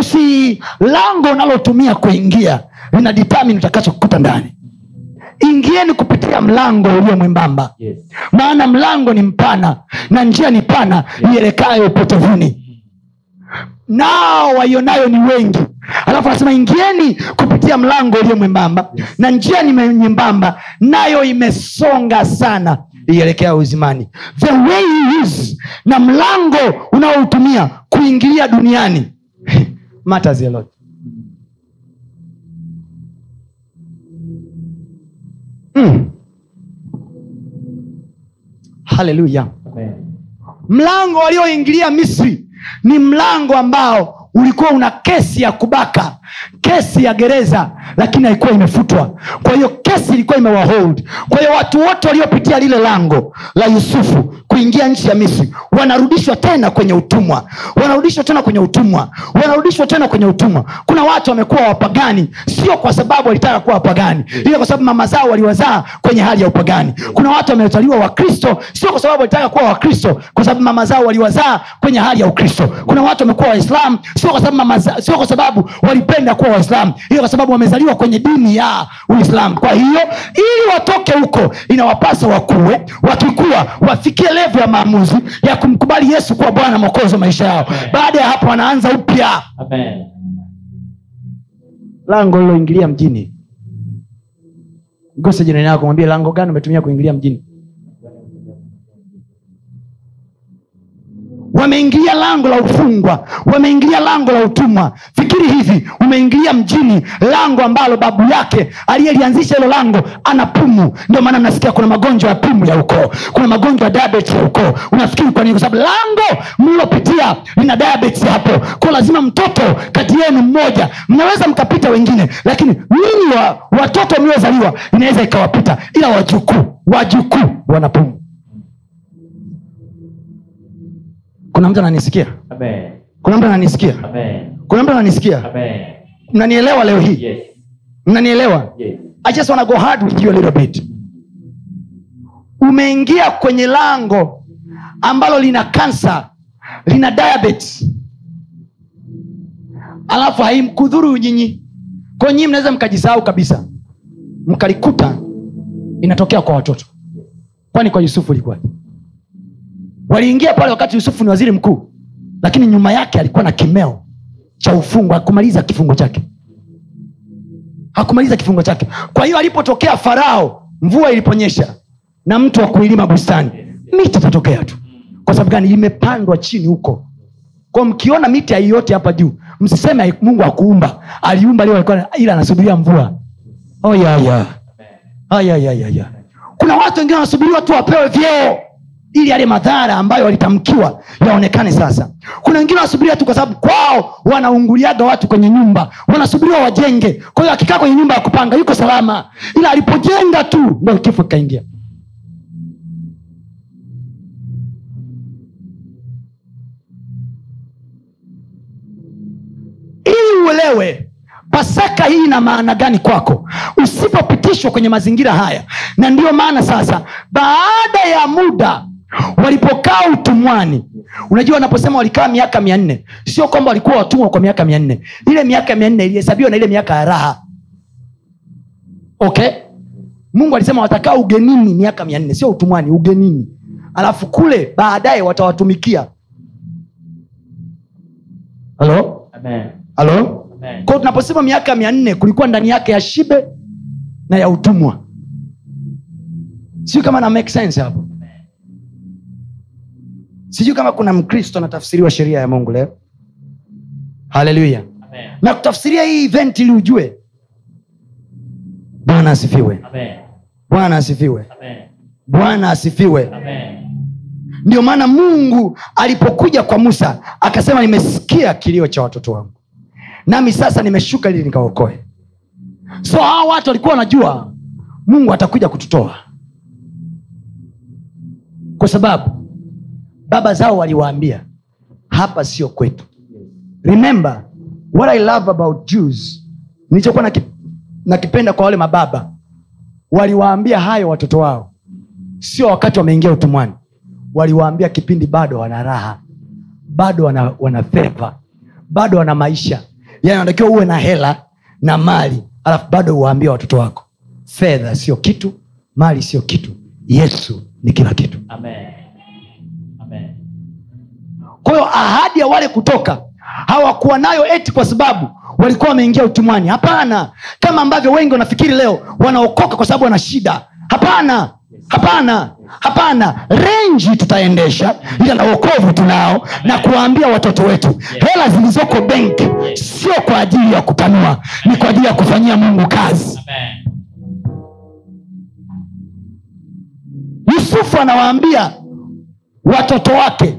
Usi 0.00 0.62
lango 0.80 1.28
unalotumia 1.32 1.94
kuingia 1.94 2.60
lina 2.92 3.12
determine 3.12 3.58
utakachokuta 3.58 4.18
ndani. 4.18 4.52
Ingieni 5.40 5.94
kupitia 5.94 6.40
mlango 6.40 6.88
ulio 6.88 7.16
mwembamba. 7.16 7.74
Yes. 7.78 7.96
maana 8.32 8.66
mlango 8.66 9.12
ni 9.14 9.22
mpana 9.22 9.76
na 10.10 10.24
njia 10.24 10.50
ni 10.50 10.62
pana 10.62 11.04
ielekayo 11.34 11.86
upotevuni 11.86 12.62
nao 13.88 14.54
waionayo 14.54 15.08
ni 15.08 15.18
wengi. 15.18 15.58
Alafu 16.06 16.28
anasema 16.28 16.52
ingieni 16.52 17.14
kupitia 17.36 17.78
mlango 17.78 18.18
ulio 18.18 18.36
mwembamba. 18.36 18.92
Na 19.18 19.30
njia 19.30 19.62
ni 19.62 19.72
nyembamba 19.94 20.60
nayo 20.80 21.24
imesonga 21.24 22.24
sana 22.24 22.78
ielekea 23.06 23.54
uzimani. 23.54 24.08
The 24.40 24.52
way 24.52 24.84
is 25.22 25.58
na 25.84 25.98
mlango 25.98 26.86
unaoutumia 26.92 27.70
kuingilia 27.88 28.48
duniani 28.48 29.12
matters 30.04 30.42
a 30.42 30.50
lot. 30.50 30.68
Mm. 35.74 36.10
haleluya 38.84 39.46
mlango 40.68 41.18
walioingilia 41.18 41.90
misri 41.90 42.45
ni 42.84 42.98
mlango 42.98 43.54
ambao 43.56 44.28
ulikuwa 44.34 44.70
una 44.70 44.90
kesi 44.90 45.42
ya 45.42 45.52
kubaka 45.52 46.12
kesi 46.60 47.04
ya 47.04 47.14
gereza 47.14 47.70
lakini 47.96 48.24
haikuwa 48.24 48.50
imefutwa. 48.50 49.10
Kwa 49.42 49.52
hiyo 49.52 49.68
kesi 49.68 50.12
ilikuwa 50.12 50.38
imewahold. 50.38 51.08
Kwa 51.28 51.38
hiyo 51.38 51.52
watu 51.52 51.80
wote 51.80 52.08
waliopitia 52.08 52.58
lile 52.58 52.78
lango 52.78 53.36
la 53.54 53.66
yusufu 53.66 54.34
kuingia 54.56 54.88
nchi 54.88 55.08
ya 55.08 55.14
misri 55.14 55.48
wanarudishwa 55.72 56.36
tena 56.36 56.70
kwenye 56.70 56.92
utumwa 56.92 57.44
wanarudishwa 57.76 58.24
tena 58.24 58.42
kwenye 58.42 58.58
utumwa 58.58 59.08
wanarudishwa 59.34 59.86
tena 59.86 60.08
kwenye 60.08 60.26
utumwa. 60.26 60.64
Kuna 60.86 61.04
watu 61.04 61.30
wamekuwa 61.30 61.60
wapagani 61.68 62.30
sio 62.46 62.76
kwa 62.76 62.92
sababu 62.92 63.28
walitaka 63.28 63.60
kuwa 63.60 63.74
wapagani 63.74 64.24
ila 64.44 64.56
kwa 64.58 64.66
sababu 64.66 64.84
mama 64.84 65.06
zao 65.06 65.28
waliwazaa 65.28 65.84
kwenye 66.02 66.22
hali 66.22 66.42
ya 66.42 66.48
upagani. 66.48 66.92
Kuna 67.14 67.30
watu 67.30 67.52
wamezaliwa 67.52 67.96
wakristo 67.96 68.58
sio 68.72 68.90
kwa 68.90 69.00
sababu 69.00 69.20
walitaka 69.20 69.48
kuwa 69.48 69.64
wakristo 69.64 70.20
kwa 70.34 70.44
sababu 70.44 70.60
mama 70.60 70.84
zao 70.84 71.04
waliwazaa 71.04 71.60
kwenye 71.80 71.98
hali 71.98 72.20
ya 72.20 72.26
ukristo. 72.26 72.68
Kuna 72.86 73.02
watu 73.02 73.22
wamekuwa 73.22 73.48
waislam 73.48 73.98
sio 74.20 74.30
kwa 74.30 74.38
sababu 74.40 74.56
mama 74.56 74.80
sio 74.80 75.16
kwa 75.16 75.26
sababu 75.26 75.70
walipenda 75.82 76.34
kuwa 76.34 76.50
waislam 76.50 76.92
ila 77.10 77.20
kwa 77.20 77.28
sababu 77.28 77.52
wamezaliwa 77.52 77.94
kwenye 77.94 78.18
dini 78.18 78.56
ya 78.56 78.86
uislam 79.08 79.54
kwa 79.54 79.70
hiyo 79.72 80.00
ili 80.34 80.72
watoke 80.74 81.12
huko 81.12 81.54
inawapasa 81.68 82.26
wakuwe 82.26 82.80
wakikuwa 83.02 83.66
wafikie 83.80 84.28
levo 84.46 84.58
ya 84.58 84.66
maamuzi 84.66 85.16
ya 85.42 85.56
kumkubali 85.56 86.12
yesu 86.12 86.36
kuwa 86.36 86.52
bwana 86.52 86.78
mwokozi 86.78 87.14
wa 87.14 87.18
maisha 87.20 87.44
yao. 87.44 87.66
Baada 87.92 88.20
ya 88.20 88.26
hapo 88.26 88.46
wanaanza 88.46 88.92
upya. 88.98 89.42
Lango 92.06 92.40
liloingilia 92.40 92.88
mjini. 92.88 93.32
Gose 95.18 95.44
jirani 95.44 95.64
yako 95.66 95.84
mwambie 95.84 96.06
lango 96.06 96.32
gani 96.32 96.50
umetumia 96.50 96.80
kuingilia 96.80 97.12
mjini 97.12 97.44
wameingilia 101.66 102.14
lango 102.14 102.48
la 102.48 102.60
ufungwa 102.60 103.24
wameingilia 103.46 104.00
lango 104.00 104.32
la 104.32 104.40
utumwa. 104.44 104.92
Fikiri 105.16 105.48
hivi 105.48 105.90
umeingilia 106.00 106.52
mjini 106.52 107.02
lango 107.30 107.62
ambalo 107.62 107.96
babu 107.96 108.32
yake 108.32 108.70
aliyelianzisha 108.86 109.54
hilo 109.54 109.68
lango 109.68 110.00
ana 110.24 110.46
pumu. 110.46 110.92
Ndio 111.08 111.22
maana 111.22 111.38
mnasikia 111.38 111.72
kuna 111.72 111.86
magonjwa 111.86 112.28
ya 112.30 112.34
pumu 112.36 112.64
ya 112.66 112.76
ukoo 112.76 113.10
kuna 113.32 113.48
magonjwa 113.48 113.84
ya 113.84 113.90
diabetes 113.90 114.34
ya 114.34 114.42
ukoo. 114.42 114.72
Unafikiri 114.92 115.30
kwa 115.30 115.44
nini? 115.44 115.54
Kwa 115.54 115.60
sababu 115.60 115.76
lango 115.82 116.42
mlilopitia 116.58 117.36
lina 117.56 117.76
diabetes 117.76 118.24
hapo. 118.24 118.50
Kwa 118.78 118.90
lazima 118.90 119.20
mtoto 119.22 119.62
kati 119.92 120.20
yenu 120.20 120.42
mmoja 120.42 120.88
mnaweza 121.08 121.48
mkapita 121.48 121.90
wengine 121.90 122.28
lakini 122.44 122.70
nini 122.90 123.36
wa, 123.36 123.58
watoto 123.80 124.22
mliozaliwa 124.22 124.72
inaweza 124.92 125.22
ikawapita 125.22 125.76
ila 125.94 126.08
wajukuu 126.08 126.80
wajukuu 126.86 127.50
wana 127.68 127.88
pumu 127.88 128.15
kuna 131.56 131.68
mtu 131.68 131.80
ananisikia? 131.80 132.26
Amen. 132.50 132.92
kuna 133.22 133.36
mtu 133.36 133.46
ananisikia? 133.46 134.04
Amen. 134.04 134.58
kuna 134.68 134.82
mtu 134.82 134.92
ananisikia? 134.92 135.50
Amen. 135.50 135.80
mnanielewa 136.32 136.84
leo 136.84 137.00
hii? 137.00 137.24
Yes. 137.24 137.42
mnanielewa? 138.06 138.74
Yes. 138.78 138.98
i 139.24 139.32
just 139.32 139.50
wanna 139.50 139.64
go 139.64 139.76
hard 139.76 140.02
with 140.02 140.22
you 140.22 140.30
a 140.30 140.32
little 140.32 140.50
bit. 140.50 140.82
Umeingia 142.60 143.30
kwenye 143.30 143.66
lango 143.66 144.44
ambalo 145.00 145.38
lina 145.38 145.64
kansa 145.64 146.30
lina 146.86 147.10
diabetes. 147.10 147.90
Alafu 150.08 150.42
haimkudhuru 150.42 151.16
nyinyi. 151.16 151.62
Kwa 152.18 152.32
nyinyi 152.32 152.46
mnaweza 152.46 152.72
mkajisahau 152.72 153.22
kabisa. 153.24 153.68
Mkalikuta 154.46 155.18
inatokea 156.00 156.42
kwa 156.42 156.54
watoto. 156.54 156.86
Kwani 157.72 157.90
kwa 157.90 158.02
yusufu 158.02 158.32
ilikuwa 158.32 158.58
waliingia 160.16 160.54
pale 160.54 160.70
wakati 160.70 160.96
yusufu 160.96 161.24
ni 161.24 161.30
waziri 161.30 161.50
mkuu 161.50 161.90
lakini 162.42 162.66
nyuma 162.66 162.92
yake 162.92 163.20
alikuwa 163.20 163.42
na 163.44 163.52
kimeo 163.52 164.02
cha 164.58 164.74
ufungo 164.74 165.14
hakumaliza 165.14 165.62
kifungo 165.62 165.94
chake. 165.94 166.20
Hakumaliza 167.92 168.36
kifungo 168.36 168.62
chake. 168.62 168.86
Kwa 169.12 169.24
hiyo 169.26 169.38
alipotokea 169.38 169.96
farao 169.96 170.68
mvua 170.82 171.12
iliponyesha 171.12 171.74
na 172.26 172.38
mtu 172.38 172.60
wa 172.60 172.66
kuilima 172.66 173.06
bustani 173.06 173.50
miti 173.92 174.18
itatokea 174.18 174.64
tu. 174.64 174.76
Kwa 175.24 175.34
sababu 175.34 175.50
gani? 175.50 175.70
Imepandwa 175.70 176.36
chini 176.38 176.66
huko. 176.66 177.06
Kwa 177.72 177.84
mkiona 177.84 178.28
miti 178.28 178.54
aiyote 178.54 178.94
hapa 178.94 179.12
juu 179.12 179.32
msiseme 179.60 180.14
mungu 180.22 180.42
akuumba. 180.42 181.00
Aliumba 181.22 181.64
leo 181.64 181.84
ila 182.18 182.32
anasubiria 182.32 182.76
mvua. 182.76 183.14
Oh, 183.82 183.94
yeah, 183.94 184.24
yeah. 184.24 184.46
Oh, 185.30 185.40
yeah, 185.40 185.62
yeah, 185.62 185.78
yeah, 185.78 185.96
yeah. 185.96 186.08
kuna 186.56 186.76
watu 186.76 186.98
wengine 186.98 187.14
wanasubiriwa 187.14 187.60
tu 187.62 187.72
wapewe 187.72 188.08
vyeo 188.08 188.58
ili 189.16 189.30
yale 189.30 189.46
madhara 189.46 189.94
ambayo 189.96 190.24
walitamkiwa 190.24 191.02
yaonekane 191.26 191.72
sasa. 191.72 192.10
Kuna 192.42 192.58
wengine 192.58 192.78
wanasubiria 192.78 193.16
tu 193.16 193.24
kwa 193.24 193.34
sababu 193.34 193.54
kwao 193.60 194.14
wanaunguliaga 194.24 195.04
watu 195.04 195.28
kwenye 195.28 195.50
nyumba 195.50 195.90
wanasubiriwa 196.08 196.58
wajenge. 196.58 197.22
Kwa 197.34 197.42
hiyo 197.44 197.54
akikaa 197.54 197.78
kwenye 197.78 197.94
nyumba 197.96 198.14
ya 198.14 198.20
kupanga 198.20 198.56
yuko 198.56 198.74
salama. 198.74 199.24
Ila 199.54 199.70
alipojenga 199.70 200.44
tu 200.44 200.78
ndo 200.82 200.98
kifo 200.98 201.22
kikaingia. 201.22 201.62
Ili 210.04 210.42
uelewe 210.46 211.08
pasaka 211.50 212.04
hii 212.04 212.24
ina 212.24 212.40
maana 212.40 212.74
gani 212.74 212.98
kwako? 212.98 213.48
Usipopitishwa 213.76 214.70
kwenye 214.70 214.88
mazingira 214.88 215.32
haya. 215.32 215.62
Na 215.96 216.10
ndiyo 216.10 216.32
maana 216.32 216.62
sasa 216.62 217.00
baada 217.32 218.00
ya 218.10 218.26
muda 218.26 218.84
walipokaa 219.44 220.00
utumwani 220.12 220.84
unajua 221.30 221.54
wanaposema 221.54 221.98
walikaa 221.98 222.28
miaka 222.28 222.60
mia 222.60 222.76
nne 222.76 223.04
sio 223.26 223.48
kwamba 223.48 223.68
walikuwa 223.68 223.96
watumwa 223.96 224.30
kwa 224.30 224.40
miaka 224.40 224.64
mia 224.64 224.78
nne. 224.78 225.00
Ile 225.30 225.44
miaka 225.44 225.74
mia 225.76 225.90
nne 225.90 226.04
ilihesabiwa 226.06 226.50
na 226.50 226.56
ile 226.56 226.66
miaka 226.66 226.94
ya 226.94 227.04
raha. 227.04 227.42
Okay? 229.20 229.48
Mungu 230.34 230.56
alisema 230.56 230.82
watakaa 230.82 231.14
ugenini 231.14 231.74
miaka 231.74 232.04
mia 232.04 232.18
nne 232.18 232.34
sio 232.34 232.50
utumwani 232.50 232.90
ugenini. 232.90 233.48
Alafu 233.94 234.26
kule 234.26 234.74
baadaye 234.76 235.22
watawatumikia. 235.22 236.06
Halo 238.78 239.28
halo 239.96 240.46
Amen. 240.56 240.84
kwao 240.84 240.98
tunaposema 240.98 241.42
miaka 241.42 241.74
mia 241.74 241.92
nne 241.92 242.14
kulikuwa 242.14 242.46
ndani 242.46 242.68
yake 242.68 242.92
ya 242.92 243.00
shibe 243.00 243.44
na 244.28 244.36
ya 244.38 244.48
utumwa. 244.48 245.00
Sio 246.84 247.02
kama 247.02 247.20
na 247.20 247.30
make 247.30 247.48
sense 247.48 247.80
hapo 247.80 248.05
sijui 250.48 250.74
kama 250.74 250.92
kuna 250.92 251.12
mkristo 251.12 251.58
anatafsiriwa 251.58 252.10
sheria 252.10 252.40
ya 252.40 252.48
mungu 252.48 252.72
leo. 252.72 252.96
Haleluya. 254.28 254.82
Na 255.42 255.54
kutafsiria 255.54 256.02
hii 256.02 256.24
event 256.24 256.58
ili 256.58 256.70
ujue. 256.70 257.16
Bwana 259.06 259.30
asifiwe. 259.30 259.82
Bwana 260.70 260.96
asifiwe. 260.96 261.46
Bwana 262.26 262.70
asifiwe. 262.70 263.30
Ndio 264.64 264.82
maana 264.82 265.06
mungu 265.06 265.78
alipokuja 265.96 266.62
kwa 266.62 266.78
musa 266.78 267.20
akasema 267.40 267.80
nimesikia 267.80 268.54
kilio 268.54 268.86
cha 268.86 269.02
watoto 269.02 269.32
wangu. 269.32 269.52
Nami 270.26 270.52
sasa 270.52 270.82
nimeshuka 270.82 271.30
ili 271.30 271.42
nikaokoe. 271.44 272.04
So 273.02 273.18
hawa 273.18 273.44
watu 273.44 273.70
walikuwa 273.70 273.90
wanajua 273.90 274.52
mungu 275.06 275.32
atakuja 275.32 275.68
kututoa. 275.68 276.14
Kwa 278.78 278.88
sababu 278.88 279.35
baba 280.28 280.54
zao 280.54 280.76
waliwaambia 280.78 281.44
hapa 282.08 282.44
sio 282.44 282.68
kwetu. 282.68 283.04
Remember 283.82 284.44
what 284.92 285.10
i 285.10 285.18
love 285.18 285.50
about 285.50 285.88
jews 285.90 286.44
nilichokuwa 286.90 287.22
na 287.22 287.32
nakipenda 288.04 288.52
kwa 288.52 288.64
wale 288.64 288.76
mababa 288.76 289.32
waliwaambia 290.10 290.80
hayo 290.80 291.08
watoto 291.08 291.38
wao. 291.38 291.72
Sio 292.38 292.66
wakati 292.66 292.98
wameingia 292.98 293.32
utumwani. 293.32 293.72
Waliwaambia 294.34 294.88
kipindi 294.88 295.26
bado 295.26 295.58
wana 295.58 295.82
raha 295.82 296.20
bado 296.88 297.24
wana, 297.24 297.54
wana 297.58 297.82
feva 297.82 298.38
bado 298.90 299.18
wana 299.18 299.34
maisha. 299.34 299.82
Yani 300.22 300.38
wanatakiwa 300.38 300.70
uwe 300.70 300.84
na 300.84 300.98
hela 300.98 301.42
na 301.82 301.98
mali 301.98 302.42
alafu 302.64 302.90
bado 302.90 303.18
uwaambia 303.18 303.52
watoto 303.52 303.78
wako. 303.78 304.04
Fedha 304.44 304.94
sio 304.94 305.16
kitu 305.16 305.52
mali 305.96 306.22
sio 306.22 306.42
kitu. 306.42 306.70
Yesu 307.06 307.62
ni 307.82 307.92
kila 307.92 308.14
kitu. 308.14 308.38
Amen. 308.48 308.95
Hiyo 311.76 311.88
ahadi 311.94 312.40
ya 312.40 312.46
wale 312.46 312.68
kutoka 312.68 313.18
hawakuwa 313.66 314.18
nayo 314.18 314.46
eti 314.54 314.72
kwa 314.72 314.84
sababu 314.84 315.28
walikuwa 315.58 315.88
wameingia 315.88 316.24
utumwani. 316.24 316.68
Hapana. 316.68 317.30
Kama 317.60 317.82
ambavyo 317.82 318.12
wengi 318.12 318.32
wanafikiri 318.32 318.74
leo 318.74 318.98
wanaokoka 319.18 319.76
kwa 319.76 319.86
sababu 319.86 320.04
wana 320.04 320.18
shida. 320.18 320.60
Hapana. 320.88 321.50
Hapana. 321.88 322.50
Hapana. 322.80 323.46
Renji 323.48 324.16
tutaendesha 324.16 324.94
ila 325.24 325.34
na 325.34 325.44
uokovu 325.44 325.92
tunao 325.92 326.48
na 326.64 326.78
kuwaambia 326.78 327.28
watoto 327.28 327.62
wetu 327.62 327.98
hela 328.26 328.48
zilizoko 328.48 329.00
benki 329.00 329.48
sio 329.74 330.12
kwa 330.24 330.38
ajili 330.38 330.72
ya 330.72 330.82
kupanua 330.82 331.38
ni 331.64 331.76
kwa 331.76 331.88
ajili 331.88 332.06
ya 332.06 332.14
kufanyia 332.14 332.56
mungu 332.56 332.88
kazi. 332.88 333.40
Yusufu 337.54 338.00
anawaambia 338.00 338.72
watoto 339.64 340.12
wake 340.12 340.58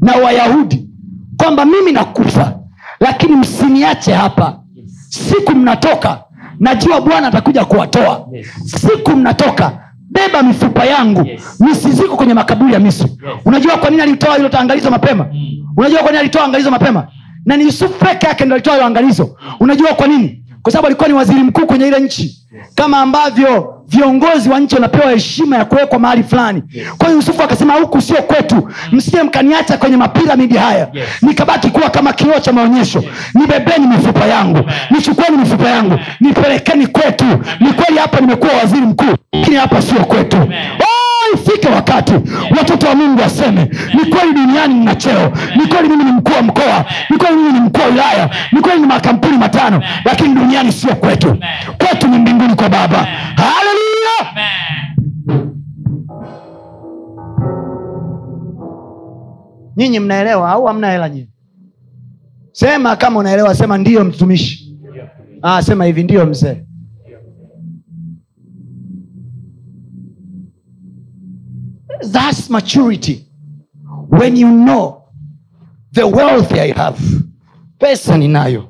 na 0.00 0.12
wayahudi 0.16 0.88
kwamba 1.36 1.64
mimi 1.64 1.92
nakufa 1.92 2.54
lakini 3.00 3.36
msiniache 3.36 4.12
hapa. 4.12 4.60
Siku 5.08 5.52
mnatoka 5.52 6.24
najua 6.60 7.00
bwana 7.00 7.26
atakuja 7.28 7.64
kuwatoa. 7.64 8.26
Siku 8.64 9.10
mnatoka 9.10 9.72
beba 10.10 10.42
mifupa 10.42 10.84
yangu. 10.84 11.26
Yes. 11.26 11.58
kwenye 12.16 12.34
makaburi 12.34 12.72
ya 12.72 12.78
misri. 12.80 13.10
Unajua 13.44 13.76
kwa 13.76 13.90
nini 13.90 14.02
alitoa 14.02 14.36
hilo 14.36 14.50
angalizo 14.58 14.90
mapema? 14.90 15.26
Mm. 15.32 15.66
unajua 15.76 15.98
kwa 16.00 16.08
nini 16.10 16.18
alitoa 16.20 16.44
angalizo 16.44 16.70
mapema? 16.70 17.06
Na 17.44 17.56
ni 17.56 17.64
yusufu 17.64 18.04
peke 18.04 18.26
yake 18.26 18.44
ndo 18.44 18.54
alitoa 18.54 18.74
hilo 18.74 18.86
angalizo. 18.86 19.36
Unajua 19.60 19.94
kwa 19.94 20.06
nini? 20.06 20.44
Kwa 20.62 20.72
sababu 20.72 20.86
alikuwa 20.86 21.08
ni 21.08 21.14
waziri 21.14 21.42
mkuu 21.42 21.66
kwenye 21.66 21.86
ile 21.86 22.00
nchi. 22.00 22.46
Kama 22.74 22.98
ambavyo 23.00 23.79
viongozi 23.90 24.48
wa 24.50 24.60
nchi 24.60 24.74
wanapewa 24.74 25.10
heshima 25.10 25.56
ya 25.56 25.64
kuwekwa 25.64 25.98
mahali 25.98 26.22
fulani. 26.22 26.62
Kwa 26.98 27.06
hiyo 27.06 27.16
yusufu 27.20 27.42
akasema 27.42 27.74
huku 27.74 28.00
sio 28.02 28.22
kwetu. 28.22 28.68
Msije 28.92 29.22
mkaniacha 29.22 29.76
kwenye 29.78 29.96
mapiramidi 29.96 30.56
haya. 30.56 30.88
Yes. 30.92 31.08
nikabaki 31.22 31.70
kuwa 31.70 31.90
kama 31.90 32.12
kioo 32.12 32.40
cha 32.40 32.52
maonyesho. 32.52 33.04
Nibebeni 33.34 33.86
mifupa 33.86 34.26
yangu. 34.26 34.70
Nichukueni 34.90 35.36
mifupa 35.36 35.68
yangu. 35.68 35.98
Nipelekeni 36.20 36.86
kwetu. 36.86 37.24
Ni 37.60 37.72
kweli 37.72 37.98
hapa 37.98 38.20
nimekuwa 38.20 38.52
waziri 38.52 38.80
mkuu 38.86 39.14
lakini 39.32 39.56
hapa 39.56 39.82
sio 39.82 40.04
kwetu. 40.04 40.36
Oh, 40.36 40.89
ufike 41.34 41.68
wakati 41.68 42.12
watoto 42.58 42.86
wa 42.86 42.94
mungu 42.94 43.20
waseme 43.22 43.70
ni 43.94 44.04
kweli 44.10 44.32
duniani 44.34 44.74
nina 44.74 44.94
cheo. 44.94 45.32
Ni 45.56 45.66
kweli 45.66 45.88
mimi 45.88 46.04
ni 46.04 46.12
mkuu 46.12 46.32
wa 46.32 46.42
mkoa. 46.42 46.84
Ni 47.10 47.16
kweli 47.16 47.36
mimi 47.36 47.52
ni 47.52 47.60
mkuu 47.60 47.80
wa 47.80 47.86
wilaya. 47.86 48.30
Ni 48.52 48.60
kweli 48.60 48.80
ni 48.80 48.86
makampuni 48.86 49.38
matano. 49.38 49.82
Lakini 50.04 50.34
duniani 50.34 50.72
sio 50.72 50.94
kwetu. 50.96 51.36
Kwetu 51.78 52.08
ni 52.08 52.18
mbinguni 52.18 52.54
kwa 52.54 52.68
baba. 52.68 53.06
Haleluya 53.36 53.80
nyinyi 59.76 60.00
mnaelewa 60.00 60.50
au 60.50 60.64
hamna 60.66 60.90
hela 60.90 61.08
nyinyi? 61.08 61.28
Sema 62.52 62.96
kama 62.96 63.18
unaelewa 63.20 63.54
sema 63.54 63.78
ndiyo 63.78 64.04
mtumishi. 64.04 64.76
Ah, 65.42 65.62
sema 65.62 65.84
hivi 65.84 66.02
ndiyo 66.02 66.26
mzee 66.26 66.64
That's 72.02 72.48
maturity. 72.50 73.26
When 74.08 74.36
you 74.36 74.48
know 74.50 75.04
the 75.92 76.06
wealth 76.06 76.52
I 76.52 76.72
have, 76.76 76.98
pesa 77.78 78.16
ninayo, 78.18 78.68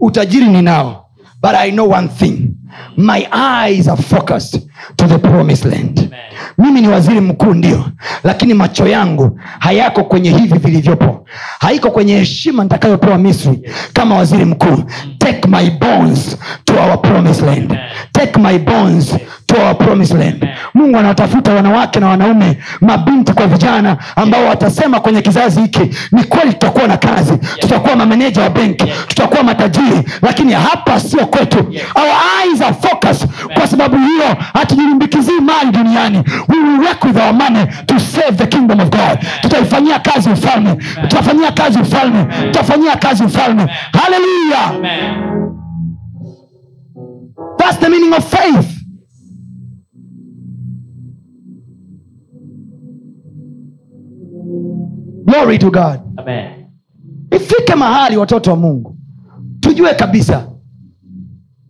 utajiri 0.00 0.46
ninao, 0.46 1.04
but 1.40 1.54
I 1.54 1.70
know 1.70 1.84
one 1.86 2.08
thing. 2.08 2.56
My 2.96 3.26
eyes 3.32 3.86
are 3.88 3.96
focused 4.02 4.58
to 4.96 5.06
the 5.06 5.18
promised 5.18 5.64
land. 5.64 6.14
Mimi 6.58 6.80
ni 6.80 6.88
waziri 6.88 7.20
mkuu 7.20 7.54
ndio, 7.54 7.84
lakini 8.24 8.54
macho 8.54 8.86
yangu 8.86 9.40
hayako 9.58 10.04
kwenye 10.04 10.30
hivi 10.30 10.58
vilivyopo, 10.58 11.26
haiko 11.60 11.90
kwenye 11.90 12.18
heshima 12.18 12.62
nitakayopewa 12.62 13.18
Misri 13.18 13.70
kama 13.92 14.14
waziri 14.16 14.44
mkuu. 14.44 14.82
Take 15.18 15.48
my 15.48 15.70
bones 15.70 16.36
to 16.64 16.74
our 16.82 17.02
promised 17.02 17.44
land. 17.46 17.78
Take 18.12 18.38
my 18.40 18.58
bones 18.58 19.14
to 19.46 19.56
our 19.66 19.74
promised 19.78 20.18
land. 20.18 20.48
Mungu 20.74 20.98
anawatafuta 20.98 21.52
wanawake 21.54 22.00
na 22.00 22.08
wanaume, 22.08 22.58
mabinti 22.80 23.32
kwa 23.32 23.46
vijana 23.46 23.96
ambao 24.16 24.44
watasema 24.46 25.00
kwenye 25.00 25.22
kizazi 25.22 25.60
hiki, 25.60 25.90
ni 26.12 26.24
kweli 26.24 26.52
tutakuwa 26.52 26.86
na 26.88 26.96
kazi, 26.96 27.32
tutakuwa 27.58 27.96
mameneja 27.96 28.42
wa 28.42 28.50
benki, 28.50 28.84
tutakuwa 29.08 29.42
matajiri, 29.42 30.02
lakini 30.22 30.52
hapa 30.52 31.00
sio 31.00 31.26
kwetu. 31.26 31.58
Our 31.94 32.12
eyes 32.44 32.60
are 32.62 32.74
focused. 32.74 33.28
Kwa 33.54 33.66
sababu 33.66 33.96
hiyo 33.96 34.36
hatujilimbikizii 34.54 35.40
mali 35.40 35.70
duniani. 35.70 36.18
We 36.48 36.56
will 36.58 36.80
work 36.84 37.04
with 37.04 37.16
our 37.16 37.32
money 37.32 37.66
to 37.86 37.98
save 38.00 38.32
the 38.36 38.46
kingdom 38.46 38.80
of 38.80 38.88
God. 38.90 39.18
Tutaifanyia 39.40 39.98
kazi 39.98 40.30
ufalme, 40.30 40.74
tutafanyia 41.00 41.52
kazi 41.52 41.78
ufalme, 41.78 42.24
tutafanyia 42.44 42.96
kazi 42.96 43.24
ufalme. 43.24 43.66
Haleluya! 44.02 44.92
That's 47.58 47.78
the 47.78 47.88
meaning 47.88 48.12
of 48.12 48.24
faith. 48.30 48.66
Glory 55.42 55.58
to 55.58 55.70
God. 55.70 56.00
Amen. 56.18 56.66
ifike 57.30 57.74
mahali 57.74 58.16
watoto 58.16 58.50
wa 58.50 58.56
mungu. 58.56 58.96
Tujue 59.60 59.94
kabisa. 59.94 60.46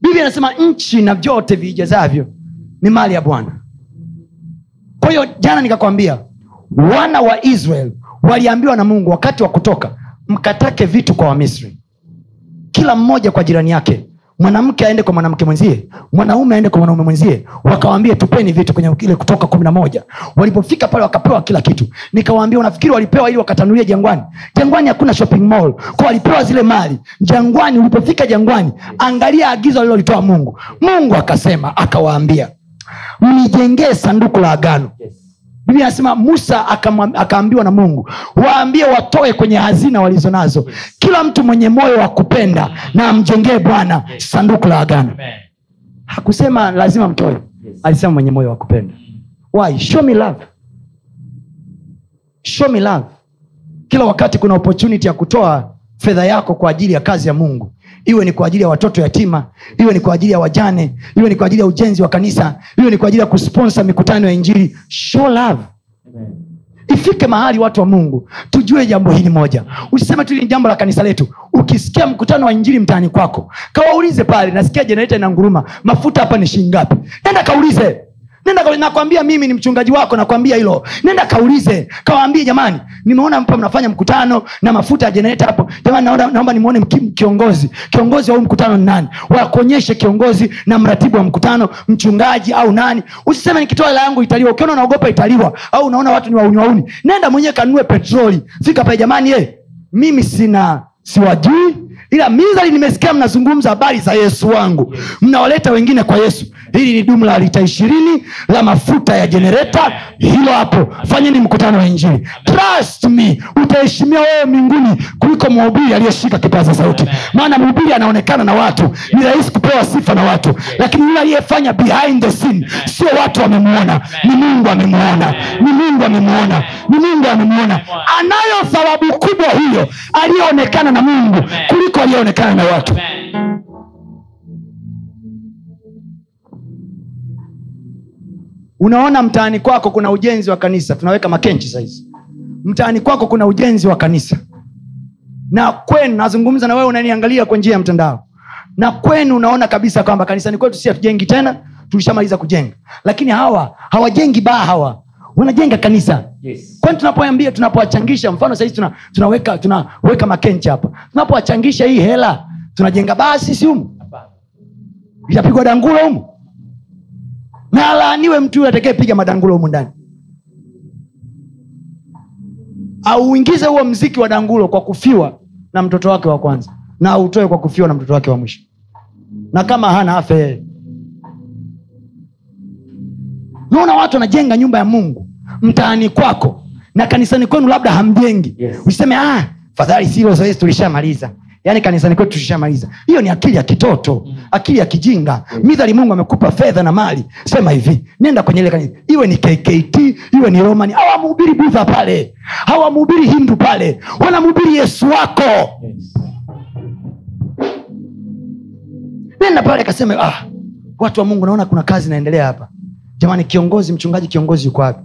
Biblia 0.03 0.23
inasema 0.23 0.53
nchi 0.53 1.03
na 1.03 1.15
vyote 1.15 1.57
viijazavyo 1.57 2.27
ni 2.83 2.91
mali 2.91 3.15
ya 3.15 3.21
bwana. 3.21 3.61
Kwa 5.01 5.11
hiyo 5.11 5.27
jana 5.41 5.63
nikakwambia 5.63 6.19
wana 6.71 7.21
wa 7.21 7.45
israel 7.45 7.93
waliambiwa 8.23 8.77
na 8.77 8.85
mungu 8.85 9.11
wakati 9.11 9.43
wa 9.43 9.49
kutoka 9.49 9.97
mkatake 10.29 10.87
vitu 10.87 11.15
kwa 11.15 11.29
wamisri. 11.29 11.79
Kila 12.71 12.97
mmoja 12.97 13.31
kwa 13.31 13.45
jirani 13.45 13.71
yake 13.71 14.07
mwanamke 14.43 14.87
aende 14.87 15.03
kwa 15.03 15.13
mwanamke 15.15 15.45
mwenzie. 15.45 15.85
Mwanaume 16.13 16.55
aende 16.55 16.69
kwa 16.69 16.79
mwanaume 16.79 17.03
mwenzie. 17.03 17.45
Wakawambia 17.65 18.15
tupeni 18.15 18.53
vitu 18.53 18.75
kwenye 18.75 18.95
ile 18.99 19.17
kutoka 19.17 19.47
kumi 19.47 19.65
na 19.65 19.73
moja. 19.73 20.03
Walipofika 20.37 20.89
pale 20.89 21.03
wakapewa 21.03 21.43
kila 21.43 21.61
kitu. 21.61 21.87
Nikawaambia 22.13 22.59
unafikiri 22.59 22.93
walipewa 22.93 23.29
ili 23.29 23.39
wakatanulia 23.39 23.85
jangwani? 23.85 24.23
Jangwani 24.57 24.89
hakuna 24.89 25.15
shopping 25.15 25.41
mall. 25.43 25.73
Kwa 25.97 26.07
walipewa 26.07 26.45
zile 26.45 26.63
mali. 26.63 26.99
Jangwani 27.21 27.79
ulipofika 27.79 28.27
jangwani 28.27 28.73
angalia 28.99 29.51
agizo 29.51 29.81
alilolitoa 29.81 30.23
mungu. 30.23 30.59
Mungu 30.81 31.15
akasema 31.15 31.77
akawaambia 31.77 32.49
mnijengee 33.21 33.95
sanduku 33.95 34.41
la 34.41 34.53
agano. 34.53 34.91
Yes. 34.99 35.22
Biblia 35.67 35.87
anasema 35.87 36.15
musa 36.17 36.69
akaambiwa 37.15 37.65
na 37.65 37.71
mungu 37.71 38.11
waambie 38.37 38.85
watoe 38.85 39.33
kwenye 39.33 39.57
hazina 39.57 40.01
walizo 40.01 40.31
nazo. 40.31 40.67
Kila 40.99 41.25
mtu 41.25 41.45
mwenye 41.45 41.69
moyo 41.69 41.99
wa 41.99 42.09
kupenda 42.09 42.71
na 42.95 43.09
amjengee 43.09 43.59
bwana 43.59 44.03
sanduku 44.19 44.69
la 44.69 44.81
agano. 44.81 45.17
Hakusema 46.07 46.71
lazima 46.71 47.09
mtoe 47.09 47.37
alisema 47.83 48.13
mwenye 48.13 48.31
moyo 48.31 48.51
wa 48.51 48.57
kupenda. 48.57 48.95
Why? 49.53 49.79
Show 49.79 50.03
me 50.03 50.15
love. 50.15 50.39
Show 52.43 52.69
me 52.69 52.81
love. 52.81 53.05
Kila 53.89 54.05
wakati 54.05 54.39
kuna 54.39 54.55
opportunity 54.55 55.07
ya 55.07 55.13
kutoa 55.13 55.75
fedha 55.99 56.25
yako 56.25 56.55
kwa 56.55 56.71
ajili 56.71 56.93
ya 56.93 57.01
kazi 57.01 57.29
ya 57.29 57.35
mungu 57.35 57.73
iwe 58.05 58.25
ni 58.25 58.33
kwa 58.33 58.47
ajili 58.47 58.63
ya 58.63 58.69
watoto 58.69 59.01
yatima 59.01 59.47
iwe 59.79 59.93
ni 59.95 60.01
kwa 60.01 60.15
ajili 60.15 60.33
ya 60.33 60.39
wajane 60.39 60.95
iwe 61.17 61.29
ni 61.29 61.35
kwa 61.37 61.47
ajili 61.47 61.61
ya 61.61 61.67
ujenzi 61.67 62.03
wa 62.03 62.09
kanisa 62.09 62.59
iwe 62.79 62.91
ni 62.91 62.97
kwa 62.97 63.09
ajili 63.09 63.21
ya 63.21 63.27
kusponsa 63.27 63.85
mikutano 63.85 64.27
ya 64.27 64.33
injili. 64.33 64.77
Show 64.89 65.29
love. 65.29 65.63
Amen. 66.15 66.27
ifike 66.89 67.27
mahali 67.27 67.59
watu 67.59 67.81
wa 67.81 67.87
mungu 67.87 68.29
tujue 68.51 68.87
jambo 68.87 69.11
hili 69.13 69.31
moja. 69.31 69.65
Usiseme 69.93 70.25
tu 70.25 70.35
ni 70.35 70.47
jambo 70.47 70.69
la 70.69 70.77
kanisa 70.77 71.03
letu. 71.03 71.29
Ukisikia 71.53 72.07
mkutano 72.07 72.47
wa 72.47 72.53
injili 72.53 72.79
mtaani 72.79 73.09
kwako 73.09 73.53
kawaulize 73.73 74.25
pale 74.25 74.53
nasikia 74.53 74.85
jenereta 74.85 75.17
ina 75.17 75.31
nguruma 75.31 75.65
mafuta 75.85 76.21
hapa 76.21 76.39
ni 76.39 76.47
shilingi 76.47 76.69
ngapi? 76.71 76.97
Nenda 77.25 77.43
kaulize 77.43 78.01
nenda 78.47 78.77
nakwambia 78.77 79.23
mimi 79.23 79.47
ni 79.49 79.55
mchungaji 79.55 79.93
wako 79.93 80.17
nakwambia 80.17 80.57
hilo. 80.57 80.87
Nenda 81.05 81.27
kaulize 81.27 81.89
kawaambie 82.05 82.45
jamani 82.45 82.81
nimeona 83.05 83.41
mpa 83.41 83.57
mnafanya 83.57 83.89
mkutano 83.89 84.43
na 84.63 84.73
mafuta 84.73 85.07
ya 85.07 85.13
jenereta 85.13 85.45
hapo. 85.47 85.71
Jamani 85.85 86.33
naomba, 86.33 86.53
nimwone 86.53 86.81
kiongozi. 87.15 87.71
Kiongozi 87.91 88.31
wa 88.31 88.37
huu 88.37 88.43
mkutano 88.45 88.77
ni 88.77 88.85
nani? 88.85 89.09
Wakuonyeshe 89.29 89.95
kiongozi 89.95 90.51
na 90.67 90.79
mratibu 90.79 91.17
wa 91.17 91.23
mkutano 91.23 91.69
mchungaji 91.89 92.53
au 92.53 92.73
nani. 92.73 93.03
Usiseme 93.27 93.61
nikitoa 93.61 93.87
hela 93.89 94.03
yangu 94.03 94.23
italiwa. 94.23 94.51
Ukiona 94.53 94.73
unaogopa 94.73 95.09
italiwa 95.09 95.53
au 95.73 95.87
unaona 95.87 96.11
watu 96.11 96.31
ni 96.31 96.35
wauni 96.37 96.57
wauni 96.57 96.93
nenda 97.05 97.31
mwenyewe 97.31 97.53
kanunue 97.53 97.85
petroli. 97.85 98.41
Fika 98.65 98.85
pale 98.85 98.97
jamani 98.97 99.31
ye 99.31 99.59
mimi 99.93 100.23
sina 100.23 100.83
siwajui 101.03 101.77
ila 102.11 102.31
mizali 102.31 102.71
nimesikia 102.71 103.13
mnazungumza 103.15 103.69
habari 103.71 103.99
za 104.01 104.13
yesu 104.13 104.49
wangu. 104.49 104.95
Mnawaleta 105.21 105.71
wengine 105.73 106.03
kwa 106.03 106.17
yesu 106.17 106.47
hili 106.73 106.93
ni 106.93 107.03
dumu 107.03 107.25
la 107.25 107.39
lita 107.39 107.61
ishirini 107.61 108.25
la 108.49 108.63
mafuta 108.63 109.17
ya 109.17 109.27
jenereta 109.27 109.93
hilo 110.19 110.53
hapo 110.53 110.95
fanyeni 111.07 111.41
mkutano 111.41 111.79
wa 111.79 111.87
injili. 111.87 112.29
Trust 112.45 113.05
me 113.05 113.43
utaheshimiwa 113.63 114.21
wewe 114.23 114.45
mbinguni 114.45 114.97
kuliko 115.19 115.51
mhubiri 115.51 115.95
aliyeshika 115.95 116.39
kipaza 116.39 116.75
sauti. 116.75 117.05
Maana 117.33 117.59
mhubiri 117.59 117.93
anaonekana 117.93 118.45
na 118.45 118.53
watu. 118.55 118.91
Ni 119.13 119.25
rahisi 119.25 119.51
kupewa 119.51 119.85
sifa 119.85 120.15
na 120.15 120.23
watu. 120.23 120.55
Lakini 120.79 121.03
yule 121.03 121.21
aliyefanya 121.21 121.73
behind 121.73 122.23
the 122.25 122.33
scene 122.33 122.67
sio 122.85 123.09
watu 123.23 123.41
wamemwona 123.41 124.01
ni 124.25 124.31
mungu 124.37 124.69
amemwona 124.69 125.35
ni 125.61 125.73
mungu 125.73 126.05
amemwona 126.05 126.63
ni 126.89 126.99
mungu 126.99 127.29
amemwona 127.33 127.81
anayo 128.21 128.73
thawabu 128.73 129.19
kubwa 129.19 129.47
huyo 129.49 129.89
aliyeonekana 130.23 130.91
na 130.93 131.03
mungu 131.03 131.43
kuliko 131.69 132.01
aliyeonekana 132.01 132.55
na 132.55 132.65
watu. 132.65 132.93
Amen. 132.93 133.63
Unaona 138.83 139.23
mtaani 139.23 139.61
kwako 139.61 139.91
kuna 139.91 140.11
ujenzi 140.11 140.51
wa 140.51 140.57
kanisa. 140.57 140.95
Tunaweka 140.95 141.29
makenchi 141.29 141.69
sahizi 141.69 142.07
mtaani 142.65 143.01
kwako 143.01 143.27
kuna 143.27 143.47
ujenzi 143.47 143.89
wa 143.89 143.97
kanisa. 143.97 144.37
Na 145.51 145.73
kwenu 145.73 146.17
nazungumza 146.17 146.69
na 146.69 146.75
wewe 146.75 146.87
unaniangalia 146.87 147.45
kwa 147.45 147.59
njia 147.59 147.73
ya 147.73 147.79
mtandao. 147.79 148.27
Na 148.77 148.93
kwenu 148.93 149.37
unaona 149.37 149.69
kabisa 149.69 150.03
kwamba 150.03 150.25
kanisani 150.25 150.59
kwetu 150.59 150.77
si 150.79 150.89
hatujengi 150.89 151.27
tena 151.27 151.57
tulishamaliza 151.89 152.37
kujenga. 152.37 152.73
Lakini 153.05 153.31
hawa 153.31 153.75
hawajengi 153.91 154.41
baa 154.41 154.65
hawa. 154.65 155.03
Wanajenga 155.37 155.79
kanisa. 155.79 156.25
Yes. 156.43 156.79
kwani 156.81 156.99
tunapoambia 156.99 157.53
tunapowachangisha 157.53 158.33
mfano 158.33 158.55
sahizi 158.55 158.75
tuna, 158.75 158.93
tunaweka 159.13 159.59
tunaweka 159.59 160.27
makenchi 160.27 160.69
hapa. 160.69 160.89
Tunapowachangisha 161.13 161.85
hii 161.87 162.01
hela 162.01 162.45
tunajenga 162.75 163.15
baa 163.15 163.39
sisi 163.39 163.67
humu? 163.67 163.99
Itapigwa 165.29 165.65
dangulo 165.65 165.99
humu 165.99 166.32
na 167.73 167.91
alaaniwe 167.91 168.41
mtu 168.41 168.59
yule 168.59 168.69
atakayepiga 168.69 169.15
madangulo 169.15 169.55
humu 169.55 169.69
ndani. 169.69 169.89
Auingize 173.05 173.67
huo 173.67 173.85
mziki 173.85 174.21
wa 174.21 174.29
dangulo 174.29 174.69
kwa 174.69 174.81
kufiwa 174.81 175.39
na 175.73 175.83
mtoto 175.83 176.11
wake 176.11 176.29
wa 176.29 176.39
kwanza. 176.39 176.73
Na 177.01 177.11
autoe 177.11 177.47
kwa 177.47 177.59
kufiwa 177.59 177.89
na 177.89 177.95
mtoto 177.95 178.13
wake 178.15 178.31
wa 178.31 178.37
mwisho. 178.37 178.61
Na 179.53 179.65
kama 179.65 179.91
hana 179.93 180.17
afe 180.17 180.35
yeye. 180.35 180.63
Naona 183.71 183.95
watu 183.95 184.17
wanajenga 184.17 184.57
nyumba 184.57 184.79
ya 184.79 184.85
mungu 184.85 185.29
mtaani 185.63 186.09
kwako 186.09 186.63
na 186.95 187.07
kanisani 187.07 187.47
kwenu 187.47 187.69
labda 187.69 187.91
hamjengi. 187.93 188.55
Yes. 188.59 188.77
usiseme 188.87 189.17
ah, 189.17 189.45
fadhali 189.75 190.07
silo 190.07 190.35
zoezi 190.35 190.59
tulishamaliza 190.59 191.31
yaani 191.65 191.81
kanisani 191.81 192.15
kwetu 192.17 192.33
tushamaliza. 192.33 192.89
Hiyo 193.07 193.21
ni 193.21 193.29
akili 193.29 193.57
ya 193.57 193.63
kitoto 193.63 194.27
akili 194.51 194.79
ya 194.79 194.87
kijinga. 194.87 195.45
Midhali 195.63 195.95
mungu 195.95 196.13
amekupa 196.13 196.51
fedha 196.51 196.83
na 196.83 196.93
mali. 196.93 197.25
Sema 197.45 197.71
hivi 197.71 198.05
nenda 198.21 198.43
kwenye 198.43 198.61
ile 198.61 198.71
kanisa. 198.71 198.93
Iwe 199.09 199.27
ni 199.27 199.37
kkt 199.37 199.97
iwe 200.33 200.51
ni 200.51 200.63
romani. 200.63 200.93
Hawamhubiri 200.93 201.55
budha 201.55 201.85
pale. 201.85 202.35
Hawamhubiri 202.45 203.29
hindu 203.29 203.57
pale. 203.57 204.01
Wanamhubiri 204.21 204.77
yesu 204.77 205.07
wako. 205.11 205.43
Yes. 205.87 206.15
nenda 209.41 209.63
pale 209.63 209.83
akasema 209.83 210.15
ah, 210.23 210.45
watu 210.99 211.21
wa 211.21 211.27
mungu 211.27 211.47
naona 211.47 211.65
kuna 211.67 211.83
kazi 211.83 212.07
inaendelea 212.07 212.47
hapa. 212.47 212.69
Jamani 213.19 213.45
kiongozi 213.45 213.93
mchungaji 213.93 214.27
kiongozi 214.29 214.67
yuko 214.67 214.81
wapi? 214.83 215.01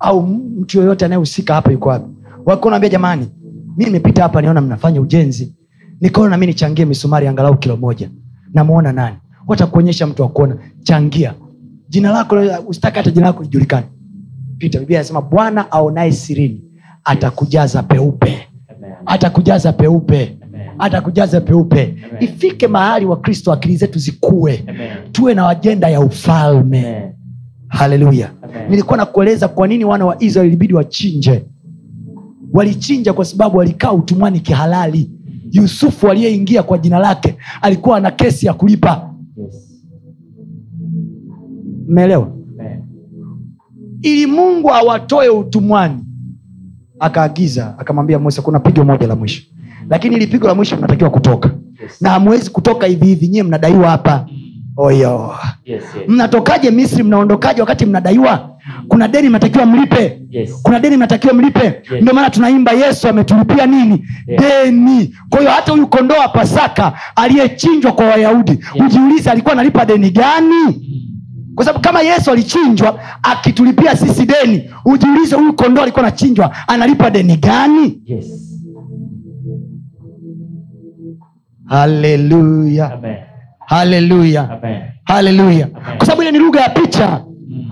Au 0.00 0.22
mtu 0.26 0.78
yoyote 0.78 1.04
anayehusika 1.04 1.54
hapa 1.54 1.72
yuko 1.72 1.88
wapi? 1.88 2.10
Wako 2.46 2.70
naambia 2.70 2.90
jamani 2.90 3.28
mi 3.76 3.84
nimepita 3.84 4.22
hapa 4.22 4.42
niona 4.42 4.60
mnafanya 4.60 5.00
ujenzi 5.00 5.54
nikaona 6.00 6.30
nami 6.30 6.46
nichangie 6.46 6.84
misumari 6.84 7.26
angalau 7.26 7.56
kilo 7.58 7.76
moja. 7.76 8.10
Namwona 8.54 8.92
nani? 8.92 9.16
Watakuonyesha 9.46 10.06
mtu 10.06 10.22
wakuona 10.22 10.56
changia. 10.82 11.34
Jina 11.88 12.10
lako 12.10 12.36
usitaki 12.66 12.96
hata 12.96 13.10
jina 13.10 13.26
lako 13.26 13.42
lijulikane. 13.42 13.86
Pita 14.58 14.78
biblia 14.78 14.98
anasema 14.98 15.22
bwana 15.22 15.72
aonaye 15.72 16.12
sirini 16.12 16.64
atakujaza 17.04 17.82
peupe. 17.82 18.48
Atakujaza 19.06 19.72
peupe. 19.72 20.38
Atakujaza 20.78 21.40
peupe. 21.40 21.82
Amen. 21.82 22.22
ifike 22.24 22.68
mahali 22.68 23.06
wa 23.06 23.20
kristo 23.20 23.52
akili 23.52 23.76
zetu 23.76 23.98
zikue. 23.98 24.64
Amen. 24.68 24.90
tuwe 25.12 25.34
na 25.34 25.48
ajenda 25.48 25.88
ya 25.88 26.00
ufalme. 26.00 27.12
Haleluya 27.68 28.30
nilikuwa 28.68 28.96
nakueleza 28.96 29.48
kwa 29.48 29.68
nini 29.68 29.84
wana 29.84 30.06
wa 30.06 30.22
israeli 30.22 30.48
ilibidi 30.48 30.74
wachinje. 30.74 31.44
Walichinja 32.52 33.12
kwa 33.12 33.24
sababu 33.24 33.58
walikaa 33.58 33.92
utumwani 33.92 34.40
kihalali 34.40 35.10
yusufu 35.50 36.08
aliyeingia 36.10 36.62
kwa 36.62 36.78
jina 36.78 36.98
lake 36.98 37.36
alikuwa 37.62 38.00
na 38.00 38.10
kesi 38.10 38.46
ya 38.46 38.54
kulipa. 38.54 39.10
Mmeelewa? 41.88 42.32
Amen. 42.60 42.82
ili 44.02 44.26
mungu 44.26 44.70
awatoe 44.74 45.28
utumwani. 45.28 46.04
Akaagiza 47.00 47.78
akamwambia 47.78 48.18
musa 48.18 48.42
kuna 48.42 48.60
pigo 48.60 48.84
moja 48.84 49.06
la 49.06 49.16
mwisho. 49.16 49.42
Lakini 49.90 50.16
ili 50.16 50.26
pigo 50.26 50.46
la 50.46 50.54
mwisho 50.54 50.76
mnatakiwa 50.76 51.10
kutoka. 51.10 51.50
Yes. 51.82 52.02
na 52.02 52.10
hamwezi 52.10 52.50
kutoka 52.50 52.86
hivi 52.86 53.06
hivi 53.06 53.28
nyiwe 53.28 53.42
mnadaiwa 53.42 53.90
hapa 53.90 54.26
oyo. 54.78 55.34
Yes, 55.64 55.82
yes. 55.96 56.08
mnatokaje 56.08 56.70
misri 56.70 57.02
mnaondokaje 57.02 57.60
wakati 57.60 57.86
mnadaiwa? 57.86 58.50
Kuna 58.88 59.08
deni 59.08 59.28
mnatakiwa 59.28 59.66
mlipe. 59.66 60.20
Yes. 60.30 60.62
kuna 60.62 60.80
deni 60.80 60.96
mnatakiwa 60.96 61.34
mlipe. 61.34 61.82
Ndio 62.00 62.14
maana 62.14 62.30
tunaimba 62.30 62.72
yesu 62.72 63.08
ametulipia 63.08 63.66
nini? 63.66 64.04
Yes. 64.26 64.40
deni. 64.40 65.14
Kwa 65.30 65.38
hiyo 65.40 65.50
hata 65.50 65.72
huyu 65.72 65.86
kondoo 65.86 66.14
wa 66.18 66.28
pasaka 66.28 66.92
aliyechinjwa 67.16 67.92
kwa 67.92 68.06
wayahudi 68.06 68.58
ujiulize 68.86 69.30
alikuwa 69.30 69.52
analipa 69.52 69.84
deni 69.84 70.10
gani? 70.10 70.84
Kwa 71.54 71.64
sababu 71.64 71.84
kama 71.84 72.00
yesu 72.02 72.30
alichinjwa 72.30 73.00
akitulipia 73.22 73.96
sisi 73.96 74.26
deni 74.26 74.70
ujiulize 74.84 75.36
huyu 75.36 75.52
kondoo 75.52 75.82
alikuwa 75.82 76.06
anachinjwa 76.06 76.56
analipa 76.68 77.10
deni 77.10 77.36
gani? 77.36 78.02
Yes. 78.06 78.26
haleluya 81.66 82.92
Amen. 82.92 83.16
Haleluya 83.68 84.60
haleluya 85.04 85.66
kwa 85.96 86.06
sababu 86.06 86.22
ile 86.22 86.32
ni 86.32 86.38
lugha 86.38 86.60
ya 86.60 86.68
picha. 86.68 87.24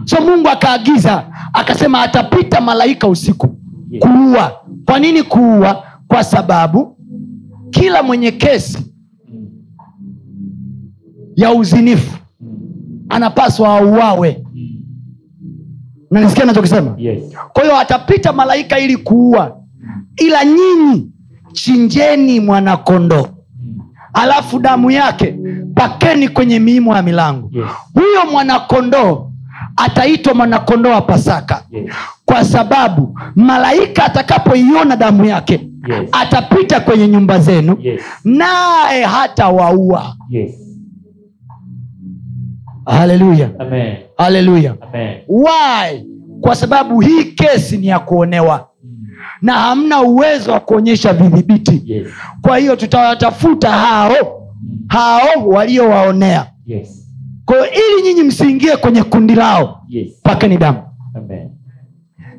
So 0.05 0.20
mungu 0.20 0.48
akaagiza 0.48 1.24
akasema 1.52 2.02
atapita 2.02 2.60
malaika 2.60 3.09
usiku 3.09 3.59
kuua. 4.01 4.52
Kwa 4.85 4.98
nini 4.98 5.23
kuua? 5.23 5.82
Kwa 6.09 6.24
sababu 6.24 6.98
kila 7.70 8.02
mwenye 8.02 8.31
kesi 8.31 8.78
Mm. 9.32 9.47
ya 11.36 11.52
uzinifu 11.52 12.18
Mm. 12.40 12.48
anapaswa 13.09 13.68
auawe. 13.78 14.44
Mm. 14.55 14.68
nanisikia 16.10 16.44
nachokisema 16.44 16.94
Yes. 16.98 17.23
kwa 17.52 17.62
hiyo 17.62 17.77
atapita 17.78 18.32
malaika 18.32 18.78
ili 18.78 18.97
kuua. 18.97 19.56
Ila 20.16 20.44
nyinyi 20.44 21.10
chinjeni 21.52 22.40
mwanakondoo. 22.40 23.27
Mm. 23.62 23.78
alafu 24.12 24.59
damu 24.59 24.90
yake 24.90 25.39
pakeni 25.77 26.28
kwenye 26.28 26.59
miimo 26.59 26.97
ya 26.97 27.03
milango 27.03 27.48
Yes. 27.53 27.66
huyo 27.94 28.32
mwanakondoo 28.32 29.31
ataitwa 29.77 30.35
mwanakondoo 30.35 30.90
wa 30.90 31.01
pasaka 31.03 31.62
Yes. 31.70 31.90
kwa 32.24 32.44
sababu 32.44 33.19
malaika 33.35 34.05
atakapoiona 34.05 34.97
damu 34.97 35.24
yake 35.24 35.69
Yes. 35.89 36.09
atapita 36.12 36.81
kwenye 36.81 37.09
nyumba 37.09 37.39
zenu 37.39 37.77
Yes. 37.81 38.03
naye 38.24 39.05
hata 39.05 39.48
waua 39.48 40.16
Yes. 40.31 40.55
haleluya 42.86 43.51
Amen. 43.59 43.97
haleluya 44.16 44.74
why 45.28 46.05
kwa 46.40 46.55
sababu 46.57 47.01
hii 47.01 47.24
kesi 47.24 47.78
ni 47.78 47.86
ya 47.86 47.98
kuonewa 47.98 48.69
Mm. 48.85 49.07
na 49.43 49.53
hamna 49.53 50.01
uwezo 50.03 50.53
wa 50.53 50.61
kuonyesha 50.61 51.12
vidhibiti 51.12 51.82
Yes. 51.85 52.09
kwa 52.43 52.59
hiyo 52.59 52.77
tutawatafuta 52.77 53.70
hao. 53.70 54.45
Hao 54.89 55.47
waliowaonea 55.49 56.47
Yes. 56.66 57.09
kwayo 57.45 57.65
ili 57.70 58.03
nyinyi 58.09 58.23
msiingie 58.23 58.77
kwenye 58.77 59.03
kundi 59.03 59.35
lao 59.35 59.83
Yes. 59.89 60.20
pakeni 60.23 60.57
damu 60.57 60.78
Amen. 61.15 61.51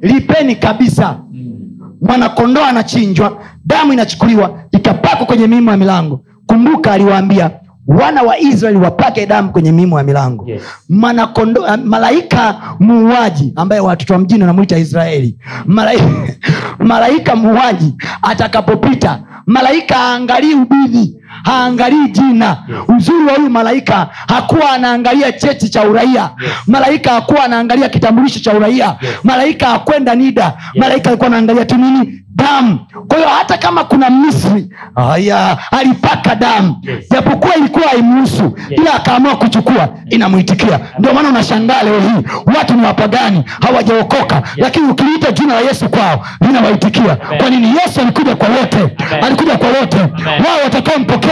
lipeni 0.02 0.56
kabisa 0.56 1.20
Mm. 1.32 1.54
mwanakondoo 2.02 2.64
anachinjwa 2.64 3.42
damu 3.66 3.94
inachukuliwa 3.94 4.64
ikapakwa 4.72 5.26
kwenye 5.26 5.48
miimo 5.48 5.72
ya 5.72 5.78
milango 5.78 6.24
kumbuka 6.46 6.92
aliwaambia 6.92 7.52
wana 7.88 8.22
wa 8.24 8.40
israeli 8.40 8.78
wapake 8.80 9.26
damu 9.26 9.52
kwenye 9.52 9.72
miimo 9.72 9.98
ya 9.98 10.04
milango 10.04 10.46
Yes. 10.48 10.62
Mwanakondo, 10.90 11.62
uh, 11.62 11.76
malaika 11.76 12.56
muuaji 12.80 13.54
ambaye 13.56 13.82
watoto 13.82 14.14
wa 14.14 14.20
mjini 14.20 14.42
wanamwita 14.42 14.78
israeli 14.78 15.38
malaika, 15.66 16.06
malaika 16.80 17.36
muuaji 17.36 17.94
atakapopita 18.22 19.24
malaika 19.46 19.96
aangalii 19.98 20.54
ubidhi 20.54 21.18
haangalii 21.44 22.08
jina. 22.12 22.58
Uzuri 22.98 23.26
wa 23.26 23.34
huyu 23.34 23.50
malaika 23.50 24.08
hakuwa 24.28 24.72
anaangalia 24.72 25.32
cheti 25.32 25.70
cha 25.70 25.84
uraia. 25.84 26.30
Malaika 26.68 27.12
hakuwa 27.12 27.44
anaangalia 27.44 27.90
kitambulisho 27.90 28.40
cha 28.40 28.54
uraia. 28.54 28.96
Malaika 29.24 29.68
hakwenda 29.68 30.16
nida. 30.16 30.54
Malaika 30.76 31.10
alikuwa 31.10 31.28
anaangalia 31.28 31.66
tu 31.66 31.76
nini? 31.78 32.24
Damu. 32.36 32.80
Kwa 33.08 33.18
hiyo 33.18 33.30
hata 33.30 33.58
kama 33.58 33.84
kuna 33.84 34.10
misri 34.10 34.70
haya 34.96 35.58
alipaka 35.72 36.36
damu. 36.36 36.76
Japokuwa 37.12 37.56
ilikuwa 37.56 37.88
haimuhusu 37.88 38.58
ila 38.70 38.94
akaamua 38.94 39.36
kuchukua. 39.36 39.90
Inamwitikia. 40.10 40.80
Ndio 41.00 41.14
maana 41.14 41.30
unashangaa 41.30 41.84
leo 41.84 42.00
hii 42.00 42.28
watu 42.58 42.74
ni 42.74 42.86
wapagani 42.86 43.44
hawajaokoka. 43.62 44.42
Lakini 44.56 44.88
ukiliita 44.88 45.32
jina 45.32 45.54
la 45.54 45.62
yesu 45.62 45.90
kwao 45.90 46.26
linawaitikia 46.42 47.16
kwa 47.16 47.50
nini? 47.50 47.68
Yesu 47.68 48.02
alikuja 48.02 48.36
kwa 48.36 48.48
wote. 48.50 48.96
Alikuja 49.22 49.58
kwa 49.58 49.68
wote. 49.70 49.98
Wao 50.26 50.58
watakaompokea 50.64 51.27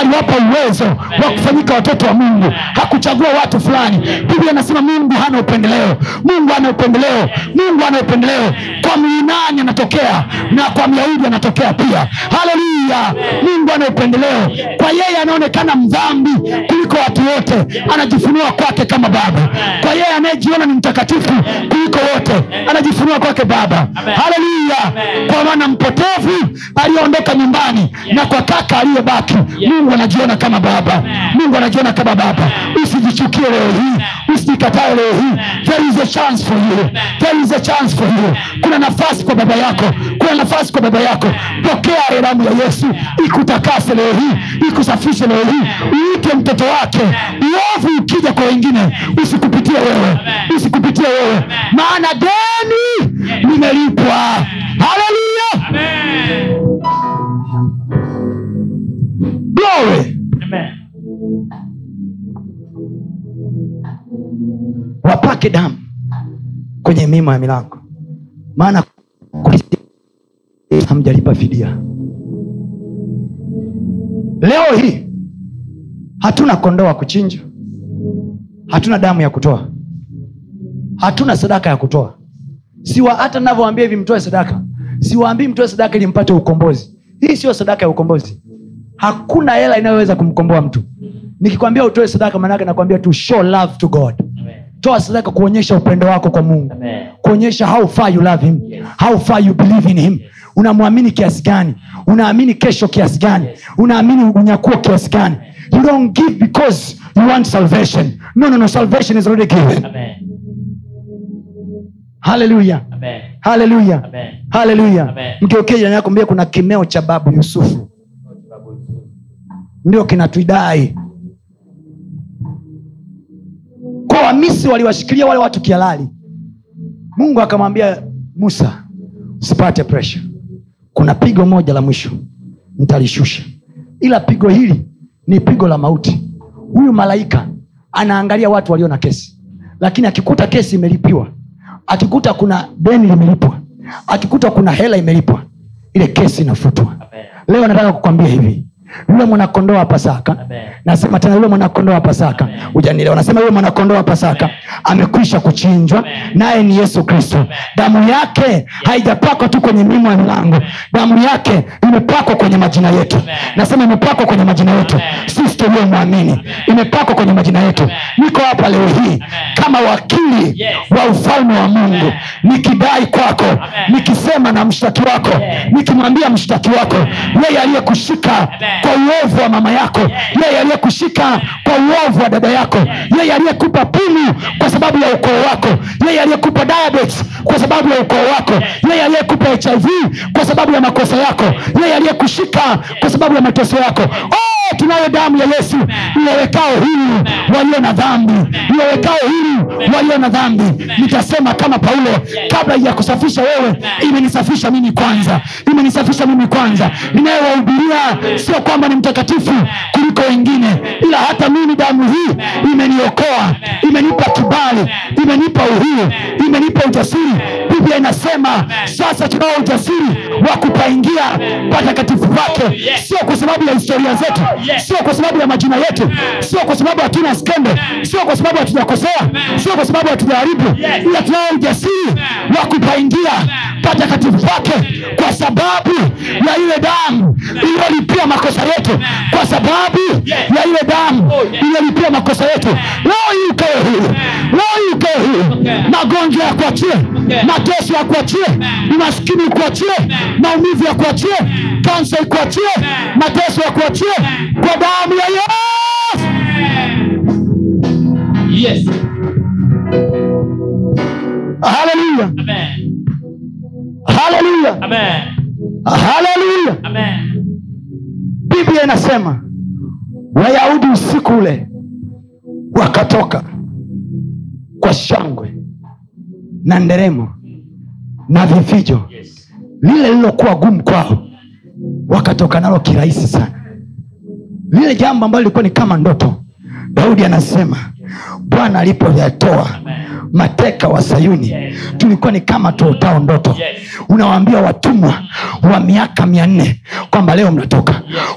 aliwapa 0.00 0.32
uwezo 0.50 0.84
wa 1.24 1.30
kufanyika 1.30 1.74
watoto 1.74 2.06
wa 2.06 2.14
mungu. 2.14 2.52
Hakuchagua 2.74 3.28
watu 3.40 3.60
fulani. 3.60 3.98
Biblia 4.28 4.50
inasema 4.52 4.82
mungu 4.82 5.14
hana 5.24 5.40
upendeleo. 5.40 5.96
Mungu 6.24 6.52
hana 6.52 6.70
upendeleo. 6.70 7.28
Mungu 7.54 7.84
hana 7.84 8.00
upendeleo. 8.00 8.52
Kwa 8.82 8.96
myunani 8.96 9.60
anatokea 9.60 10.24
na 10.50 10.62
kwa 10.62 10.88
myahudi 10.88 11.26
anatokea 11.26 11.72
pia. 11.72 12.08
Haleluya 12.38 13.14
mungu 13.42 13.70
hana 13.72 13.88
upendeleo. 13.88 14.50
Kwa 14.76 14.88
yeye 14.90 15.16
anaonekana 15.22 15.74
mdhambi 15.76 16.30
kuliko 16.66 16.96
watu 16.96 17.20
wote. 17.34 17.82
Anajifunua 17.94 18.52
kwake 18.52 18.84
kama 18.84 19.08
baba. 19.08 19.48
Kwa 19.80 19.90
yeye 19.90 20.06
anayejiona 20.16 20.66
ni 20.66 20.72
mtakatifu 20.72 21.32
kuliko 21.68 21.98
wote. 22.14 22.32
Anajifunua 22.70 23.18
kwake 23.18 23.44
baba. 23.44 23.88
Haleluya 23.94 25.06
kwa 25.32 25.44
maana 25.44 25.68
mpotevu 25.68 26.48
aliyeondoka 26.74 27.34
nyumbani 27.34 27.96
na 28.12 28.26
kwa 28.26 28.42
kaka 28.42 28.78
aliyebaki 28.78 29.35
mungu 29.68 29.92
anajiona 29.94 30.36
kama 30.36 30.60
baba. 30.60 31.02
Mungu 31.34 31.56
anajiona 31.56 31.92
kama 31.92 32.14
baba. 32.14 32.50
Usijichukie 32.82 33.50
leo 33.50 33.72
hii. 33.72 34.04
Usijikatae 34.34 34.94
leo 34.94 35.12
hii. 35.12 35.36
There 35.70 35.82
is 35.88 35.96
a 36.02 36.06
chance 36.06 36.44
for 36.44 36.56
you. 36.56 36.90
There 37.18 37.40
is 37.42 37.52
a 37.52 37.60
chance 37.60 37.96
for 37.96 38.06
you. 38.08 38.36
Kuna 38.60 38.78
nafasi 38.78 39.24
kwa 39.24 39.34
baba 39.34 39.54
yako. 39.54 39.84
Kuna 40.18 40.34
nafasi 40.34 40.72
kwa 40.72 40.80
baba 40.82 41.00
yako. 41.00 41.26
Pokea 41.62 42.20
damu 42.22 42.44
ya 42.44 42.64
yesu. 42.64 42.86
Ikutakase 43.26 43.94
leo 43.94 44.12
hii. 44.12 44.66
Ikusafishe 44.68 45.26
leo 45.26 45.44
hii. 45.44 45.68
Uite 45.92 46.36
mtoto 46.36 46.64
wake. 46.64 46.98
Uovu 47.42 47.88
ukija 48.00 48.32
kwa 48.32 48.44
wengine 48.44 48.80
usikupitie 49.22 49.74
wewe. 49.78 50.18
Usikupitie 50.56 51.06
wewe. 51.06 51.42
Maana 51.72 52.08
deni 52.14 53.12
limelipwa. 53.40 54.14
Haleluya 54.78 55.25
Amen. 59.76 60.72
wapake 65.02 65.50
damu 65.50 65.74
kwenye 66.82 67.06
mimo 67.06 67.32
ya 67.32 67.38
milango. 67.38 67.78
Maana 68.56 68.84
hamjalipa 70.88 71.34
fidia. 71.34 71.78
Leo 74.40 74.76
hii 74.82 75.06
hatuna 76.18 76.56
kondoo 76.56 76.84
wa 76.84 76.94
kuchinja 76.94 77.38
hatuna 78.66 78.98
damu 78.98 79.20
ya 79.20 79.30
kutoa. 79.30 79.68
Hatuna 80.96 81.36
sadaka 81.36 81.70
ya 81.70 81.76
kutoa. 81.76 82.18
Siwa 82.82 83.14
hata 83.14 83.40
navyoambia 83.40 83.84
hivi 83.84 83.96
mtoe 83.96 84.20
sadaka. 84.20 84.64
Siwaambii 85.00 85.48
mtoe 85.48 85.68
sadaka 85.68 85.96
ili 85.96 86.06
mpate 86.06 86.32
ukombozi. 86.32 86.98
Hii 87.20 87.36
sio 87.36 87.54
sadaka 87.54 87.82
ya 87.84 87.88
ukombozi 87.88 88.42
hakuna 88.96 89.52
hela 89.52 89.78
inayoweza 89.78 90.16
kumkomboa 90.16 90.60
mtu. 90.62 90.82
Nikikwambia 91.40 91.84
utoe 91.84 92.08
sadaka 92.08 92.38
maanake 92.38 92.64
nakwambia 92.64 92.98
to 92.98 93.12
show 93.12 93.42
love 93.42 93.72
to 93.78 93.88
god. 93.88 94.14
Amen. 94.40 94.54
toa 94.80 95.00
sadaka 95.00 95.30
kuonyesha 95.30 95.76
upendo 95.76 96.06
wako 96.06 96.30
kwa 96.30 96.42
mungu. 96.42 96.72
Amen. 96.72 97.06
kuonyesha 97.22 97.66
how 97.66 97.86
far 97.88 98.14
you 98.14 98.22
love 98.22 98.46
him. 98.46 98.60
Yes. 98.68 98.84
how 98.98 99.18
far 99.18 99.46
you 99.46 99.54
believe 99.54 99.90
in 99.90 99.98
him. 100.00 100.18
Unamwamini 100.56 101.10
kiasi 101.10 101.42
gani? 101.42 101.74
Unaamini 102.06 102.54
kesho 102.54 102.88
kiasi 102.88 103.18
gani? 103.18 103.46
Unaamini 103.78 104.24
unyakuo 104.24 104.76
kiasi 104.76 105.10
gani? 105.10 105.36
You 105.72 105.82
don't 105.82 106.12
give 106.16 106.30
because 106.46 106.96
you 107.16 107.28
want 107.28 107.46
salvation. 107.46 108.12
No 108.34 108.48
no 108.50 108.56
no 108.56 108.68
salvation 108.68 109.18
is 109.18 109.26
already 109.26 109.54
given. 109.54 109.84
Amen. 109.84 110.10
haleluya 112.20 112.80
haleluya 113.40 114.02
haleluya 114.50 115.08
Amen. 115.08 115.32
mkiokee 115.40 115.76
jirani 115.76 115.94
yako 115.94 116.10
mbia 116.10 116.26
kuna 116.26 116.46
kimeo 116.46 116.84
cha 116.84 117.02
babu 117.02 117.32
yusufu 117.32 117.88
ndio 119.86 120.04
kinatuidai 120.04 120.94
kwa 124.06 124.20
wamisi 124.22 124.68
waliwashikilia 124.68 125.26
wale 125.26 125.40
watu 125.40 125.60
kihalali. 125.60 126.08
Mungu 127.16 127.40
akamwambia 127.40 128.02
musa 128.36 128.84
usipate 129.40 129.84
presha 129.84 130.20
kuna 130.92 131.14
pigo 131.14 131.46
moja 131.46 131.72
la 131.74 131.80
mwisho. 131.82 132.10
Ntalishusha 132.78 133.42
ila 134.00 134.20
pigo 134.20 134.48
hili 134.48 134.88
ni 135.26 135.40
pigo 135.40 135.68
la 135.68 135.78
mauti. 135.78 136.30
Huyu 136.72 136.92
malaika 136.92 137.48
anaangalia 137.92 138.50
watu 138.50 138.72
walio 138.72 138.88
na 138.88 138.98
kesi. 138.98 139.40
Lakini 139.80 140.06
akikuta 140.06 140.46
kesi 140.46 140.76
imelipiwa 140.76 141.28
akikuta 141.86 142.34
kuna 142.34 142.68
deni 142.78 143.06
limelipwa 143.06 143.60
akikuta 144.06 144.50
kuna 144.50 144.72
hela 144.72 144.96
imelipwa 144.96 145.42
ile 145.94 146.06
kesi 146.06 146.42
inafutwa. 146.42 146.96
Leo 147.48 147.66
nataka 147.68 147.92
kukwambia 147.92 148.26
hivi 148.26 148.66
yule 149.08 149.24
mwanakondoo 149.24 149.74
wa 149.74 149.84
pasaka. 149.86 150.36
Nasema 150.84 151.20
tena 151.20 151.34
yule 151.34 151.46
mwanakondoo 151.46 151.92
wa 151.92 152.00
pasaka. 152.00 152.48
Ujanielewa 152.74 153.16
nasema 153.16 153.40
yule 153.40 153.52
mwanakondoo 153.52 153.94
wa 153.96 154.02
pasaka. 154.02 154.50
Amekwisha 154.84 155.40
kuchinjwa. 155.40 156.04
Naye 156.34 156.62
ni 156.62 156.76
yesu 156.78 157.04
kristo. 157.04 157.46
Damu 157.76 158.08
yake 158.08 158.66
haijapakwa 158.84 159.48
tu 159.48 159.60
kwenye 159.60 159.84
mimo 159.84 160.10
ya 160.10 160.16
milango. 160.16 160.58
Damu 160.92 161.18
yake 161.22 161.64
imepakwa 161.82 162.36
kwenye 162.36 162.56
majina 162.56 162.90
yetu. 162.90 163.16
Amen. 163.16 163.34
nasema 163.56 163.84
imepakwa 163.84 164.26
kwenye 164.26 164.44
majina 164.44 164.72
yetu. 164.72 165.00
Sisi 165.26 165.56
tuliomwamini 165.56 166.44
imepakwa 166.66 167.14
kwenye 167.14 167.32
majina 167.32 167.58
yetu. 167.60 167.90
Niko 168.18 168.40
hapa 168.40 168.68
leo 168.68 168.86
hii 168.88 169.22
kama 169.54 169.80
wakili 169.80 170.26
Yes. 170.62 170.76
wa 170.90 171.04
ufalme 171.06 171.58
wa 171.58 171.68
mungu. 171.68 172.12
Nikidai 172.42 173.06
kwako 173.06 173.44
Amen. 173.44 173.60
nikisema 173.88 174.52
na 174.52 174.64
mshtaki 174.64 175.02
wako 175.02 175.30
nikimwambia 175.70 176.30
mshtaki 176.30 176.70
wako 176.70 176.96
yeye 177.48 177.62
aliyekushika. 177.62 178.48
Kwa 178.82 178.90
uovu 178.90 179.42
wa 179.42 179.48
mama 179.48 179.70
yako. 179.72 180.00
Yeye 180.44 180.58
aliyekushika 180.60 181.40
kwa 181.64 181.72
uovu 181.74 182.22
wa 182.22 182.28
dada 182.28 182.48
yako. 182.48 182.78
Yeye 183.18 183.32
aliyekupa 183.34 183.84
pumu 183.86 184.34
kwa 184.58 184.70
sababu 184.70 184.98
ya 184.98 185.08
ukoo 185.14 185.42
wako. 185.50 185.68
Yeye 186.06 186.20
aliyekupa 186.20 186.64
diabetes 186.64 187.24
kwa 187.44 187.58
sababu 187.58 187.88
ya 187.88 188.00
ukoo 188.00 188.24
wako. 188.36 188.52
Yeye 188.90 189.02
aliyekupa 189.02 189.44
hiv 189.48 189.86
kwa 190.32 190.44
sababu 190.44 190.72
ya 190.74 190.80
makosa 190.80 191.16
yako. 191.16 191.44
Yeye 191.82 191.94
aliyekushika 191.94 192.78
kwa 193.00 193.10
sababu 193.10 193.34
ya 193.34 193.40
mateso 193.40 193.76
yako. 193.76 194.02
Oh, 194.02 194.76
tunayo 194.76 195.08
damu 195.08 195.38
ya 195.38 195.44
yesu. 195.44 195.76
Iwawekao 196.22 196.70
hili 196.80 197.30
walio 197.58 197.80
na 197.80 197.92
dhambi. 197.92 198.58
Iwawekao 198.74 199.16
hili 199.28 199.86
walio 199.96 200.18
na 200.18 200.28
dhambi. 200.28 200.84
Nitasema 200.98 201.54
kama 201.54 201.78
paulo 201.78 202.10
kabla 202.50 202.74
ya 202.74 202.92
kusafisha 202.92 203.42
wewe 203.42 203.74
imenisafisha 204.02 204.70
mimi 204.70 204.92
kwanza. 204.92 205.40
Imenisafisha 205.72 206.26
mimi 206.26 206.46
kwanza. 206.46 206.90
Ninayewahubiria 207.14 208.38
sio 208.38 208.54
kwamba 208.66 208.88
ni 208.88 208.96
mtakatifu 208.96 209.52
kuliko 210.16 210.30
wengine 210.30 210.66
ila 211.08 211.18
hata 211.18 211.48
mimi 211.48 211.74
damu 211.76 212.12
hii 212.12 212.34
imeniokoa 212.72 213.54
imenipa 213.82 214.24
kibali 214.30 214.90
imenipa 215.22 215.62
uhuru 215.62 216.12
imenipa 216.46 216.84
ujasiri. 216.86 217.32
Biblia 217.70 217.96
inasema 217.96 218.64
sasa 218.84 219.28
tunao 219.28 219.48
ujasiri 219.58 220.06
wa 220.50 220.56
kupaingia 220.56 221.38
patakatifu 221.70 222.28
pake. 222.28 222.84
Sio 223.04 223.18
kwa 223.18 223.36
sababu 223.36 223.64
ya 223.68 223.74
historia 223.74 224.14
zetu 224.14 224.40
sio 224.86 224.96
kwa 224.96 225.14
sababu 225.14 225.40
ya 225.40 225.46
majina 225.46 225.76
yetu 225.76 226.10
sio 226.40 226.60
kwa 226.60 226.76
sababu 226.76 227.00
hatuna 227.02 227.34
skembe, 227.34 227.70
sio 228.02 228.20
kwa 228.20 228.36
sababu 228.36 228.58
hatujakosea 228.58 229.20
sio 229.56 229.72
kwa 229.72 229.84
sababu 229.86 230.08
hatujaharibu 230.08 230.64
ila 231.10 231.22
tunao 231.22 231.40
ujasiri 231.54 232.08
wa 232.60 232.66
kupaingia 232.66 233.32
patakatifu 233.82 234.46
pake 234.46 234.72
kwa 235.16 235.32
sababu 235.32 235.90
ya 236.46 236.56
ile 236.56 236.74
damu 236.80 237.36
iliyolipia 237.62 238.26
makosa 238.26 238.62
yetu 238.62 238.98
kwa 239.30 239.46
sababu 239.46 239.98
ya 240.26 240.64
ile 240.64 240.78
damu 240.88 241.32
iliyolipia 241.62 242.10
makosa 242.10 242.44
yetu. 242.44 242.68
Leo 243.04 243.26
hii 243.32 243.50
ukawe 243.52 243.74
huru 243.90 244.14
leo 244.52 244.74
hii 244.76 244.94
ukawe 244.94 245.26
huru 245.26 245.62
magonjwa 245.90 246.44
ya 246.44 246.54
kuachie. 246.54 246.94
Mateso 247.46 247.94
ya 247.94 248.04
kuachie. 248.04 248.46
Umaskini 248.94 249.42
ukuachie. 249.42 249.96
Maumivu 250.38 250.84
ya 250.84 250.94
kuachie. 250.94 251.36
Kansa 251.82 252.18
ikuachie. 252.22 252.70
Mateso 253.16 253.60
ya 253.62 253.70
kuachie. 253.70 254.14
Kwa 254.54 254.76
damu 254.76 255.14
ya 255.20 255.26
yesu. 255.26 255.46
Yes. 258.50 258.88
haleluya 261.62 262.24
Amen. 262.38 263.04
haleluya 264.06 264.82
Amen. 264.82 265.22
haleluya 265.84 266.76
Amen. 266.82 267.44
biblia 268.48 268.82
inasema 268.84 269.42
wayahudi 270.36 270.86
usiku 270.86 271.32
ule 271.32 271.68
wakatoka 272.72 273.42
kwa 274.80 274.92
shangwe 274.94 275.54
na 276.64 276.78
nderemo 276.80 277.28
na 278.28 278.46
vifijo 278.46 279.00
lile 279.82 280.08
lililokuwa 280.10 280.54
gumu 280.54 280.82
kwao 280.84 281.22
wakatoka 282.08 282.60
nalo 282.60 282.80
kirahisi 282.80 283.26
sana. 283.28 283.52
Lile 284.70 284.94
jambo 284.94 285.24
ambalo 285.26 285.42
lilikuwa 285.42 285.62
ni 285.62 285.70
kama 285.70 285.96
ndoto 285.96 286.34
daudi 286.90 287.24
anasema 287.24 287.76
bwana 288.40 288.78
alipoyatoa 288.78 289.68
mateka 290.32 290.88
wa 290.88 291.02
sayuni. 291.02 291.74
Tulikuwa 291.98 292.32
ni 292.32 292.40
kama 292.40 292.72
tuotao 292.72 293.18
ndoto. 293.18 293.56
Unawaambia 294.08 294.58
watumwa 294.58 295.14
wa 295.72 295.80
miaka 295.80 296.26
mia 296.26 296.46
nne 296.46 296.80
kwamba 297.10 297.34
leo 297.36 297.50
mnatoka. 297.52 297.94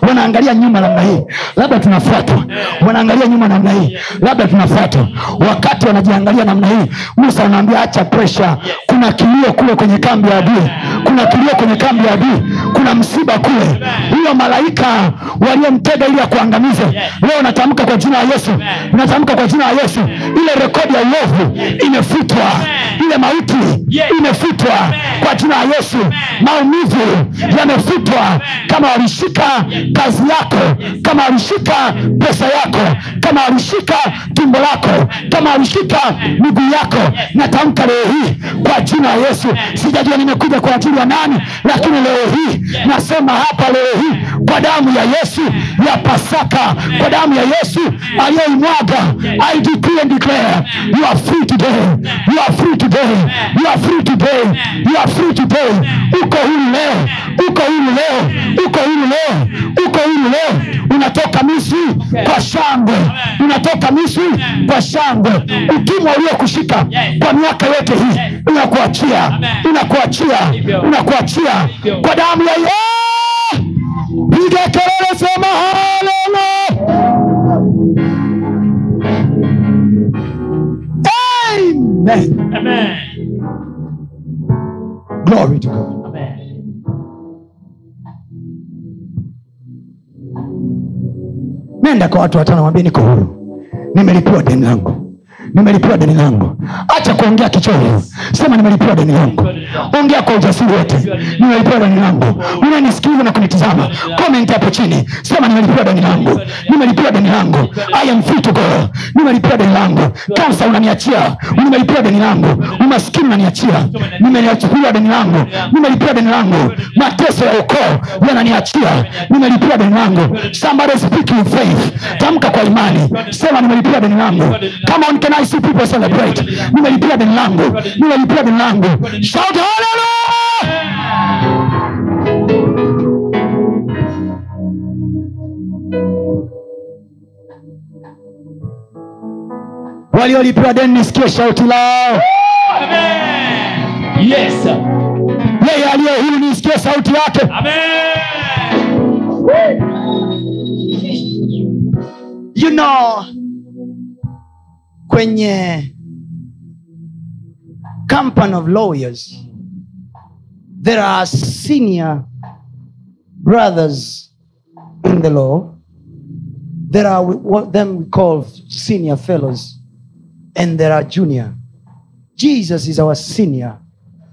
Wanaangalia 0.08 0.54
nyuma 0.54 0.82
namna 0.82 1.02
hii 1.02 1.22
labda 1.56 1.80
tunafuatwa. 1.80 2.44
Wanaangalia 2.88 3.28
nyuma 3.28 3.48
namna 3.48 3.72
hii 3.72 3.98
labda 4.22 4.48
tunafuatwa. 4.48 5.08
Wakati 5.50 5.88
wanajiangalia 5.88 6.46
namna 6.46 6.68
hii 6.68 6.92
musa 7.18 7.44
anaambia 7.46 7.82
acha 7.82 8.06
presha 8.06 8.58
kuna 8.88 9.12
kilio 9.14 9.54
kule 9.54 9.76
kwenye 9.76 9.98
kambi 9.98 10.30
ya 10.30 10.38
adui. 10.38 10.70
Kuna 11.04 11.26
kilio 11.26 11.50
kwenye 11.50 11.76
kambi 11.76 12.08
ya 12.08 12.14
adui. 12.14 12.42
Kuna 12.74 12.96
msiba 12.96 13.40
kule. 13.40 13.86
Huyo 14.10 14.34
malaika 14.36 15.12
waliyemtega 15.48 16.08
ili 16.08 16.20
akuangamize. 16.22 16.84
Leo 17.22 17.42
natamka 17.44 17.86
kwa 17.86 17.98
jina 17.98 18.24
la 18.24 18.34
yesu. 18.34 18.52
Natamka 18.94 19.36
kwa 19.36 19.48
jina 19.48 19.66
la 19.72 19.82
yesu. 19.82 20.00
Ile 20.42 20.66
rekodi 20.66 20.94
ya 20.94 21.00
uovu 21.02 21.58
imefutwa. 21.86 22.52
Ile 23.06 23.18
mauti 23.18 23.56
imefutwa. 24.20 24.94
Kwa 25.24 25.36
jina 25.36 25.56
la 25.56 25.76
yesu. 25.76 25.98
Maumivu 26.42 27.26
yamefutwa. 27.60 28.42
Kama 28.68 28.88
walishika 28.92 29.66
kazi 29.94 30.24
yako 30.30 30.84
kama 31.02 31.24
walishika 31.24 31.94
pesa 32.20 32.46
yako 32.46 32.98
kama 33.20 33.42
walishika 33.44 33.96
tumbo 34.34 34.60
lako 34.60 35.08
kama 35.30 35.50
walishika 35.52 35.98
miguu 36.40 36.72
yako 36.74 37.12
natamka 37.34 37.86
leo 37.86 38.04
hii 38.06 38.36
kwa 38.64 38.82
jina 38.82 39.16
la 39.16 39.28
yesu. 39.28 39.48
Sijajua 39.74 40.18
nimekuja 40.18 40.62
kwa 40.62 40.76
ajili 40.76 40.98
ya 40.98 41.06
nani 41.06 41.42
lakini 41.64 41.96
leo 42.02 42.26
hii 42.36 42.62
nasema 42.88 43.32
hapa 43.32 43.64
leo 43.72 44.02
hii 44.02 44.18
kwa 44.52 44.62
damu 44.62 44.98
ya 44.98 45.04
yesu 45.04 45.42
ya 45.88 45.98
pasaka 45.98 46.76
kwa 47.00 47.10
damu 47.10 47.34
ya 47.36 47.42
yesu 47.44 47.80
aliyoimwaga 48.28 49.14
i 49.54 49.60
decree 49.62 50.00
and 50.02 50.12
declare 50.14 50.64
you 50.98 51.06
are 51.06 51.20
free 51.20 51.46
today 51.70 52.10
you 52.32 52.40
are 52.40 52.54
free 52.54 52.78
today. 52.78 53.14
You 53.60 53.68
are 53.68 53.78
free 53.78 54.04
today. 54.04 54.44
You 54.86 54.98
are 54.98 55.08
free 55.08 55.34
today. 55.34 55.70
Uko 56.22 56.38
huru 56.38 56.72
leo. 56.72 57.08
Uko 57.48 57.62
huru 57.62 57.92
leo. 57.96 58.66
Uko 58.66 58.80
huru 58.80 59.06
leo. 59.10 59.48
Uko 59.86 60.00
huru 60.00 60.30
leo. 60.30 60.62
Unatoka 60.96 61.44
misri 61.44 61.96
kwa 62.24 62.42
shangwe. 62.42 62.96
Unatoka 63.40 63.92
misri 63.92 64.24
kwa 64.68 64.82
shangwe. 64.82 65.32
Utumwa 65.76 66.16
uliokushika 66.18 66.86
kwa 67.20 67.34
miaka 67.34 67.66
yote 67.66 67.94
hii 67.96 68.20
unakuachia 68.52 69.40
unakuachia 69.70 70.38
unakuachia 70.84 71.70
kwa 72.02 72.16
damu 72.16 72.44
ya 72.44 72.54
Yesu. 72.54 73.64
Piga 74.30 74.60
kelele 74.70 75.20
sema 75.20 75.48
haleluya 75.48 76.59
Amen. 82.10 82.54
Amen. 82.56 82.90
Glory 85.26 85.60
to 85.60 85.68
God. 85.68 86.06
Amen. 86.06 86.36
nenda 91.84 92.08
kwa 92.08 92.22
watu 92.22 92.38
watano 92.38 92.64
wambie 92.64 92.84
niko 92.84 93.02
huru 93.02 93.36
nimelipiwa 93.96 94.44
deni 94.44 94.62
langu 94.66 95.16
nimelipiwa 95.54 95.98
deni 95.98 96.14
langu 96.14 96.56
acha 96.98 97.14
kuongea 97.14 97.50
kichoyo, 97.50 98.02
sema 98.32 98.58
nimelipiwa 98.58 98.96
deni 98.96 99.12
langu 99.14 99.44
ongea 100.00 100.22
kwa 100.22 100.36
ujasiri 100.36 100.74
wote 100.74 100.96
nimelipiwa 101.40 101.80
deni 101.80 102.02
langu 102.02 102.44
unanisikiliza 102.62 103.24
na 103.24 103.32
kunitizama 103.32 103.90
comment 104.26 104.52
hapo 104.52 104.70
chini 104.70 105.10
sema 105.22 105.48
nimelipiwa 105.48 105.84
deni 105.84 106.02
langu 106.02 106.42
nimelipiwa 106.70 107.12
deni 107.12 107.30
langu 107.30 107.76
i 108.04 108.10
am 108.12 108.24
free 108.24 108.42
to 108.42 108.52
go 108.52 108.90
langu 109.74 110.12
kansa 110.36 110.68
unaniachia 110.68 111.36
nimelipiwa 111.64 112.02
deni 112.02 112.20
langu 112.20 112.66
umaskini 112.80 113.26
unaniachia 113.26 113.88
nimelipiwa 114.20 114.92
deni 114.92 115.10
langu 115.10 115.46
nimelipiwa 115.74 116.14
deni 116.14 116.30
langu 116.32 116.72
mateso 116.96 117.46
ya 117.46 117.60
ukoo 117.60 118.26
yananiachia 118.28 119.06
nimelipiwa 119.30 119.78
deni 119.78 119.96
langu 119.96 120.38
somebody 120.52 120.98
speak 121.00 121.30
in 121.32 121.46
faith 121.46 121.94
tamka 122.18 122.50
kwa 122.50 122.64
imani 122.64 123.10
sema 123.30 123.62
nimelipiwa 123.62 124.00
deni 124.00 124.16
langu 124.16 124.56
kama 124.86 125.08
on 125.10 125.20
can 125.20 125.34
I 125.34 125.46
see 125.46 125.60
people 125.60 125.88
celebrate 125.88 126.46
nimelipia 126.74 127.18
deni 127.18 127.36
langu 127.36 127.82
nimelipia 128.00 128.44
deni 128.44 128.58
langu 128.58 128.88
shout 129.22 129.59
waliolipiwa 140.14 140.74
deni 140.74 140.94
nisikie 140.94 141.30
shauti 141.30 141.64
lao 141.64 142.22
Yes. 144.22 144.66
yeye 144.66 145.86
aliye 145.94 146.22
huru 146.22 146.40
nisikie 146.40 146.72
sauti 146.78 147.14
yake 147.14 147.40
Amen. 147.52 147.74
you 152.56 152.70
know 152.70 153.24
kwenye 155.08 155.84
company 158.16 158.54
of 158.56 158.68
lawyers 158.68 159.46
there 160.82 161.04
are 161.04 161.26
senior 161.28 162.24
brothers 163.44 164.30
in 165.04 165.22
the 165.22 165.30
law. 165.30 165.76
There 166.92 167.08
are 167.08 167.24
what 167.24 167.72
them 167.74 167.98
we 167.98 168.06
call 168.06 168.44
senior 168.68 169.18
fellows 169.18 169.80
and 170.56 170.80
there 170.80 170.94
are 170.94 171.04
junior. 171.04 171.54
Jesus 172.36 172.88
is 172.88 173.00
our 173.00 173.16
senior 173.16 173.78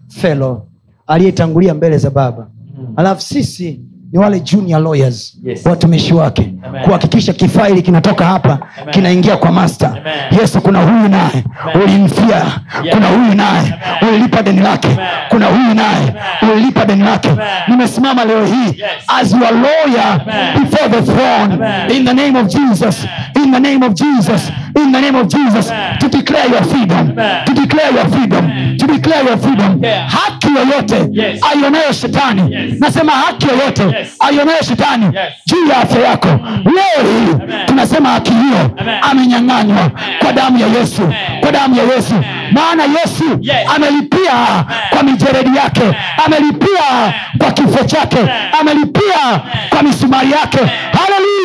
fellow 0.08 0.68
aliyetangulia 1.06 1.74
mbele 1.74 1.98
za 1.98 2.10
baba. 2.10 2.50
Alafu 2.96 3.22
sisi 3.22 3.80
ni 4.12 4.18
wale 4.18 4.40
junior 4.40 4.80
lawyers 4.82 5.36
Yes. 5.44 5.66
watumishi 5.66 6.14
wake. 6.14 6.52
Kuhakikisha 6.84 7.32
kifaili 7.32 7.82
kinatoka 7.82 8.24
hapa 8.24 8.58
Amen. 8.82 8.94
kinaingia 8.94 9.36
kwa 9.36 9.52
master. 9.52 9.88
Amen. 9.88 10.40
yesu 10.40 10.60
kuna 10.60 10.82
huyu 10.82 11.08
naye. 11.08 11.44
Ulimfia. 11.84 12.36
Yes. 12.36 12.94
kuna 12.94 13.08
huyu 13.08 13.34
naye. 13.34 13.74
Ulilipa 14.08 14.42
deni 14.42 14.60
lake. 14.60 14.88
Amen. 14.88 15.06
kuna 15.28 15.46
huyu 15.46 15.74
naye. 15.74 16.14
Ulilipa 16.52 16.84
deni 16.84 17.02
lake. 17.04 17.28
Nimesimama 17.68 18.24
leo 18.24 18.46
hii 18.46 18.66
Yes. 18.66 18.88
as 19.20 19.32
your 19.32 19.52
lawyer 19.52 20.20
Amen. 20.22 20.64
before 20.64 20.88
the 20.88 21.02
throne. 21.02 21.54
Amen. 21.54 21.90
in 21.90 22.04
the 22.06 22.14
name 22.14 22.38
of 22.40 22.46
jesus. 22.46 23.06
In 23.44 23.52
the 23.52 23.60
name 23.60 23.86
of 23.86 23.92
jesus 23.94 24.52
in 24.86 24.92
the 24.92 25.00
name 25.00 25.16
of 25.16 25.26
jesus 25.28 25.70
Amen. 25.70 25.98
to 25.98 26.08
declare 26.08 26.46
your 26.48 26.62
freedom 26.64 27.10
Amen. 27.10 27.44
to 27.46 27.52
declare 27.54 27.90
your 27.92 28.08
freedom 28.08 28.44
Amen. 28.44 28.78
to 28.78 28.86
declare 28.86 29.22
your 29.24 29.38
freedom 29.38 29.80
Yeah. 29.84 30.08
haki 30.10 30.48
yoyote 30.56 31.08
Yes. 31.12 31.40
aionayo 31.50 31.92
shetani 31.92 32.52
Yes. 32.54 32.80
nasema 32.80 33.12
haki 33.12 33.46
yoyote 33.48 33.82
Yes. 33.82 34.08
aionayo 34.18 34.62
shetani 34.68 35.04
Yes. 35.04 35.32
juu 35.46 35.66
ya 35.68 35.76
afya 35.78 36.00
yako 36.08 36.28
leo 36.64 37.02
hii 37.10 37.34
tunasema 37.66 38.08
haki 38.08 38.30
hiyo 38.32 38.70
amenyang'anywa 39.02 39.90
kwa 40.18 40.32
damu 40.32 40.58
ya 40.58 40.66
yesu 40.66 41.02
Amen. 41.02 41.40
kwa 41.40 41.52
damu 41.52 41.76
ya 41.76 41.82
yesu 41.94 42.14
maana 42.52 42.82
yesu 42.84 43.24
Yes. 43.40 43.56
amelipia 43.76 44.64
kwa 44.90 45.02
mijeredi 45.02 45.56
yake 45.56 45.82
amelipia 46.26 47.12
kwa 47.38 47.50
kifo 47.52 47.84
chake 47.84 48.18
amelipia 48.60 49.40
kwa 49.68 49.82
misumari 49.82 50.32
yake 50.32 50.58
haleluya 50.98 51.35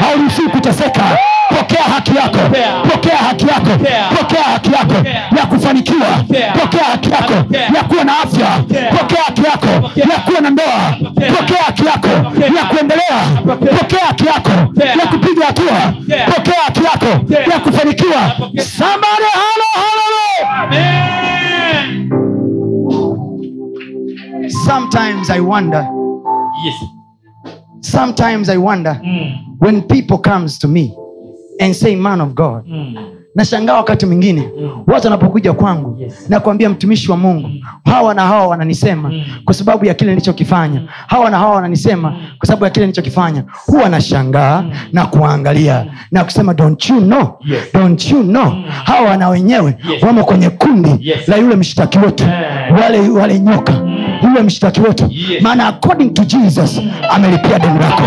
hauruhusii 0.00 0.42
kuteseka. 0.48 1.02
Pokea 1.48 1.82
haki 1.82 2.16
yako. 2.16 2.38
Pokea. 2.90 3.16
haki 3.16 3.46
yako. 3.48 3.70
Pokea. 4.18 4.42
haki 4.42 4.72
yako. 4.72 4.94
Ya 5.36 5.46
kufanikiwa. 5.46 6.06
Pokea. 6.60 6.84
haki 6.84 7.10
yako. 7.10 7.32
Ya 7.74 7.84
kuwa 7.84 8.04
na 8.04 8.18
afya. 8.18 8.46
Pokea. 8.98 9.22
haki 9.22 9.44
yako. 9.44 9.90
Ya 9.96 10.18
kuwa 10.18 10.40
na 10.40 10.50
ndoa. 10.50 10.96
Pokea. 11.38 11.62
haki 11.66 11.86
yako. 11.86 12.08
Ya 12.56 12.64
kuendelea. 12.64 13.20
Pokea. 13.78 14.04
haki 14.06 14.26
yako. 14.26 14.50
Ya 14.98 15.06
kupiga 15.06 15.46
hatua. 15.46 15.92
Pokea. 16.34 16.60
haki 16.66 16.84
yako. 16.84 17.32
Ya 17.50 17.58
kufanikiwa. 17.60 18.32
Somebody 18.78 19.28
halo 19.32 19.64
halo 19.74 20.04
sometimes 24.66 25.30
i 25.30 25.40
wonder 25.40 25.86
Yes. 26.64 26.93
Sometimes 27.90 28.48
i 28.48 28.56
wonder 28.56 29.00
Mm. 29.02 29.32
when 29.60 29.82
people 29.82 30.18
comes 30.30 30.58
to 30.58 30.68
me 30.68 30.92
and 31.60 31.74
say 31.74 31.96
man 31.96 32.20
of 32.20 32.34
god 32.34 32.62
Mm. 32.66 32.94
nashangaa 33.34 33.74
wakati 33.76 34.06
mwingine 34.06 34.40
Mm. 34.60 34.70
watu 34.86 35.06
wanapokuja 35.06 35.52
kwangu 35.52 35.96
Yes. 36.00 36.26
na 36.30 36.40
kuambia 36.40 36.68
mtumishi 36.70 37.10
wa 37.10 37.16
mungu 37.16 37.48
hawa 37.84 38.14
na 38.14 38.22
hawa 38.22 38.46
wananisema 38.46 39.08
Mm. 39.08 39.22
kwa 39.44 39.54
sababu 39.54 39.84
ya 39.84 39.94
kile 39.94 40.10
nilichokifanya 40.10 40.82
hawa 41.06 41.30
na 41.30 41.38
hawa 41.38 41.54
wananisema 41.54 42.16
kwa 42.38 42.46
sababu 42.46 42.64
ya 42.64 42.70
kile 42.70 42.86
nilichokifanya 42.86 43.44
huwa 43.66 43.88
nashangaa 43.88 44.64
na 44.92 45.06
kuangalia 45.06 45.86
na 46.10 46.24
kusema 46.24 46.54
don't 46.54 46.88
you 46.90 47.00
know 47.00 47.28
Yes. 47.44 47.62
don't 47.74 48.10
you 48.10 48.22
know 48.22 48.52
hawa 48.84 49.16
na 49.16 49.28
wenyewe 49.28 49.76
Yes. 49.92 50.02
wamo 50.02 50.24
kwenye 50.24 50.50
kundi 50.50 50.96
Yes. 51.00 51.28
la 51.28 51.36
yule 51.36 51.56
mshtaki 51.56 51.98
wetu 51.98 52.24
yeah. 52.24 52.80
wale 52.80 53.08
wale 53.08 53.38
nyoka 53.40 53.72
yule 54.22 54.42
mshtaki 54.42 54.80
wetu. 54.80 55.10
Maana 55.40 55.66
according 55.66 56.10
to 56.14 56.24
jesus 56.24 56.80
amelipia 57.10 57.58
deni 57.58 57.78
lako. 57.78 58.02